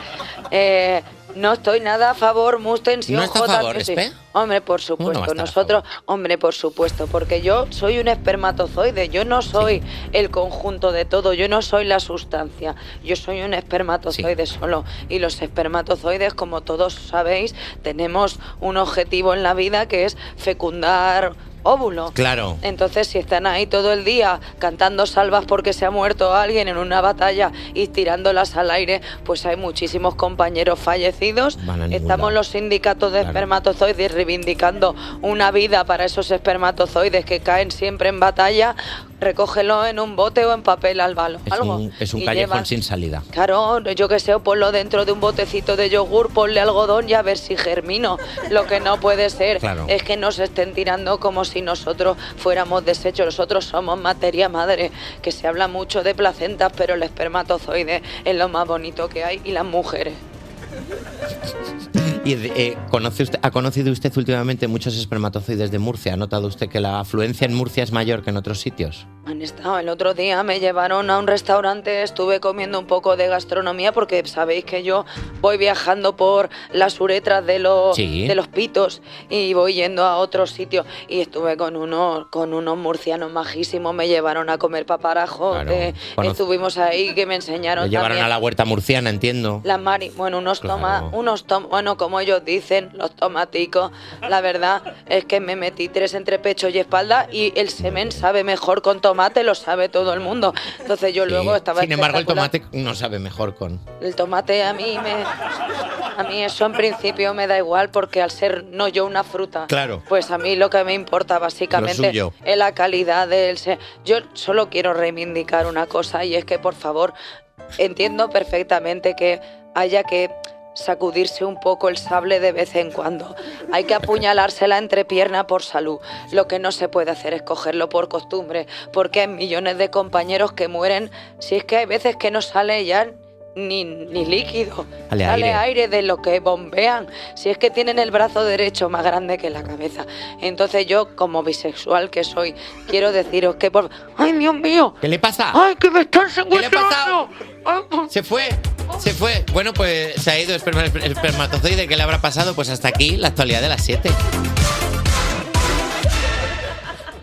[0.51, 1.03] Eh,
[1.35, 3.77] no estoy nada a favor, Mustensión ¿No está a favor.
[3.77, 4.13] Espe?
[4.33, 5.35] Hombre, por supuesto.
[5.35, 7.07] Nosotros, hombre, por supuesto.
[7.07, 9.09] Porque yo soy un espermatozoide.
[9.09, 11.35] Yo no soy el conjunto de todo.
[11.35, 12.75] Yo no soy la sustancia.
[13.05, 14.85] Yo soy un espermatozoide solo.
[15.09, 21.35] Y los espermatozoides, como todos sabéis, tenemos un objetivo en la vida que es fecundar
[21.63, 22.13] óvulo.
[22.15, 22.57] Claro.
[22.63, 26.77] Entonces, si están ahí todo el día cantando salvas porque se ha muerto alguien en
[26.77, 31.59] una batalla y tirándolas al aire, pues hay muchísimos compañeros fallecidos.
[31.91, 33.29] Estamos los sindicatos de Claro.
[33.31, 38.75] espermatozoides reivindicando una vida para esos espermatozoides que caen siempre en batalla.
[39.21, 41.39] Recógelo en un bote o en papel al balo.
[41.47, 41.77] Es algo.
[41.77, 43.23] un, es un callejón llevas- sin salida.
[43.31, 47.23] Claro, yo que sé, ponlo dentro de un botecito de yogur, ponle algodón y a
[47.23, 48.19] ver si germino.
[48.51, 49.85] Lo que no puede ser Claro.
[49.89, 53.27] es que nos estén tirando como si nosotros fuéramos desechos.
[53.27, 54.91] Nosotros somos materia madre,
[55.21, 59.41] que se habla mucho de placentas, pero el espermatozoide es lo más bonito que hay
[59.45, 60.15] y las mujeres.
[62.25, 66.15] ¿Y eh, conoce usted, ha conocido usted últimamente muchos espermatozoides de Murcia?
[66.15, 69.09] ¿Ha notado usted que la afluencia en Murcia es mayor que en otros sitios?
[69.27, 73.27] Han estado el otro día, me llevaron a un restaurante, estuve comiendo un poco de
[73.27, 75.05] gastronomía porque sabéis que yo
[75.41, 78.27] voy viajando por las uretras de los, Sí.
[78.29, 82.77] de los pitos y voy yendo a otros sitios y estuve con unos, con unos
[82.79, 85.73] murcianos majísimos, me llevaron a comer paparajo, Claro.
[85.73, 88.27] eh, Conoce- estuvimos ahí que me enseñaron Lo llevaron también.
[88.27, 89.61] a la huerta murciana, entiendo.
[89.65, 90.77] Las mari, bueno, unos Claro.
[90.77, 93.93] toma, unos tom, bueno, como ellos dicen, los tomaticos.
[94.29, 98.45] La verdad es que me metí tres entre pecho y espalda y el semen sabe
[98.45, 100.55] mejor con tomate, lo sabe todo el mundo.
[100.81, 101.31] Entonces yo Sí.
[101.31, 103.81] luego estaba Sin embargo, el tomate no sabe mejor con...
[104.01, 105.25] El tomate a mí me
[106.15, 109.65] a mí eso en principio me da igual porque al ser no yo una fruta,
[109.67, 110.03] Claro.
[110.09, 112.13] pues a mí lo que me importa básicamente
[112.45, 116.75] es la calidad del se- Yo solo quiero reivindicar una cosa y es que por
[116.75, 117.15] favor
[117.79, 119.41] entiendo perfectamente que
[119.75, 120.31] haya que
[120.75, 123.35] sacudirse un poco el sable de vez en cuando.
[123.73, 125.99] Hay que apuñalarse la entrepierna por salud.
[126.31, 130.53] Lo que no se puede hacer es cogerlo por costumbre, porque hay millones de compañeros
[130.53, 133.09] que mueren si es que hay veces que no sale ya
[133.55, 134.87] ni, ni líquido.
[135.11, 135.53] Sale Sale aire.
[135.53, 137.07] aire de lo que bombean.
[137.35, 140.07] Si es que tienen el brazo derecho más grande que la cabeza.
[140.41, 142.55] Entonces yo, como bisexual que soy,
[142.89, 143.91] quiero deciros que por...
[144.17, 144.95] ¡Ay, Dios mío!
[145.01, 145.51] ¿Qué le pasa?
[145.53, 147.29] ¡Ay, que me están ¿Qué le secuestrando!
[148.09, 148.49] Se fue,
[149.01, 149.45] se fue.
[149.53, 151.87] Bueno, pues se ha ido el esperma- el espermatozoide.
[151.89, 152.55] ¿Qué le habrá pasado?
[152.55, 154.11] Pues hasta aquí la actualidad de las 7.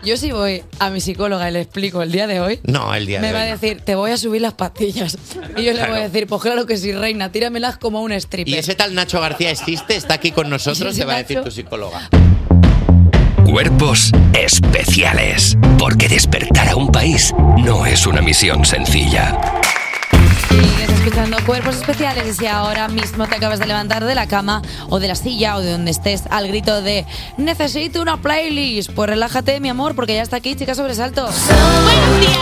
[0.02, 3.04] Yo si voy a mi psicóloga y le explico el día de hoy, No, el
[3.06, 3.50] día me de va a hoy.
[3.50, 5.18] decir, te voy a subir las pastillas.
[5.58, 8.54] Y yo le voy a decir, pues claro que sí, reina, tíramelas como un stripper.
[8.54, 9.96] ¿Y ese tal Nacho García existe?
[9.96, 10.92] ¿Está aquí con nosotros?
[10.94, 11.50] Ese Te va a decir Nacho.
[11.50, 12.08] tu psicóloga.
[13.44, 15.58] Cuerpos especiales.
[15.78, 19.38] Porque despertar a un país no es una misión sencilla.
[20.50, 24.62] Sigues escuchando Cuerpos Especiales y si ahora mismo te acabas de levantar de la cama
[24.88, 29.08] o de la silla o de donde estés al grito de necesito una playlist, pues
[29.08, 31.22] relájate mi amor porque ya está aquí Chica Sobresalto.
[31.22, 32.40] ¡Buenos días!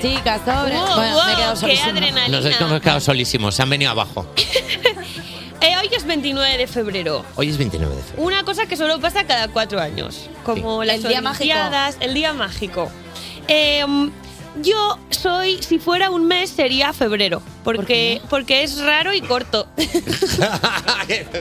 [0.00, 0.76] Chicas, sobre.
[0.76, 1.90] Wow, bueno, me he quedado wow, qué solísima.
[1.90, 2.40] adrenalina.
[2.40, 3.54] Nos hemos quedado solísimos.
[3.54, 4.26] Se han venido abajo.
[5.62, 7.24] Eh, hoy es 29 de febrero.
[7.34, 8.22] Hoy es 29 de febrero.
[8.22, 10.28] Una cosa que solo pasa cada cuatro años.
[10.44, 11.54] Como las El día mágico.
[11.98, 12.90] El día mágico.
[13.48, 13.84] Eh,
[14.62, 17.42] yo soy, si fuera un mes, sería febrero.
[17.66, 19.66] Porque, porque es raro y corto.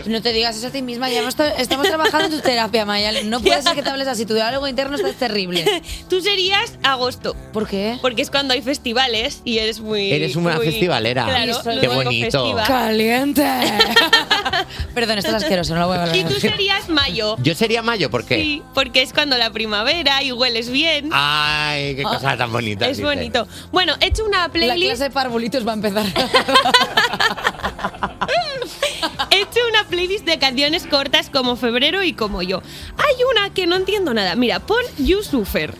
[0.05, 3.11] No te digas eso a ti misma, ya hemos estamos trabajando en tu terapia, Maya.
[3.23, 5.65] No puede ser que te hables así, tu diálogo interno está terrible.
[6.09, 7.35] Tú serías agosto.
[7.53, 7.97] ¿Por qué?
[8.01, 10.11] Porque es cuando hay festivales y eres muy.
[10.11, 11.25] Eres una muy- festivalera.
[11.25, 12.43] Claro, Qué bonito.
[12.43, 12.63] festiva.
[12.65, 13.43] ¡Caliente!
[14.93, 17.35] Perdón, esto es asqueroso, no lo voy a volver Y tú serías mayo.
[17.39, 18.35] Yo sería mayo, ¿por qué?
[18.35, 21.09] Sí, porque es cuando la primavera y hueles bien.
[21.11, 22.87] Ay, qué cosa tan bonita.
[22.87, 23.07] es dice.
[23.09, 23.47] bonito.
[23.71, 24.85] Bueno, he hecho una La playlist.
[24.87, 26.05] clase de parvulitos va a empezar.
[29.31, 32.61] He hecho una playlist de canciones cortas como Febrero y como yo.
[32.97, 34.35] Hay una que no entiendo nada.
[34.35, 35.73] Mira, pon You Suffer.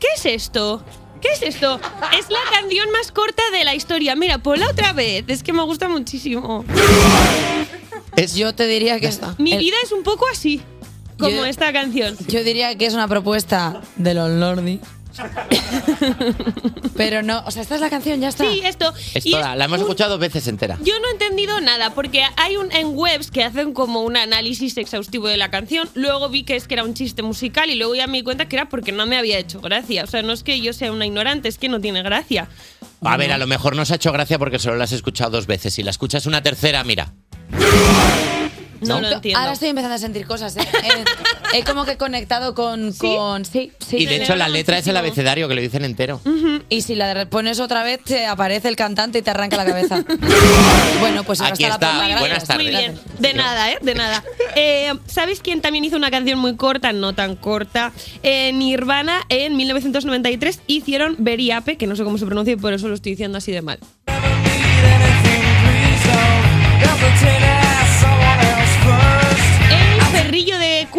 [0.00, 0.82] ¿Qué es esto?
[1.20, 1.80] ¿Qué es esto?
[2.18, 4.16] Es la canción más corta de la historia.
[4.16, 5.24] Mira, ponla otra vez.
[5.28, 6.64] Es que me gusta muchísimo.
[8.34, 9.34] Yo te diría que está.
[9.38, 10.60] Mi vida es un poco así,
[11.18, 12.16] como Yo- esta canción.
[12.28, 14.80] Yo diría que es una propuesta de los Lordi.
[16.96, 18.44] Pero no, o sea, esta es la canción, ya está.
[18.50, 18.92] Sí, esto.
[19.14, 20.78] Es Y toda- es la hemos un- escuchado dos veces entera.
[20.82, 24.76] Yo no he entendido nada, porque hay un en webs que hacen como un análisis
[24.76, 25.88] exhaustivo de la canción.
[25.94, 28.46] Luego vi que es que era un chiste musical y luego ya me di cuenta
[28.48, 30.04] que era porque no me había hecho gracia.
[30.04, 32.48] O sea, no es que yo sea una ignorante, es que no tiene gracia.
[33.04, 35.46] A ver, a lo mejor nos ha hecho gracia porque solo la has escuchado dos
[35.46, 35.74] veces.
[35.74, 37.12] Si la escuchas una tercera, mira.
[38.82, 39.38] No, lo entiendo.
[39.38, 40.56] Ahora estoy empezando a sentir cosas.
[40.56, 40.60] ¿eh?
[41.52, 42.92] He, he como que conectado con.
[42.92, 43.98] con sí, sí.
[43.98, 46.20] y de hecho la letra es el abecedario que lo dicen entero.
[46.68, 50.04] Y si la pones otra vez, te aparece el cantante y te arranca la cabeza.
[51.00, 52.20] bueno, pues ahora Aquí está, la está.
[52.20, 52.66] Buenas tardes.
[52.66, 52.98] Muy bien.
[53.18, 53.78] De nada, ¿eh?
[53.80, 54.24] De nada.
[54.56, 56.92] Eh, ¿Sabéis quién también hizo una canción muy corta?
[56.92, 57.92] No tan corta.
[58.22, 62.88] Eh, Nirvana en 1993 hicieron Beriape, que no sé cómo se pronuncia y por eso
[62.88, 63.78] lo estoy diciendo así de mal.
[67.24, 67.41] El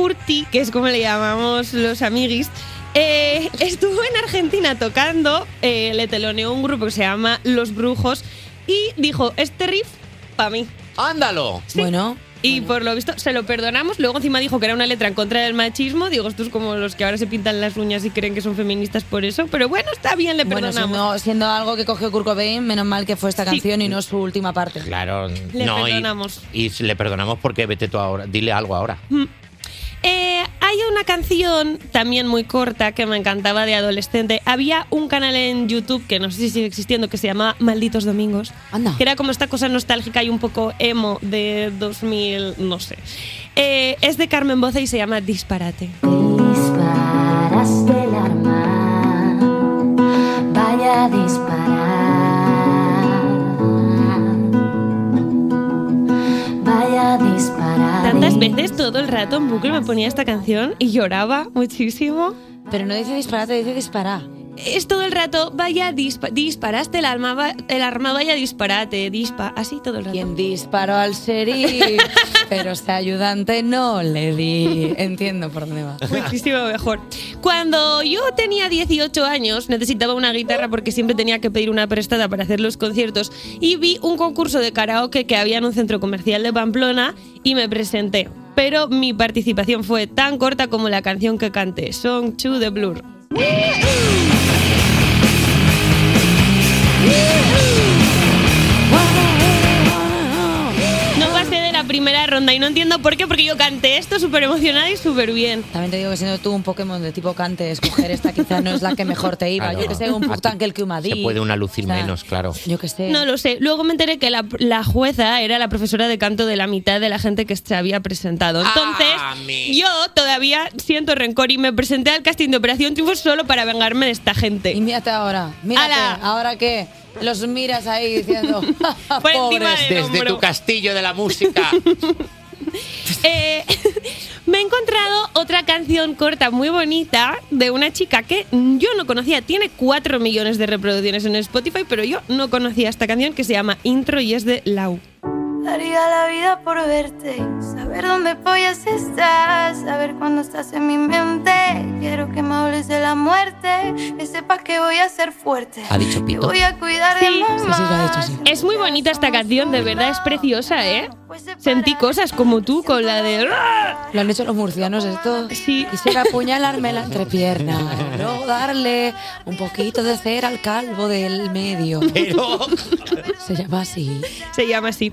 [0.03, 2.49] Curti, que es como le llamamos los amiguis,
[2.93, 8.25] eh, estuvo en Argentina tocando, eh, le teloneó un grupo que se llama Los Brujos
[8.67, 9.87] y dijo, este riff,
[10.35, 10.67] para mí.
[10.97, 11.63] ¡Ándalo!
[11.75, 12.17] Bueno.
[12.41, 13.97] Y por lo visto se lo perdonamos.
[13.99, 16.09] Luego encima dijo que era una letra en contra del machismo.
[16.09, 19.05] Digo, estos como los que ahora se pintan las uñas y creen que son feministas
[19.05, 19.47] por eso.
[19.49, 20.89] Pero bueno, está bien, le Bueno, perdonamos.
[20.97, 24.01] siendo, siendo algo que cogió Kurt Cobain, menos mal que fue esta canción y no
[24.01, 24.81] su última parte.
[24.81, 26.41] Claro, Le no, y- perdonamos.
[26.51, 28.25] Y, le perdonamos porque vete tú ahora.
[28.27, 28.97] Dile algo ahora.
[30.03, 34.41] Eh, hay una canción también muy corta que me encantaba de adolescente.
[34.45, 38.03] Había un canal en YouTube que no sé si sigue existiendo que se llama Malditos
[38.03, 38.53] Domingos.
[38.97, 42.97] Que era como esta cosa nostálgica y un poco emo de 2000, no sé.
[43.55, 45.89] Eh, es de Carmen Boza y se llama Disparate.
[46.01, 49.37] Disparaste el arma,
[50.53, 52.43] vaya a disparar,
[56.63, 57.62] vaya a disparar.
[57.75, 62.33] Tantas veces todo el rato en bucle me ponía esta canción y lloraba muchísimo.
[62.71, 64.21] Pero no dice disparate, dice disparar.
[64.55, 69.79] Es todo el rato, vaya, dispa- disparaste el arma, el arma, vaya, disparate, dispa, así
[69.83, 70.13] todo el rato.
[70.13, 71.99] Quien disparó al sheriff,
[72.49, 74.93] pero este ayudante no le di.
[74.97, 75.97] Entiendo por dónde va.
[76.09, 76.99] Muchísimo mejor.
[77.41, 82.27] Cuando yo tenía 18 años, necesitaba una guitarra porque siempre tenía que pedir una prestada
[82.27, 85.99] para hacer los conciertos y vi un concurso de karaoke que había en un centro
[85.99, 88.29] comercial de Pamplona y me presenté.
[88.55, 93.03] Pero mi participación fue tan corta como la canción que canté, Song to the Blur.
[101.93, 105.31] Primera ronda y no entiendo por qué, porque yo canté esto súper emocionada y súper
[105.31, 105.61] bien.
[105.61, 108.71] También te digo que siendo tú un Pokémon de tipo cante, escoger esta quizá no
[108.71, 109.65] es la que mejor te iba.
[109.69, 109.81] Claro.
[109.83, 112.23] Yo que sé, un Putan que el que Se puede una lucir O sea, menos,
[112.23, 112.51] claro.
[112.65, 113.09] Yo que sé.
[113.09, 113.57] No lo sé.
[113.59, 116.99] Luego me enteré que la, la jueza era la profesora de canto de la mitad
[116.99, 118.63] de la gente que se había presentado.
[118.65, 123.65] Entonces, yo todavía siento rencor y me presenté al casting de Operación Triunfo solo para
[123.65, 124.71] vengarme de esta gente.
[124.71, 125.51] Y mírate ahora.
[125.61, 125.93] Mírate,
[126.23, 126.87] ¿ahora qué?
[127.21, 128.61] Los miras ahí diciendo,
[129.21, 129.89] pobres.
[129.89, 131.71] Desde tu castillo de la música.
[133.23, 133.63] Eh,
[134.45, 139.41] me he encontrado otra canción corta muy bonita de una chica que yo no conocía.
[139.41, 143.53] Tiene 4 millones de reproducciones en Spotify, pero yo no conocía esta canción que se
[143.53, 144.99] llama Intro y es de Lau.
[145.63, 151.51] Daría la vida por verte, saber dónde pollas estás, saber cuándo estás en mi mente.
[152.01, 155.81] Quiero que me hables de la muerte, que sepas que voy a ser fuerte.
[155.89, 156.47] Ha dicho Que Pito.
[156.47, 158.11] voy a cuidar de mamá.
[158.45, 161.09] Es muy bonita esta canción, de verdad es preciosa, ¿eh?
[161.57, 163.45] Sentí cosas como tú con la de...
[164.13, 165.49] Lo han hecho los murcianos esto.
[165.49, 165.87] Sí.
[165.89, 167.79] Quisiera apuñalarme la entrepierna.
[168.17, 169.13] Luego darle
[169.45, 172.01] un poquito de cera al calvo del medio.
[172.13, 172.59] Pero.
[173.39, 174.21] Se llama así.
[174.51, 175.11] Se llama así.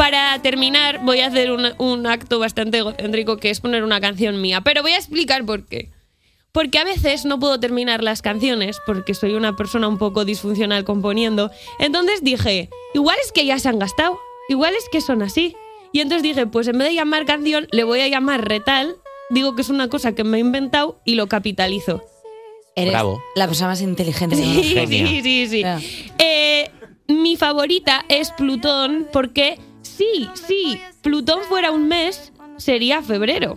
[0.00, 4.40] Para terminar, voy a hacer un, un acto bastante egocéntrico que es poner una canción
[4.40, 4.62] mía.
[4.62, 5.90] Pero voy a explicar por qué.
[6.52, 10.84] Porque a veces no puedo terminar las canciones porque soy una persona un poco disfuncional
[10.84, 11.50] componiendo.
[11.78, 14.18] Entonces dije, igual es que ya se han gastado,
[14.48, 15.54] igual es que son así.
[15.92, 18.96] Y entonces dije, pues en vez de llamar canción, le voy a llamar retal.
[19.28, 22.02] Digo que es una cosa que me he inventado y lo capitalizo.
[22.74, 23.22] Eres Bravo.
[23.34, 25.62] la persona más inteligente del Sí, sí, sí, sí.
[26.18, 26.70] Eh,
[27.06, 29.58] mi favorita es Plutón porque
[30.00, 33.56] sí, sí, Plutón fuera un mes, sería febrero.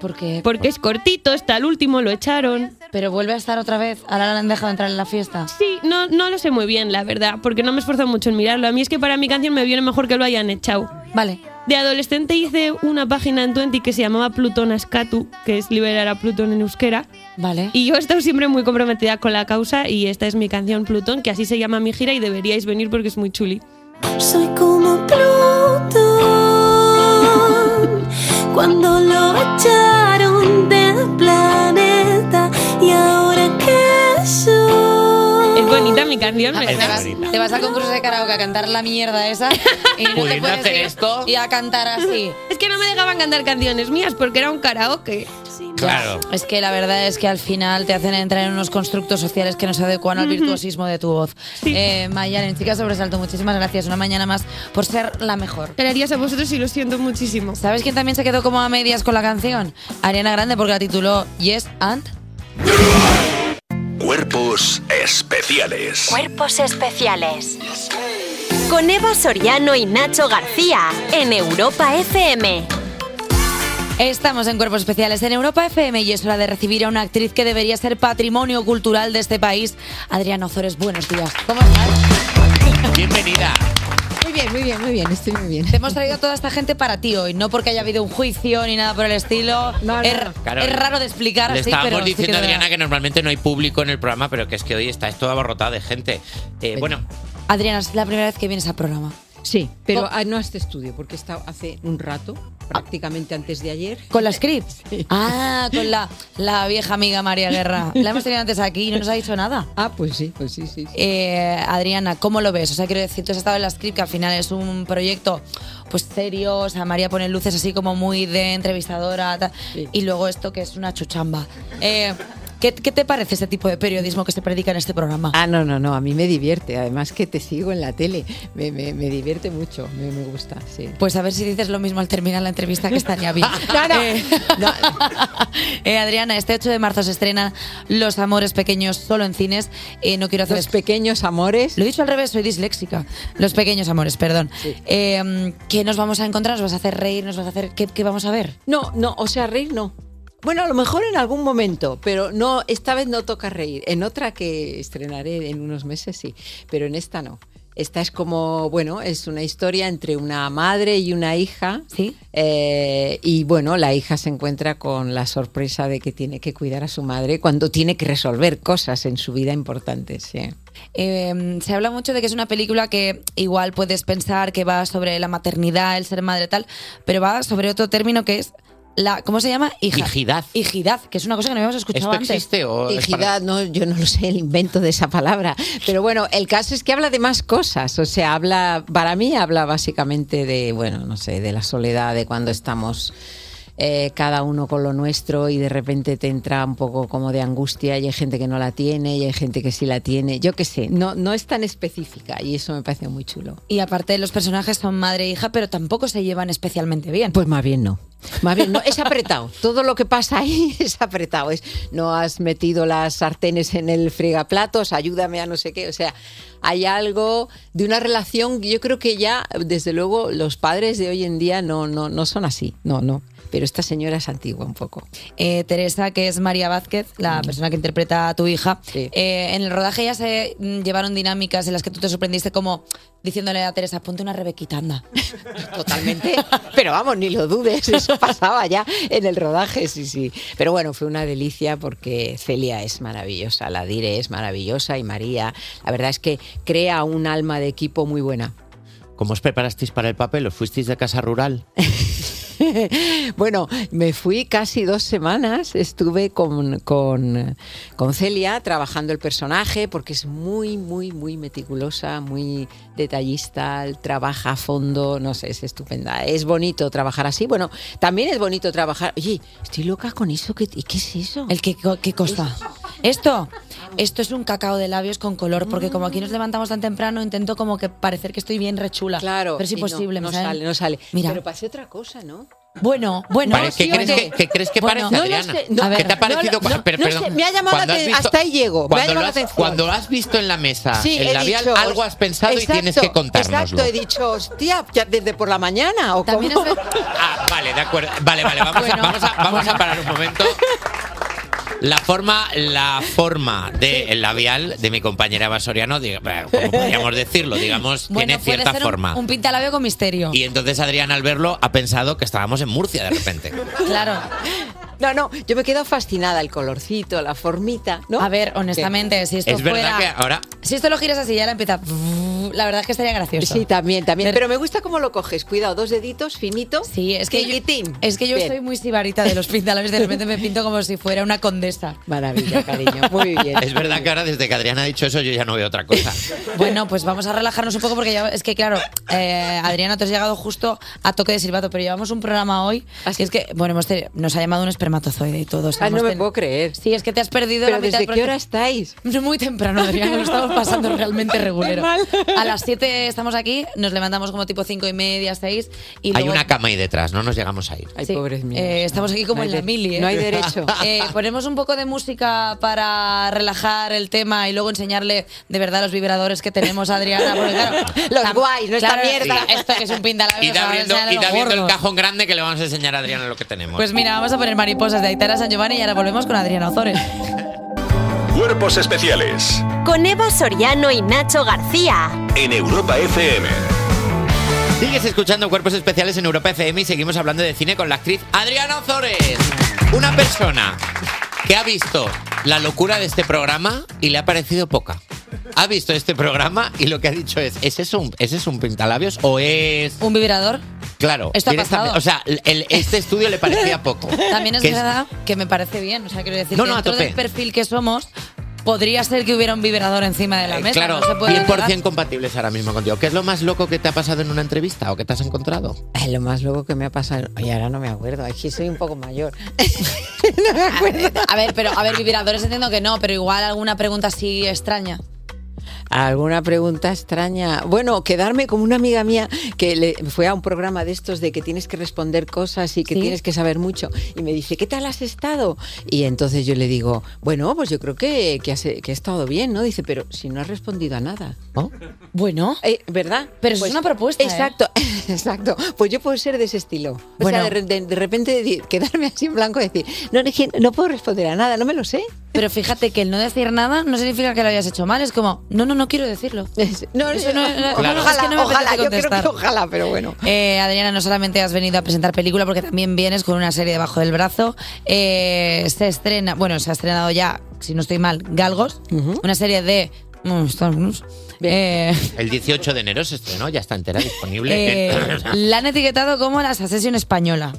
[0.00, 0.40] ¿Por qué?
[0.42, 2.72] Porque es cortito, está el último, lo echaron.
[2.90, 4.02] Pero vuelve a estar otra vez.
[4.08, 5.48] Ahora la han dejado entrar en la fiesta.
[5.48, 8.36] Sí, no, no lo sé muy bien, la verdad, porque no me esfuerzo mucho en
[8.36, 8.68] mirarlo.
[8.68, 10.90] A mí es que para mi canción me viene mejor que lo hayan echado.
[11.14, 11.40] Vale.
[11.66, 16.08] De adolescente hice una página en Twenty que se llamaba Plutón Ascatu, que es liberar
[16.08, 17.06] a Plutón en euskera.
[17.38, 17.70] Vale.
[17.72, 20.84] Y yo he estado siempre muy comprometida con la causa y esta es mi canción
[20.84, 23.62] Plutón, que así se llama mi gira y deberíais venir porque es muy chuli.
[24.18, 26.08] Soy como Plutón
[28.54, 32.50] cuando lo echaron del planeta
[32.80, 35.58] y ahora que soy.
[35.60, 36.70] Es bonita mi canción, ¿verdad?
[36.70, 39.50] te, vas, te vas al concurso de karaoke a cantar la mierda esa
[39.98, 41.24] y no te Pudiendo puedes hacer ir esto.
[41.26, 42.30] y a cantar así.
[42.50, 45.26] Es que no me dejaban cantar canciones mías porque era un karaoke.
[45.76, 46.20] Claro.
[46.32, 49.56] Es que la verdad es que al final te hacen entrar en unos constructos sociales
[49.56, 51.34] que no se adecuan al virtuosismo de tu voz.
[51.64, 53.86] Eh, Mayalen, chica sobresalto, muchísimas gracias.
[53.86, 55.74] Una mañana más por ser la mejor.
[55.76, 57.54] Gracias a vosotros y lo siento muchísimo.
[57.54, 59.74] ¿Sabes quién también se quedó como a medias con la canción?
[60.02, 62.04] Ariana Grande porque la tituló Yes and
[63.98, 66.08] Cuerpos especiales.
[66.10, 67.58] Cuerpos especiales.
[68.68, 72.83] Con Eva Soriano y Nacho García en Europa FM.
[73.98, 77.32] Estamos en Cuerpos Especiales en Europa FM y es hora de recibir a una actriz
[77.32, 79.76] que debería ser patrimonio cultural de este país.
[80.10, 81.32] Adriana Ozores, buenos días.
[81.46, 82.96] ¿Cómo estás?
[82.96, 83.54] Bienvenida.
[84.24, 85.70] Muy bien, muy bien, muy bien, estoy muy bien.
[85.70, 88.08] Te hemos traído a toda esta gente para ti hoy, no porque haya habido un
[88.08, 89.72] juicio ni nada por el estilo.
[90.02, 90.62] es, Claro.
[90.62, 93.22] es raro de explicar Le así, estábamos pero sí diciendo que de Adriana que normalmente
[93.22, 95.80] no hay público en el programa, pero que es que hoy está esto abarrotado de
[95.80, 96.20] gente.
[96.62, 97.00] Eh, bueno,
[97.46, 99.12] Adriana, es la primera vez que vienes al programa.
[99.44, 102.34] Sí, pero Con- ah, no a este estudio, porque he estado hace un rato,
[102.68, 103.98] prácticamente antes de ayer.
[104.10, 104.68] ¿Con la script?
[105.10, 106.08] Ah, con la,
[106.38, 107.92] la vieja amiga María Guerra.
[107.94, 109.66] La hemos tenido antes aquí y no nos ha dicho nada.
[109.76, 110.86] Ah, pues sí, pues sí, sí.
[110.86, 110.92] sí.
[110.96, 112.70] Eh, Adriana, ¿cómo lo ves?
[112.72, 114.84] O sea, quiero decir, tú has estado en la script, que al final es un
[114.86, 115.40] proyecto
[115.90, 119.52] pues serio, o sea, María pone luces así como muy de entrevistadora, tal,
[119.92, 121.46] y luego esto que es una chuchamba.
[121.80, 122.14] Eh,
[122.72, 125.30] ¿qué, qué te parece ese tipo de periodismo que se predica en este programa?
[125.34, 126.78] Ah, no, no, no, a mí me divierte.
[126.78, 128.24] Además que te sigo en la tele,
[128.54, 130.88] me, me- me divierte mucho, me, me gusta, sí.
[130.98, 133.46] Pues a ver si dices lo mismo al terminar la entrevista, que estaría bien.
[133.74, 134.00] No, no.
[134.02, 134.22] Eh,
[135.84, 137.52] eh, Adriana, este 8 de marzo se estrena
[137.88, 139.68] Los Amores Pequeños solo en cines.
[140.00, 141.76] Eh, no quiero hacer Los pequeños amores.
[141.76, 143.04] Lo he dicho al revés, soy disléxica.
[143.38, 144.50] Los pequeños amores, perdón.
[144.86, 146.54] ¿Qué nos vamos a encontrar?
[146.54, 147.24] ¿Nos vas a hacer reír?
[147.24, 148.54] ¿Nos vas a hacer qué, qué vamos a ver?
[148.66, 149.92] No, no, o sea, reír no.
[150.44, 153.82] Bueno, a lo mejor en algún momento, pero no, esta vez no toca reír.
[153.86, 156.34] En otra que estrenaré en unos meses, sí,
[156.70, 157.38] pero en esta no.
[157.76, 161.82] Esta es como, bueno, es una historia entre una madre y una hija.
[161.88, 162.14] Sí.
[162.32, 166.84] Eh, y bueno, la hija se encuentra con la sorpresa de que tiene que cuidar
[166.84, 170.24] a su madre cuando tiene que resolver cosas en su vida importantes.
[170.24, 170.50] Sí.
[170.92, 174.86] Eh, se habla mucho de que es una película que igual puedes pensar que va
[174.86, 176.66] sobre la maternidad, el ser madre tal,
[177.04, 178.52] pero va sobre otro término que es
[178.96, 179.72] la ¿cómo se llama?
[179.80, 179.98] Hija.
[180.00, 180.44] Hijidad.
[180.52, 182.30] Hijidad, que es una cosa que no habíamos escuchado ¿esto antes.
[182.30, 185.56] existe o es para- Hijidad, no, yo no lo sé, el invento de esa palabra.
[185.86, 187.98] Pero bueno, el caso es que habla de más cosas.
[187.98, 192.26] O sea, habla, para mí habla básicamente de, bueno, no sé, de la soledad, de
[192.26, 193.12] cuando estamos
[193.76, 197.40] eh, cada uno con lo nuestro y de repente te entra un poco como de
[197.40, 200.40] angustia y hay gente que no la tiene y hay gente que sí la tiene.
[200.40, 203.56] Yo qué sé, no, no es tan específica y eso me parece muy chulo.
[203.68, 207.32] Y aparte los personajes son madre e hija, pero tampoco se llevan especialmente bien.
[207.32, 207.98] Pues más bien no.
[208.42, 209.50] Más bien, no, es apretado.
[209.60, 211.50] Todo lo que pasa ahí es apretado.
[211.50, 215.88] Es, no has metido las sartenes en el fregaplatos, ayúdame a no sé qué.
[215.88, 216.14] O sea,
[216.62, 218.62] hay algo de una relación.
[218.62, 222.26] Yo creo que ya, desde luego, los padres de hoy en día no, no, no
[222.26, 222.74] son así.
[222.82, 223.22] No, no.
[223.54, 225.06] Pero esta señora es antigua un poco.
[225.36, 229.62] Eh, Teresa, que es María Vázquez, la persona que interpreta a tu hija, eh, en
[229.62, 232.84] el rodaje ya se mm, llevaron dinámicas en las que tú te sorprendiste como
[233.22, 235.04] diciéndole a Teresa, ponte una rebequita, anda.
[235.76, 236.34] Totalmente.
[236.74, 240.32] Pero vamos, ni lo dudes, eso pasaba ya en el rodaje, sí, sí.
[240.58, 245.54] Pero bueno, fue una delicia porque Celia es maravillosa, la Dire es maravillosa y María,
[245.84, 248.52] la verdad es que crea un alma de equipo muy buena.
[249.14, 250.44] ¿Cómo os preparasteis para el papel?
[250.48, 251.64] ¿Os fuisteis de casa rural?
[253.36, 257.56] bueno, me fui casi dos semanas, estuve con, con,
[257.96, 264.56] con Celia trabajando el personaje porque es muy, muy, muy meticulosa, muy detallista, trabaja a
[264.56, 266.24] fondo, no sé, es estupenda.
[266.24, 267.46] Es bonito trabajar así.
[267.46, 269.12] Bueno, también es bonito trabajar.
[269.16, 270.54] Oye, estoy loca con eso.
[270.54, 271.46] ¿Qué, qué es eso?
[271.48, 272.56] ¿El qué, qué cosa?
[273.02, 273.48] Esto,
[273.96, 277.22] esto es un cacao de labios con color, porque como aquí nos levantamos tan temprano,
[277.22, 279.18] intento como que parecer que estoy bien rechula.
[279.18, 280.20] Claro, pero es no, imposible.
[280.20, 280.48] no ¿me saben?
[280.48, 280.98] sale, no sale.
[281.12, 282.46] Mira, Pero parece otra cosa, ¿no?
[282.80, 283.56] bueno, bueno.
[283.76, 285.52] ¿Qué, crees que, qué crees que Bueno, parece, no Adriana?
[285.52, 286.60] sé, no, A ver, ¿Qué te ha parecido?
[286.60, 288.80] no, no, no perdón, sé, me ha llamado la has aten- visto- hasta ahí llego,
[288.80, 289.56] me ha Cuando, llamado lo la has, atención.
[289.56, 292.58] cuando lo has visto en la mesa, Sí, el he labial, dicho, algo has pensado
[292.58, 293.60] y tienes que contárnoslo.
[293.78, 296.16] Exacto, he dicho, hostia, ya desde por la mañana.
[296.16, 296.66] ¿o También cómo?
[296.66, 296.76] es
[297.16, 298.10] Ah, vale, de acuerdo.
[298.22, 300.44] Vale, vale, vamos, a, vamos, a, vamos a parar un momento.
[301.84, 306.70] La forma, la forma de el labial de mi compañera Eva Soriano, diga- bueno, como
[306.70, 309.14] podríamos decirlo, digamos, Bueno, tiene puede cierta ser un- forma.
[309.14, 310.30] Un, pintalabio con misterio.
[310.32, 313.52] Y entonces Adrián al verlo ha pensado que estábamos en Murcia de repente.
[313.86, 314.18] Claro.
[314.98, 318.20] No, no, yo me he quedado fascinada, el colorcito, la formita, ¿no?
[318.20, 319.98] A ver, honestamente, si esto es verdad fuera...
[319.98, 321.80] que ahora Si esto lo giras así, ya la empieza...
[322.52, 323.52] La verdad es que estaría gracioso.
[323.52, 324.32] Sí, también, también.
[324.32, 325.44] Pero me gusta cómo lo coges.
[325.44, 326.82] Cuidado, dos deditos, finito.
[326.84, 327.54] Sí, es que yo,
[328.00, 329.90] es que yo estoy muy sibarita de los pintalabios.
[329.90, 331.96] De repente me pinto como si fuera una condesa.
[332.06, 333.02] Maravilla, cariño.
[333.10, 333.62] Muy bien.
[333.62, 335.86] es verdad que ahora desde que Adrián ha dicho eso yo ya no veo otra
[335.86, 336.12] cosa.
[336.56, 338.78] Bueno, pues vamos a relajarnos un poco porque ya, es que, claro,
[339.10, 342.84] eh, Adriana, te has llegado justo a toque de silbato, pero llevamos un programa hoy.
[343.04, 345.70] Así es que, bueno, hemos nos ha llamado un espermatozoide y todo.
[345.80, 346.74] Ay, no me puedo creer.
[346.76, 348.94] Sí, es que te has perdido Pero la mitad ¿desde del qué hora estáis?
[349.02, 351.82] Muy temprano, Adriana, lo estamos pasando realmente regulero.
[352.36, 355.70] A las 7 estamos aquí, nos levantamos como tipo 5 y media, 6.
[356.02, 357.88] Y Hay luego- una cama ahí detrás, no nos llegamos a ir.
[357.96, 358.60] Ay, Sí, pobres míos.
[358.60, 359.96] eh, estamos aquí como No hay en la mili.
[359.96, 360.00] ¿eh?
[360.00, 360.66] no hay derecho.
[360.84, 365.80] Eh, ponemos un poco de música para relajar el tema y luego enseñarle de verdad
[365.82, 367.34] los vibradores que tenemos a Adriana.
[367.34, 367.76] porque, claro,
[368.10, 369.36] Los tam- guays, no esta claro, mierda.
[369.48, 370.44] Esto, esto que es un pintalabios.
[370.54, 372.64] Id abriendo, vamos a enseñarle id los abriendo el cajón grande que le vamos a
[372.64, 373.76] enseñar a Adriana lo que tenemos.
[373.76, 376.68] Pues mira, vamos a poner mariposas de Aitana San Giovanni y ahora volvemos con Adriana
[376.68, 376.98] Ozores.
[378.36, 382.10] Cuerpos especiales Con Eva Soriano y Nacho García.
[382.34, 383.48] en Europa FM.
[384.80, 388.20] Sigues escuchando Cuerpos Especiales en Europa FM y seguimos hablando de cine con la actriz
[388.32, 389.38] Adriana Ozores.
[389.92, 390.76] Una persona
[391.46, 392.06] que ha visto
[392.44, 395.00] la locura de este programa y le ha parecido poca.
[395.56, 398.50] Ha visto este programa y lo que ha dicho es, ¿es eso un, ¿es eso
[398.50, 399.94] un pintalabios o es...?
[400.00, 400.60] ¿Un vibrador?
[400.98, 401.30] Claro.
[401.34, 401.92] Esto ha pasado.
[401.96, 404.08] O sea, el- este estudio le parecía poco.
[404.30, 406.06] También es Que verdad que me parece bien.
[406.06, 407.04] O sea, quiero decir, No, no, a dentro tope.
[407.04, 408.08] del perfil que somos,
[408.64, 410.72] podría ser que hubiera un vibrador encima de la mesa.
[410.72, 411.82] Claro, no se puede 100% negar.
[411.82, 412.96] compatibles ahora mismo contigo.
[412.98, 415.12] ¿Qué es lo más loco que te ha pasado en una entrevista o que te
[415.12, 415.76] has encontrado?
[415.92, 417.28] Ay, lo más loco que me ha pasado.
[417.36, 418.24] Oye, ahora no me acuerdo.
[418.24, 419.32] Aquí soy un poco mayor.
[421.28, 424.98] A ver, pero a ver, vibradores entiendo que no, pero igual alguna pregunta así extraña.
[425.96, 427.62] ¿Alguna pregunta extraña?
[427.68, 431.30] Bueno, quedarme como una amiga mía que le, fue a un programa de estos de
[431.30, 433.90] que tienes que responder cosas y que tienes que saber mucho.
[434.16, 435.56] Y me dice, ¿qué tal has estado?
[435.88, 439.24] Y entonces yo le digo, bueno, pues yo creo que, que, has- que he estado
[439.24, 439.62] bien, ¿no?
[439.62, 441.36] Dice, pero si no has respondido a nada.
[442.12, 442.56] Bueno.
[442.88, 443.28] ¿Verdad?
[443.40, 444.26] Pero eso es una propuesta, ¿eh?
[444.26, 444.68] Exacto,
[445.08, 445.56] exacto.
[445.76, 446.94] Pues yo puedo ser de ese estilo.
[446.94, 447.38] O Bueno.
[447.40, 450.20] sea, de, de- de repente quedarme así en blanco y decir, no,
[450.60, 452.02] no puedo responder a nada, no me lo sé.
[452.34, 455.00] Pero fíjate que el no decir nada no significa que lo hayas hecho mal.
[455.00, 456.46] Es como, no, no, no quiero decirlo.
[456.92, 458.00] No, no- no- Claro.
[458.10, 460.14] es que no me Ojalá, yo creo que ojalá, pero bueno.
[460.26, 463.72] Eh, Adriana, no solamente has venido a presentar película, porque también vienes con una serie
[463.72, 464.56] debajo del brazo.
[464.84, 468.80] Eh, se estrena, bueno, se ha estrenado ya, si no estoy mal, Galgos,
[469.22, 469.90] una serie de.
[471.50, 474.90] Eh, El 18 de enero se estrenó, ya está entera disponible.
[474.90, 477.52] eh, la han etiquetado como la Assassin española.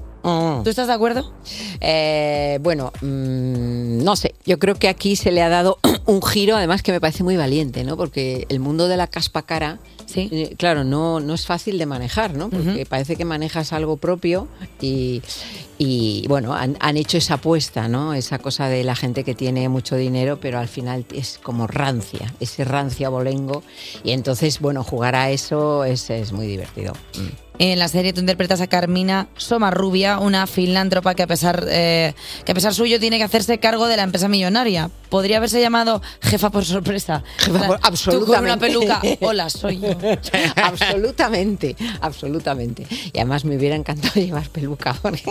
[0.64, 1.36] ¿Tú estás de acuerdo?
[1.82, 4.34] Eh, bueno, mm, no sé.
[4.44, 7.38] Yo creo que aquí se le ha dado un giro, además que me parece muy
[7.38, 7.96] valiente, ¿no?
[7.96, 9.78] Porque el mundo de la caspa cara,
[10.16, 12.50] eh, claro, no, no es fácil de manejar, ¿no?
[12.50, 14.48] Porque parece que manejas algo propio
[14.82, 15.22] y,
[15.78, 18.16] y, bueno, han, han hecho esa apuesta, ¿no?
[18.16, 22.34] Esa cosa de la gente que tiene mucho dinero, pero al final es como rancia,
[22.40, 23.62] ese rancia bolengo.
[24.04, 26.94] Y entonces, bueno, jugar a eso es, es muy divertido.
[27.18, 27.45] Mm.
[27.60, 32.14] En la serie tú interpretas a Carmina Somarrubia, una filántropa que a pesar eh,
[32.46, 34.90] que a pesar suyo tiene que hacerse cargo de la empresa millonaria.
[35.10, 37.24] Podría haberse llamado jefa por sorpresa.
[37.46, 38.68] por- Tú con una absolutamente.
[38.68, 39.02] peluca.
[39.22, 39.90] Hola, soy yo.
[40.56, 42.86] absolutamente, absolutamente.
[43.14, 45.24] Y además me hubiera encantado llevar peluca, porque,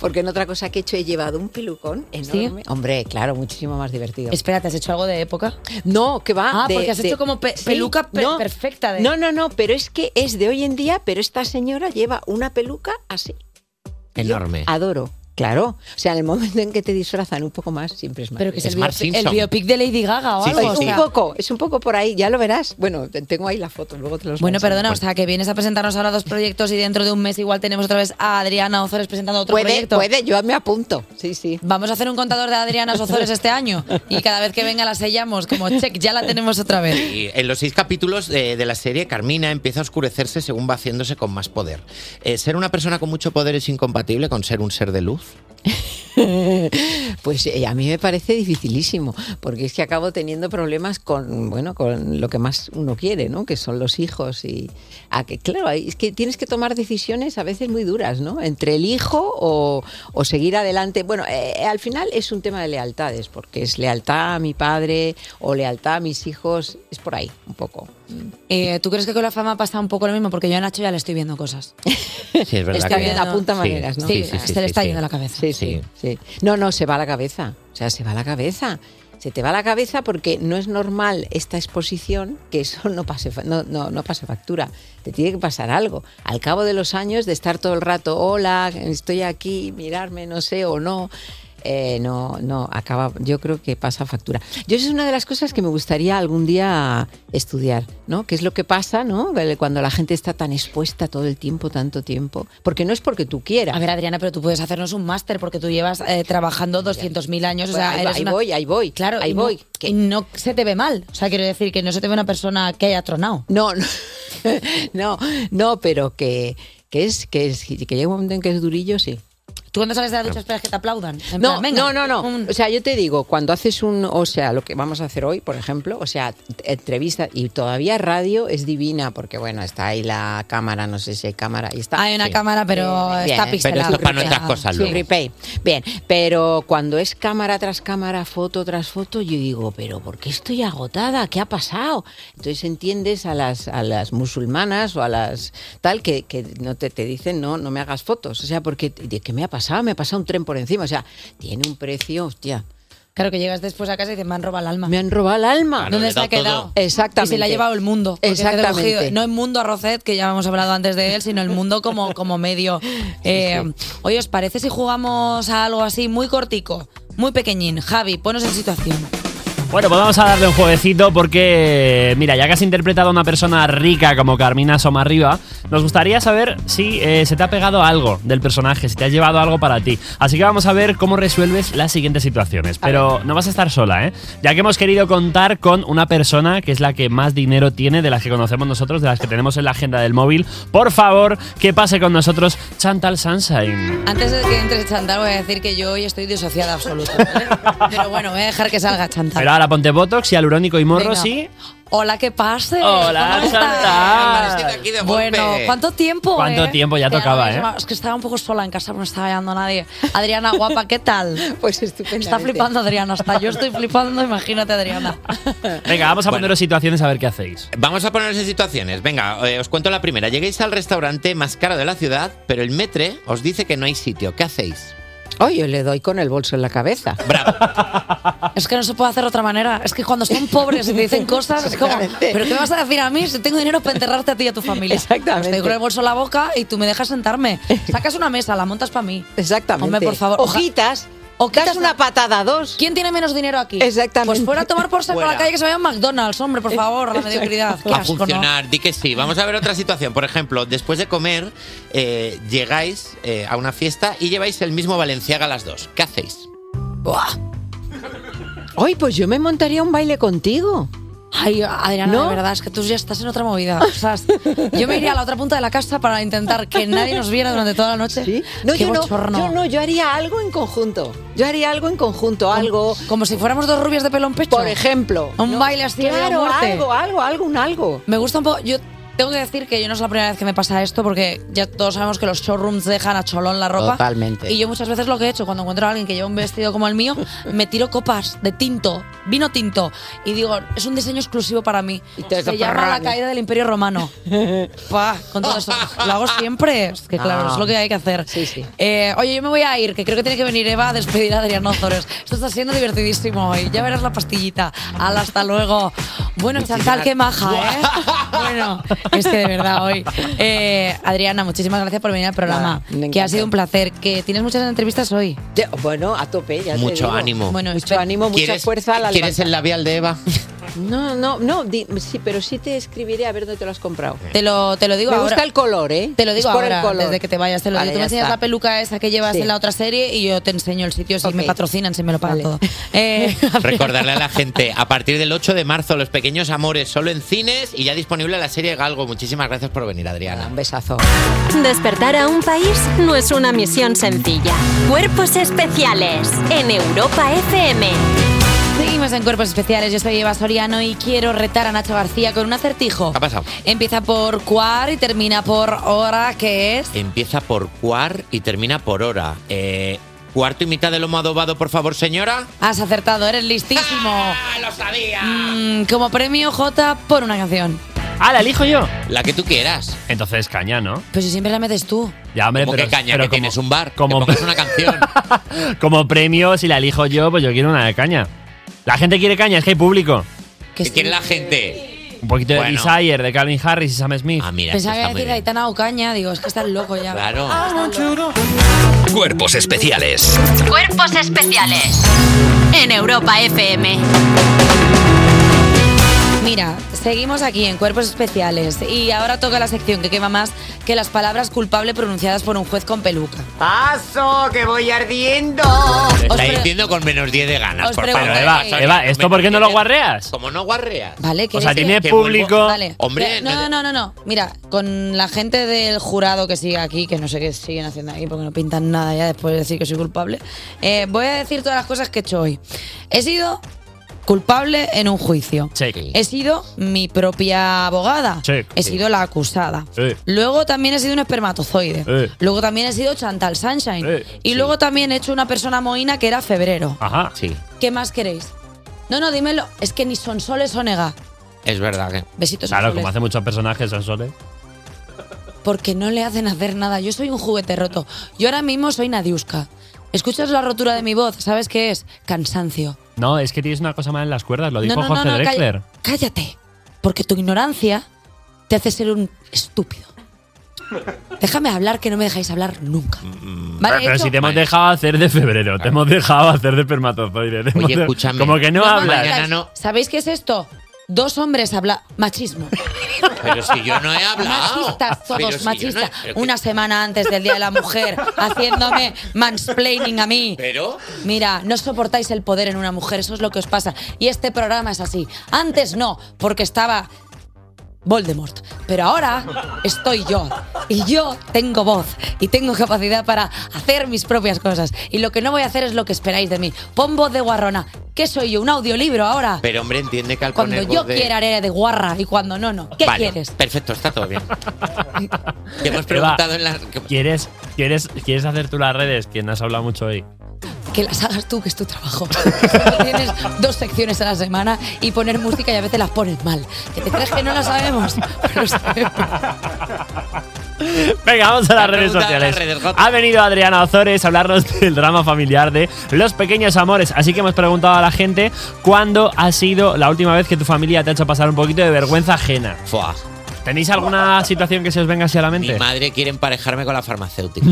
[0.00, 2.62] porque en otra cosa que he hecho he llevado un pelucón enorme.
[2.68, 4.30] Hombre, claro, muchísimo más divertido.
[4.32, 5.54] Espérate, ¿has hecho algo de época?
[5.84, 6.64] No, que va.
[6.64, 8.92] Ah, de- porque has de- hecho como pe- Sí, peluca pe- no, perfecta.
[8.92, 9.00] De...
[9.00, 12.22] No, no, no, pero es que es de hoy en día, pero esta señora lleva
[12.26, 13.34] una peluca así.
[14.14, 14.64] Enorme.
[14.66, 15.10] Adoro.
[15.36, 18.32] Claro, o sea, en el momento en que te disfrazan un poco más, siempre es
[18.32, 18.38] más.
[18.38, 20.60] Pero que es el, biopic, el biopic de Lady Gaga o Sí, algo.
[20.62, 20.84] sí, o sí.
[20.84, 20.96] sea.
[20.96, 22.74] Un poco, es un poco por ahí, ya lo verás.
[22.78, 25.48] Bueno, te- tengo ahí la foto, luego te los Bueno, perdona, o sea, que vienes
[25.48, 28.40] a presentarnos ahora dos proyectos y dentro de un mes igual tenemos otra vez a
[28.40, 29.96] Adriana Ozores presentando otro Puede, proyecto.
[29.96, 31.04] puede, yo me apunto.
[31.18, 31.60] Sí, sí.
[31.62, 34.86] Vamos a hacer un contador de Adriana Ozores este año y cada vez que venga
[34.86, 36.96] la sellamos como check, ya la tenemos otra vez.
[36.98, 40.74] Y en los seis capítulos de, de la serie, Carmina empieza a oscurecerse según va
[40.74, 41.80] haciéndose con más poder.
[42.24, 45.25] Eh, ¿Ser una persona con mucho poder es incompatible con ser un ser de luz?
[47.22, 51.74] Pues eh, a mí me parece dificilísimo, porque es que acabo teniendo problemas con, bueno,
[51.74, 53.44] con lo que más uno quiere, ¿no?
[53.44, 54.70] Que son los hijos y
[55.10, 58.40] a que claro, es que tienes que tomar decisiones a veces muy duras, ¿no?
[58.40, 59.82] Entre el hijo o,
[60.12, 61.02] o seguir adelante.
[61.02, 65.16] Bueno, eh, al final es un tema de lealtades, porque es lealtad a mi padre
[65.40, 67.88] o lealtad a mis hijos, es por ahí un poco.
[68.48, 70.30] Eh, ¿Tú crees que con la fama pasa un poco lo mismo?
[70.30, 71.74] Porque yo a Nacho ya le estoy viendo cosas.
[72.36, 74.06] Sí, es verdad Está que bien, apunta maneras, ¿no?
[74.06, 75.40] Sí, Sí, sí, sí, se le está yendo la cabeza.
[75.40, 76.18] Sí, sí, sí.
[76.42, 77.54] No, no, se va a la cabeza.
[77.72, 78.78] O sea, se va a la cabeza.
[79.18, 83.04] Se te va a la cabeza porque no es normal esta exposición que eso no
[83.04, 84.68] pase, no, no, no pase factura.
[85.02, 86.04] Te tiene que pasar algo.
[86.24, 90.42] Al cabo de los años de estar todo el rato, hola, estoy aquí, mirarme, no
[90.42, 91.10] sé, o no.
[91.66, 94.40] Eh, no, no, acaba, yo creo que pasa factura.
[94.66, 98.24] Yo eso es una de las cosas que me gustaría algún día estudiar, ¿no?
[98.26, 99.32] ¿Qué es lo que pasa, ¿no?
[99.58, 102.46] Cuando la gente está tan expuesta todo el tiempo, tanto tiempo.
[102.62, 103.74] Porque no es porque tú quieras.
[103.76, 107.44] A ver, Adriana, pero tú puedes hacernos un máster porque tú llevas eh, trabajando 200.000
[107.44, 107.70] años.
[107.70, 108.90] O sea, Ahí- eres ahí una- voy, ahí voy.
[108.92, 109.60] Claro, ahí y no- voy.
[109.82, 111.04] y no se te ve mal.
[111.10, 113.44] O sea, quiero decir que no se te ve una persona que haya tronado.
[113.48, 113.84] No, no,
[114.92, 115.18] no,
[115.50, 116.56] no, pero que,
[116.90, 119.18] que es que es que llega un momento en que es durillo, sí.
[119.76, 121.20] ¿Tú cuando sales de la ducha esperas que te aplaudan?
[121.32, 122.46] En No, plan, venga, no, no, no.
[122.48, 125.26] O sea, yo te digo, cuando haces un, o sea, lo que vamos a hacer
[125.26, 126.34] hoy, por ejemplo, o sea,
[126.64, 131.26] entrevista y todavía radio es divina porque bueno, está ahí la cámara, no sé si
[131.26, 132.00] hay cámara y está.
[132.00, 133.82] Hay una cámara, pero está bien, pixelado.
[133.82, 134.94] pero esto para nuestras cosas Sí, luego.
[134.94, 135.30] repay.
[135.62, 140.30] Bien, pero cuando es cámara tras cámara, foto tras foto, yo digo, pero ¿por qué
[140.30, 141.28] estoy agotada?
[141.28, 142.02] ¿Qué ha pasado?
[142.30, 146.88] Entonces entiendes a las, a las musulmanas o a las tal que, que no te,
[146.88, 148.42] te dicen, no, no me hagas fotos.
[148.42, 149.82] O sea, porque ¿de ¿qué me ha pasado?
[149.82, 150.84] Me ha pasado un tren por encima.
[150.84, 151.04] O sea,
[151.38, 152.64] tiene un precio, hostia.
[153.14, 154.88] Claro que llegas después a casa y dices, me han robado el alma.
[154.88, 155.86] Me han robado el alma.
[155.86, 156.62] Claro, ¿Dónde le he se ha dado quedado?
[156.64, 156.72] todo.
[156.74, 157.34] Exactamente.
[157.34, 158.18] Y se la ha llevado el mundo.
[158.20, 159.10] Exactamente.
[159.10, 161.80] no el mundo a Rocet, que ya hemos hablado antes de él, sino el mundo
[161.80, 162.80] como, como medio.
[163.24, 163.60] Eh,
[164.02, 167.80] Oye, ¿os parece si jugamos a algo así muy cortico, muy pequeñín?
[167.80, 168.96] Javi, ponos en situación.
[169.70, 173.24] Bueno, pues vamos a darle un jueguecito porque, mira, ya que has interpretado a una
[173.24, 175.40] persona rica como Carmina Somarriba,
[175.70, 179.12] nos gustaría saber si eh, se te ha pegado algo del personaje, si te has
[179.12, 179.98] llevado algo para ti.
[180.20, 182.78] Así que vamos a ver cómo resuelves las siguientes situaciones.
[182.78, 184.12] Pero no vas a estar sola, ¿eh?
[184.40, 188.02] Ya que hemos querido contar con una persona que es la que más dinero tiene
[188.02, 190.46] de las que conocemos nosotros, de las que tenemos en la agenda del móvil.
[190.70, 194.04] Por favor, que pase con nosotros Chantal Sunshine.
[194.06, 197.12] Antes de que entres Chantal, voy a decir que yo hoy estoy disociada absoluta.
[197.16, 197.46] ¿vale?
[197.90, 199.42] Pero bueno, voy a dejar que salga Chantal.
[199.42, 201.16] Pero ahora ponte Botox y alurónico y morro, Venga.
[201.16, 201.48] sí.
[201.88, 202.82] Hola, ¿qué pase?
[202.82, 204.60] Hola, ¿Cómo estás?
[204.60, 205.06] Chantal.
[205.06, 206.34] Bueno, ¿cuánto tiempo?
[206.34, 206.68] ¿Cuánto eh?
[206.68, 206.98] tiempo?
[206.98, 207.62] Ya Te tocaba, ¿eh?
[207.76, 209.86] Es que estaba un poco sola en casa, no estaba llamando a nadie.
[210.12, 211.38] Adriana, guapa, ¿qué tal?
[211.60, 212.24] Pues estupendo.
[212.24, 215.16] Está flipando Adriana, hasta yo estoy flipando, imagínate Adriana.
[215.86, 217.70] Venga, vamos a poneros situaciones a ver qué hacéis.
[217.78, 219.00] Vamos a ponernos en situaciones.
[219.00, 220.28] Venga, eh, os cuento la primera.
[220.28, 223.86] Lleguéis al restaurante más caro de la ciudad, pero el metre os dice que no
[223.86, 224.34] hay sitio.
[224.34, 224.96] ¿Qué hacéis?
[225.38, 227.16] Oye, yo le doy con el bolso en la cabeza.
[228.54, 229.80] Es que no se puede hacer de otra manera.
[229.84, 232.84] Es que cuando son pobres y te dicen cosas, es como, ¿pero qué vas a
[232.84, 234.94] decir a mí si tengo dinero para enterrarte a ti y a tu familia?
[234.94, 235.50] Exactamente.
[235.50, 237.60] Te doy con el bolso en la boca y tú me dejas sentarme.
[237.90, 239.24] Sacas una mesa, la montas para mí.
[239.36, 239.84] Exactamente.
[239.84, 240.40] Hombre, por favor.
[240.40, 241.06] Hojitas.
[241.38, 242.76] Hojitas das una patada, dos.
[242.78, 243.78] ¿Quién tiene menos dinero aquí?
[243.82, 244.36] Exactamente.
[244.36, 246.40] Pues fuera a tomar por saco a la calle que se vaya a un McDonald's,
[246.40, 247.78] hombre, por favor, la mediocridad.
[247.82, 248.18] Qué a asco, ¿no?
[248.18, 249.14] funcionar, di que sí.
[249.14, 250.14] Vamos a ver otra situación.
[250.14, 251.52] Por ejemplo, después de comer,
[251.92, 255.90] eh, llegáis eh, a una fiesta y lleváis el mismo Valenciaga las dos.
[255.94, 256.48] ¿Qué hacéis?
[258.76, 260.88] Ay, pues yo me montaría un baile contigo.
[261.38, 262.24] Ay, Adriana, ¿No?
[262.28, 263.78] de verdad, es que tú ya estás en otra movida.
[263.80, 264.14] O sea,
[264.72, 267.30] yo me iría a la otra punta de la casa para intentar que nadie nos
[267.30, 268.42] viera durante toda la noche.
[268.64, 269.06] No, Qué yo no,
[269.38, 271.12] yo no, yo haría algo en conjunto.
[271.34, 272.96] Yo haría algo en conjunto, algo.
[273.08, 274.56] Como si fuéramos dos rubias de pelo en pecho.
[274.56, 275.30] Por ejemplo.
[275.38, 275.58] Un ¿no?
[275.58, 276.72] baile así de Claro, muerte.
[276.72, 278.02] algo, algo, algo, un algo.
[278.06, 278.60] Me gusta un poco.
[278.60, 278.78] Yo
[279.16, 281.40] tengo que decir que yo no es la primera vez que me pasa esto porque
[281.50, 283.92] ya todos sabemos que los showrooms dejan a cholón la ropa.
[283.92, 284.52] Totalmente.
[284.52, 286.34] Y yo muchas veces lo que he hecho cuando encuentro a alguien que lleva un
[286.34, 287.16] vestido como el mío,
[287.52, 289.92] me tiro copas de tinto, vino tinto.
[290.24, 292.02] Y digo, es un diseño exclusivo para mí.
[292.28, 294.10] te Se llama La caída del Imperio Romano.
[294.90, 295.72] Pa, con todo eso.
[296.06, 296.86] Lo hago siempre.
[296.90, 297.52] Es que claro, Ah.
[297.52, 298.26] es lo que hay que hacer.
[298.78, 300.92] Eh, oye, yo me voy a ir, que creo que tiene que venir Eva a
[300.92, 302.06] despedir a Adrián Ozores.
[302.24, 303.70] Esto está siendo divertidísimo hoy.
[303.72, 304.72] Ya verás la pastillita.
[304.98, 305.92] Hala, hasta luego.
[306.36, 307.82] Bueno, Chantal, qué maja, ¿eh?
[308.32, 308.82] Bueno,
[309.12, 310.04] es que de verdad hoy.
[310.38, 312.82] Eh, Adriana, muchísimas gracias por venir al programa.
[312.90, 313.92] Nada, que ha sido un placer.
[313.92, 315.36] Que tienes muchas entrevistas hoy.
[315.82, 317.12] bueno, a tope, ya te Mucho digo.
[317.16, 317.52] ánimo.
[317.52, 320.16] Bueno, Mucho ánimo, mucha ¿Quieres- fuerza a la ¿Quieres el labial de Eva?
[320.76, 323.78] No, no, no, di- sí, pero sí te escribiré a ver dónde te lo has
[323.78, 324.16] comprado.
[324.32, 325.28] Te lo, te lo digo Me ahora.
[325.30, 326.10] gusta el color, ¿eh?
[326.16, 327.04] Te lo digo Es por ahora, el color.
[327.04, 327.62] desde que te vayas.
[327.62, 327.96] Te lo Vale, digo.
[327.96, 328.34] Tú me enseñas está.
[328.34, 329.42] la peluca esa que llevas Sí.
[329.42, 332.12] en la otra serie y yo te enseño el sitio si me patrocinan, si me
[332.12, 332.42] lo pagan Vale.
[332.42, 332.58] todo.
[332.92, 337.10] Eh, Recordarle a la gente, a partir del 8 de marzo, Los Pequeños Amores solo
[337.10, 339.06] en cines y ya disponible la serie Galgo.
[339.06, 340.46] Muchísimas gracias por venir, Adriana.
[340.46, 340.96] Un besazo.
[341.62, 344.54] Despertar a un país no es una misión sencilla.
[344.88, 348.35] Cuerpos especiales en Europa FM.
[348.86, 349.92] Seguimos en Cuerpos Especiales.
[349.92, 353.10] Yo soy Eva Soriano y quiero retar a Nacho García con un acertijo.
[353.10, 353.44] ¿Qué ha pasado?
[353.64, 356.88] Empieza por cuar y termina por hora, que es.
[356.94, 359.34] Empieza por cuar y termina por hora.
[359.48, 359.98] Eh,
[360.32, 362.46] cuarto y mitad de lomo adobado, por favor, señora.
[362.60, 364.08] Has acertado, eres listísimo.
[364.10, 365.20] ¡Ah, lo sabía!
[365.22, 367.78] Mm, como premio J por una canción.
[368.18, 368.88] Ah, la elijo yo.
[369.08, 369.94] La que tú quieras.
[370.08, 371.02] Entonces caña, ¿no?
[371.12, 372.10] Pues si siempre la metes tú.
[372.34, 373.12] Ya, hombre, ¿Cómo pero, que caña?
[373.14, 373.92] pero que como, tienes un bar.
[373.94, 374.96] como- que pongas una canción.
[375.80, 378.26] como premio, si la elijo yo, pues yo quiero una de caña.
[378.86, 380.24] La gente quiere caña, es que hay público.
[380.76, 382.18] ¿Qué quiere la gente?
[382.22, 382.82] Un poquito de Bueno.
[382.84, 384.42] Desire, de Calvin Harris y Sam Smith.
[384.44, 386.14] Ah, mira, Pensaba que iba a decir Aitana Ocaña.
[386.14, 387.12] Digo, es que estás loco ya.
[387.12, 387.48] Claro.
[389.12, 390.38] Cuerpos especiales.
[390.68, 392.04] Cuerpos especiales
[392.80, 393.98] en Europa FM.
[396.46, 400.52] Mira, seguimos aquí en Cuerpos Especiales y ahora toca la sección que quema más
[400.84, 403.38] que las palabras culpable pronunciadas por un juez con peluca.
[403.58, 405.64] ¡Paso, que voy ardiendo!
[406.20, 408.42] Te está diciendo con menos 10 de ganas, os por pregunto- favor.
[408.42, 410.28] Eva, Eva, Eva, ¿esto por qué no lo guarreas?
[410.30, 411.14] Como no guarreas.
[411.18, 412.66] Vale, O sea, ¿queréis tiene que- público.
[412.66, 412.94] Vale.
[412.98, 414.14] Hombre, no, no, no, no.
[414.24, 418.12] Mira, con la gente del jurado que sigue aquí, que no sé qué siguen haciendo
[418.12, 420.38] aquí porque no pintan nada ya después de decir que soy culpable,
[420.80, 422.60] eh, voy a decir todas las cosas que he hecho hoy.
[423.10, 423.60] He sido
[424.26, 425.70] culpable en un juicio.
[425.80, 428.40] He sido mi propia abogada.
[428.42, 428.66] Check.
[428.74, 429.86] He sido la acusada.
[429.96, 430.16] Eh.
[430.26, 432.04] Luego también he sido un espermatozoide.
[432.06, 432.30] Eh.
[432.40, 434.04] Luego también he sido Chantal Sunshine.
[434.06, 434.26] Eh.
[434.42, 436.96] Y luego también he hecho una persona moína que era febrero.
[437.00, 437.30] Ajá.
[437.34, 437.56] Sí.
[437.80, 438.48] ¿Qué más queréis?
[439.08, 439.64] No, no, dímelo.
[439.80, 441.14] Es que ni son soles o nega.
[441.64, 442.24] Es verdad que.
[442.36, 444.30] Besitos Claro, como hace muchos personajes en Sole.
[445.62, 447.00] Porque no le hacen hacer nada.
[447.00, 448.06] Yo soy un juguete roto.
[448.38, 449.68] Yo ahora mismo soy Nadiuska.
[450.12, 451.36] ¿Escuchas la rotura de mi voz?
[451.38, 452.06] ¿Sabes qué es?
[452.24, 452.96] Cansancio.
[453.16, 455.24] No, es que tienes una cosa mal en las cuerdas, lo dijo no, no, Jorge
[455.24, 455.82] no, no, Drexler.
[456.02, 456.56] cállate.
[457.00, 458.02] Porque tu ignorancia
[458.68, 460.06] te hace ser un estúpido.
[461.40, 463.18] Déjame hablar que no me dejáis hablar nunca.
[463.22, 466.82] Mm, Vale, pero si te hemos dejado hacer de febrero, te hemos dejado hacer de
[466.82, 467.64] espermatozoide.
[467.74, 468.38] Oye, escúchame.
[468.38, 469.18] Como que no, No, hablas.
[469.18, 469.68] Mañana no.
[469.74, 470.66] ¿Sabéis qué es esto?
[471.08, 472.68] Dos hombres habla machismo.
[473.42, 474.80] Pero si yo no he hablado.
[474.80, 475.94] Machistas, todos si machistas.
[475.94, 480.26] no he- pero que- Una semana antes del Día de la Mujer, haciéndome mansplaining a
[480.26, 480.54] mí.
[480.58, 480.98] Pero.
[481.24, 483.94] Mira, no soportáis el poder en una mujer, eso es lo que os pasa.
[484.18, 485.28] Y este programa es así.
[485.52, 487.08] Antes no, porque estaba
[488.06, 488.60] Voldemort.
[488.86, 489.44] Pero ahora
[489.84, 490.48] estoy yo.
[490.88, 492.06] Y yo tengo voz
[492.40, 494.92] y tengo capacidad para hacer mis propias cosas.
[495.10, 496.72] Y lo que no voy a hacer es lo que esperáis de mí.
[496.94, 497.86] Pon voz de guarrona.
[498.14, 498.62] ¿Qué soy yo?
[498.62, 499.58] ¿Un audiolibro ahora?
[499.60, 502.24] Pero hombre, entiende que al Cuando poner yo voz de- quiera haré de guarra y
[502.24, 502.88] cuando no, no.
[502.96, 503.50] ¿Qué Vale, quieres?
[503.50, 504.40] Perfecto, está todo bien.
[505.82, 506.78] Te hemos Eva, preguntado en las.
[507.08, 509.26] ¿quieres, quieres, ¿Quieres hacer tú las redes?
[509.26, 510.24] Que no has hablado mucho hoy.
[510.96, 512.26] Que las hagas tú, que es tu trabajo.
[513.02, 516.64] Tienes dos secciones a la semana y poner música y a veces las pones mal.
[516.94, 518.14] ¿Que te crees que no lo sabemos?
[518.42, 519.12] Pero sabemos.
[521.26, 522.50] Venga, vamos a las redes sociales.
[522.50, 523.04] las redes, Jota.
[523.04, 527.12] Ha venido Adriana Ozores a hablarnos del drama familiar de los pequeños amores.
[527.14, 528.50] Así que hemos preguntado a la gente
[528.80, 531.82] cuándo ha sido la última vez que tu familia te ha hecho pasar un poquito
[531.82, 532.74] de vergüenza ajena.
[532.86, 533.14] Fua.
[533.66, 535.72] ¿Tenéis alguna situación que se os venga así a la mente?
[535.72, 537.66] Mi madre quiere emparejarme con la farmacéutica.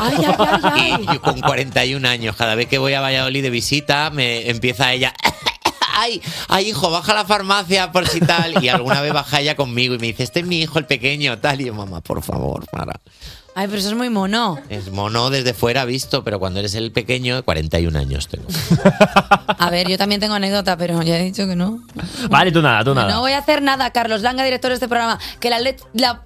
[0.00, 0.96] Ay, ay, ay, ay.
[1.02, 4.90] Y yo con 41 años, cada vez que voy a Valladolid de visita, me empieza
[4.94, 5.12] ella.
[5.96, 8.64] Ay, ay, hijo, baja a la farmacia por si tal.
[8.64, 11.38] Y alguna vez baja ella conmigo y me dice, este es mi hijo, el pequeño,
[11.38, 11.60] tal.
[11.60, 12.98] Y yo, mamá, por favor, para.
[13.56, 14.58] Ay, pero eso es muy mono.
[14.68, 18.46] Es mono desde fuera visto, pero cuando eres el pequeño, 41 años tengo.
[19.58, 21.80] A ver, yo también tengo anécdota, pero ya he dicho que no.
[22.28, 23.12] Vale, tú nada, tú nada.
[23.12, 25.20] No voy a hacer nada, Carlos Langa, director de este programa.
[25.38, 25.60] Que la,
[25.92, 26.22] la,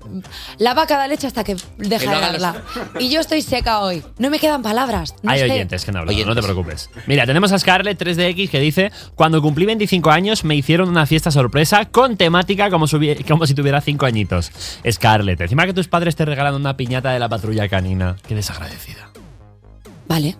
[0.56, 2.62] la vaca da leche hasta que deja Que de darla.
[2.98, 4.02] Y yo estoy seca hoy.
[4.18, 5.14] No me quedan palabras.
[5.22, 5.50] No Hay sé.
[5.50, 6.88] oyentes que no hablan, no te preocupes.
[7.06, 11.30] Mira, tenemos a Scarlett 3DX que dice: Cuando cumplí 25 años me hicieron una fiesta
[11.30, 14.50] sorpresa con temática como, subi- como si tuviera 5 añitos.
[14.90, 18.16] Scarlett, encima que tus padres te regalan una piñata de la patrulla canina.
[18.26, 19.10] Qué desagradecida.
[20.08, 20.36] Vale.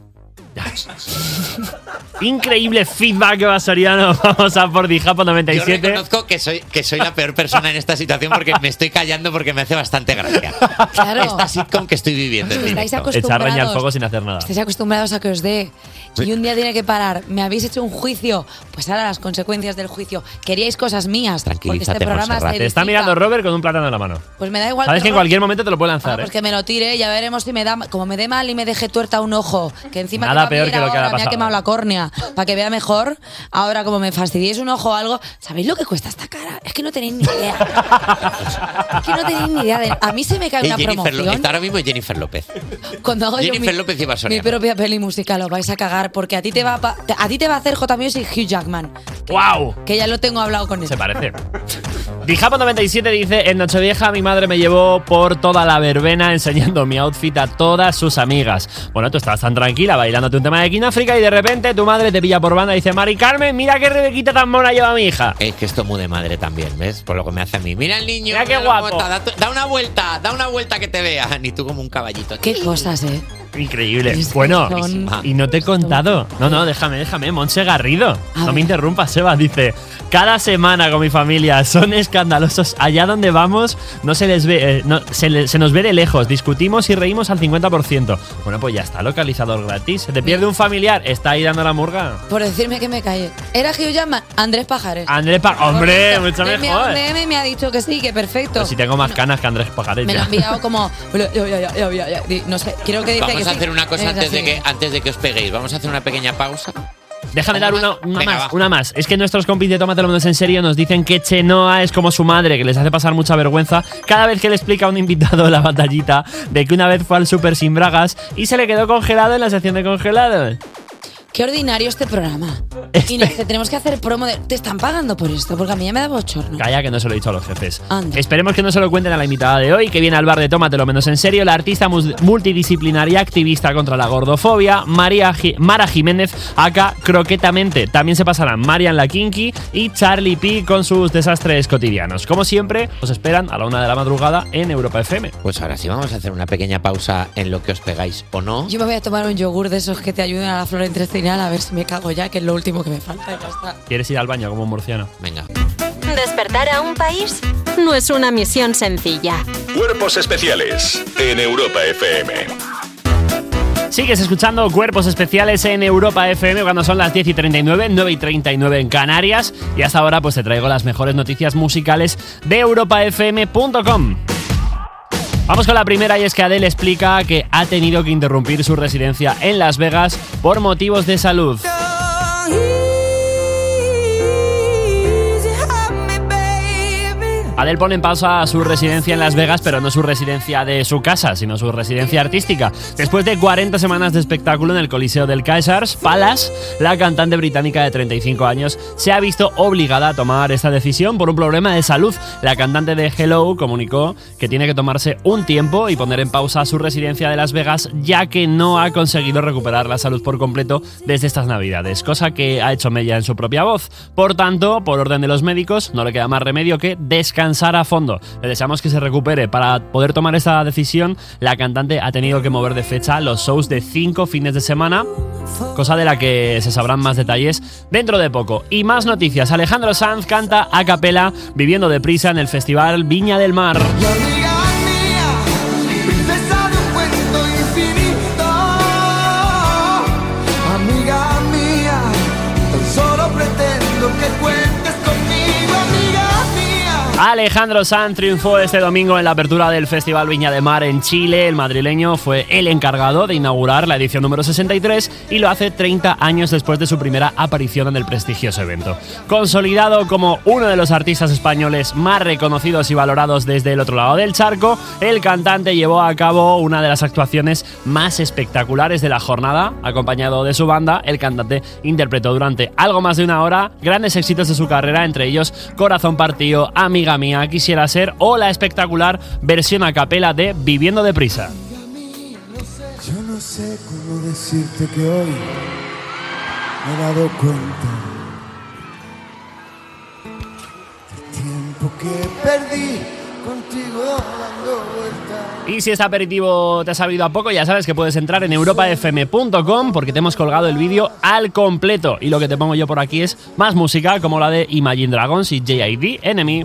[2.20, 4.14] Increíble feedback vasoriano.
[4.22, 5.86] Vamos a por Dijapo Yo 97.
[5.89, 9.30] reconozco que soy, que soy la peor persona en esta situación porque me estoy callando
[9.30, 10.52] porque me hace bastante gracia.
[10.93, 11.22] Claro.
[11.22, 12.93] Esta sitcom que estoy viviendo en Estáis.
[13.14, 14.39] Echar leña al fuego sin hacer nada.
[14.39, 15.70] Estáis acostumbrados a que os dé.
[16.16, 17.22] Y un día tiene que parar.
[17.28, 18.44] Me habéis hecho un juicio.
[18.72, 20.24] Pues ahora las consecuencias del juicio.
[20.44, 21.44] Queríais cosas mías.
[21.44, 24.18] Porque este programa se Te está mirando Robert con un plátano en la mano.
[24.39, 24.86] Pues me da igual.
[24.86, 26.32] Sabes que en cualquier momento te lo puede Ah, lanzar, pues ¿eh?
[26.32, 27.78] que me lo tire, ya veremos si me da.
[27.89, 30.76] Como me dé mal y me deje tuerta un ojo, que encima Nada peor que
[30.78, 31.30] lo que ahora, ha me ha pasado.
[31.30, 32.10] quemado la córnea.
[32.34, 33.16] Para que vea mejor,
[33.50, 36.60] ahora como me fastidiéis un ojo o algo, ¿sabéis lo que cuesta esta cara?
[36.64, 37.56] Es que no tenéis ni idea.
[38.98, 39.78] es que no tenéis ni idea.
[39.78, 39.96] De...
[40.00, 41.34] A mí se me cae Eh, una Jennifer Lo- promoción.
[41.34, 42.46] está ahora mismo Jennifer López.
[43.02, 46.12] Cuando hago yo Jennifer mi, López y mi propia peli musical, os vais a cagar
[46.12, 48.26] porque a ti te va a, pa- a ti te va a hacer J Music
[48.36, 48.90] Hugh Jackman,
[49.28, 49.74] ¡Wow!
[49.84, 50.88] que ya lo tengo hablado con él.
[50.88, 51.32] Se parece.
[52.28, 57.34] Dijapo97 dice: En Nochevieja mi madre me llevó por toda la verbena enseñando mi outfit
[57.38, 58.90] a todas sus amigas.
[58.92, 62.12] Bueno, tú estabas tan tranquila bailándote un tema de África y de repente tu madre
[62.12, 65.05] te pilla por banda y dice: Mari Carmen, mira qué rebequita tan mona lleva mi
[65.05, 65.36] hija.
[65.38, 67.02] Es que esto es muy de madre también, ¿ves?
[67.02, 67.74] Por lo que me hace a mí.
[67.74, 68.34] Mira el niño.
[68.34, 68.98] Mira qué guapo.
[68.98, 71.42] da, da una vuelta, da una vuelta que te vean.
[71.46, 72.38] Y tú como un caballito.
[72.42, 73.22] Qué cosas, eh.
[73.56, 74.12] Increíble.
[74.12, 76.26] Es que Bueno, son- y no te he contado.
[76.38, 77.32] No, no, déjame, déjame.
[77.32, 78.16] Monse Garrido.
[78.34, 78.54] A no ver.
[78.54, 79.36] me interrumpas, Seba.
[79.36, 79.74] Dice:
[80.10, 82.76] Cada semana con mi familia son escandalosos.
[82.78, 85.92] Allá donde vamos, no se les ve, eh, no, se, le- se nos ve de
[85.92, 86.28] lejos.
[86.28, 88.18] Discutimos y reímos al 50%.
[88.44, 90.02] Bueno, pues ya está, localizador gratis.
[90.02, 92.18] Se te pierde un familiar, está ahí dando la murga.
[92.30, 93.30] Por decirme que me calle.
[93.52, 94.22] ¿Era Hugh Jackman?
[94.36, 95.06] Andrés Pajares.
[95.08, 96.42] Andrés Pa- Hombre, Bonito.
[96.42, 96.92] mucho Me- me- mejor.
[96.92, 98.50] Me, me- me ha dicho que sí, que perfecto.
[98.54, 100.06] Pero si tengo más canas que Andrés Pajares.
[100.06, 100.90] Me lo ha enviado como.
[102.46, 104.62] No sé, creo que dice Vamos que a hacer una cosa Es antes de, que,
[104.64, 105.50] antes de que os peguéis.
[105.50, 106.72] Vamos a hacer una pequeña pausa.
[107.32, 108.48] Déjame dar una, una Venga, más, va.
[108.52, 108.92] una más.
[108.96, 112.10] Es que nuestros compis de Tómatelo Menos en Serio nos dicen que Chenoa es como
[112.10, 114.96] su madre, que les hace pasar mucha vergüenza cada vez que le explica a un
[114.96, 118.66] invitado la batallita de que una vez fue al super sin bragas y se le
[118.66, 120.56] quedó congelado en la sección de congelados.
[121.39, 122.65] Qué ordinario este programa.
[123.10, 124.39] Inés, te tenemos que hacer promo de.
[124.48, 125.56] ¿Te están pagando por esto?
[125.56, 126.59] Porque a mí ya me da bochorno.
[126.59, 127.81] Calla que no se lo he dicho a los jefes.
[127.89, 128.19] Anda.
[128.19, 130.40] Esperemos que no se lo cuenten a la invitada de hoy, que viene al bar
[130.40, 136.35] de Tómatelo Menos en Serio, la artista multidisciplinaria activista contra la gordofobia, María Mara Jiménez,
[136.56, 137.86] acá croquetamente.
[137.86, 142.27] También se pasarán Marian la Kinky y Charlie P con sus desastres cotidianos.
[142.27, 145.31] Como siempre, os esperan a la una de la madrugada en Europa FM.
[145.40, 148.40] Pues ahora sí vamos a hacer una pequeña pausa en lo que os pegáis o
[148.40, 148.69] no.
[148.69, 150.85] Yo me voy a tomar un yogur de esos que te ayuden a la flora
[150.85, 153.34] intestinal a ver si me cago ya, que es lo último que me falta.
[153.34, 153.76] y ya está.
[153.86, 155.09] ¿Quieres ir al baño como un murciano?
[155.20, 155.44] Venga.
[156.16, 157.40] Despertar a un país
[157.76, 159.44] no es una misión sencilla.
[159.76, 162.32] Cuerpos especiales en Europa FM.
[163.90, 168.16] Sigues escuchando Cuerpos Especiales en Europa FM cuando son las 10 y 39, 9 y
[168.16, 169.55] 39 en Canarias.
[169.76, 174.16] Y hasta ahora pues te traigo las mejores noticias musicales de europafm.com.
[175.48, 178.76] Vamos con la primera y es que Adele explica que ha tenido que interrumpir su
[178.76, 181.58] residencia en Las Vegas por motivos de salud.
[187.59, 191.02] Adele pone en pausa su residencia en Las Vegas, pero no su residencia de su
[191.02, 192.70] casa, sino su residencia artística.
[192.97, 197.82] Después de 40 semanas de espectáculo en el Coliseo del Caesars Palace, la cantante británica
[197.82, 201.82] de 35 años se ha visto obligada a tomar esta decisión por un problema de
[201.82, 202.14] salud.
[202.43, 206.64] La cantante de Hello comunicó que tiene que tomarse un tiempo y poner en pausa
[206.64, 210.80] su residencia de Las Vegas, ya que no ha conseguido recuperar la salud por completo
[211.06, 213.90] desde estas navidades, cosa que ha hecho mella en su propia voz.
[214.14, 217.84] Por tanto, por orden de los médicos, no le queda más remedio que descansar a
[217.84, 218.20] fondo.
[218.42, 219.48] Le deseamos que se recupere.
[219.48, 223.68] Para poder tomar esta decisión, la cantante ha tenido que mover de fecha los shows
[223.68, 225.04] de cinco fines de semana,
[225.74, 228.64] cosa de la que se sabrán más detalles dentro de poco.
[228.70, 229.50] Y más noticias.
[229.50, 233.78] Alejandro Sanz canta a capela viviendo deprisa en el festival Viña del Mar.
[247.39, 251.47] Alejandro Sanz triunfó este domingo en la apertura del Festival Viña de Mar en Chile.
[251.47, 256.16] El madrileño fue el encargado de inaugurar la edición número 63 y lo hace 30
[256.19, 258.98] años después de su primera aparición en el prestigioso evento.
[259.28, 264.16] Consolidado como uno de los artistas españoles más reconocidos y valorados desde el otro lado
[264.16, 269.20] del charco, el cantante llevó a cabo una de las actuaciones más espectaculares de la
[269.20, 269.74] jornada.
[269.85, 274.48] Acompañado de su banda, el cantante interpretó durante algo más de una hora grandes éxitos
[274.48, 279.82] de su carrera, entre ellos Corazón Partido, Amiga Mía, Quisiera Ser o la espectacular versión
[279.82, 281.50] a capela de Viviendo deprisa.
[283.06, 285.26] Yo no sé cómo decirte que hoy
[286.86, 287.90] me he dado cuenta
[291.14, 293.18] del tiempo que perdí.
[295.66, 298.52] Y si este aperitivo te ha sabido a poco, ya sabes que puedes entrar en
[298.52, 302.16] europafm.com porque te hemos colgado el vídeo al completo.
[302.20, 305.12] Y lo que te pongo yo por aquí es más música como la de Imagine
[305.12, 306.64] Dragons y JID Enemy.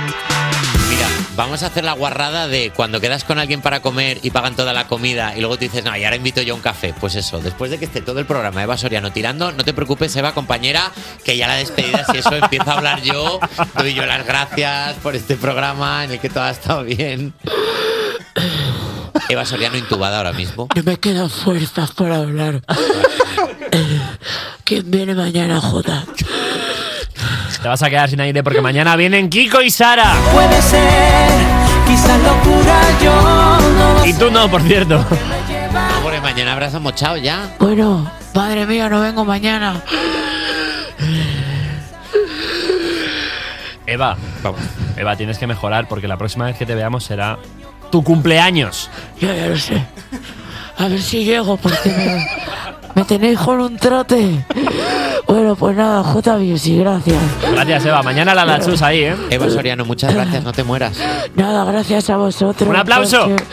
[1.35, 4.73] Vamos a hacer la guarrada de cuando quedas con alguien para comer y pagan toda
[4.73, 6.93] la comida y luego te dices, no, y ahora invito yo a un café.
[6.99, 10.15] Pues eso, después de que esté todo el programa Eva Soriano tirando, no te preocupes,
[10.15, 10.91] Eva, compañera,
[11.23, 13.39] que ya la despedida, si eso empiezo a hablar yo,
[13.77, 17.33] doy yo las gracias por este programa en el que todo ha estado bien.
[19.29, 20.67] Eva Soriano intubada ahora mismo.
[20.75, 22.61] No me quedan fuerzas para hablar.
[24.65, 26.05] ¿Quién viene mañana, Jota?
[27.61, 30.15] Te vas a quedar sin aire porque mañana vienen Kiko y Sara.
[30.33, 31.29] Puede ser,
[31.85, 33.21] quizás locura yo
[33.77, 34.97] no Y tú no, por cierto.
[34.97, 37.53] No, porque mañana habrás amochado ya.
[37.59, 39.79] Bueno, madre mía, no vengo mañana.
[43.85, 44.17] Eva,
[44.97, 47.37] Eva, tienes que mejorar porque la próxima vez que te veamos será
[47.91, 48.89] tu cumpleaños.
[49.19, 49.85] Ya, ya lo sé.
[50.77, 52.27] A ver si llego, porque me,
[52.95, 54.45] me tenéis con un trote.
[55.27, 56.37] Bueno, pues nada, J.
[56.57, 57.17] sí, gracias.
[57.53, 58.01] Gracias, Eva.
[58.03, 59.15] Mañana la Lachus ahí, ¿eh?
[59.29, 60.97] Eva Soriano, muchas gracias, no te mueras.
[61.35, 62.67] Nada, gracias a vosotros.
[62.69, 63.29] Un aplauso.
[63.29, 63.43] porque-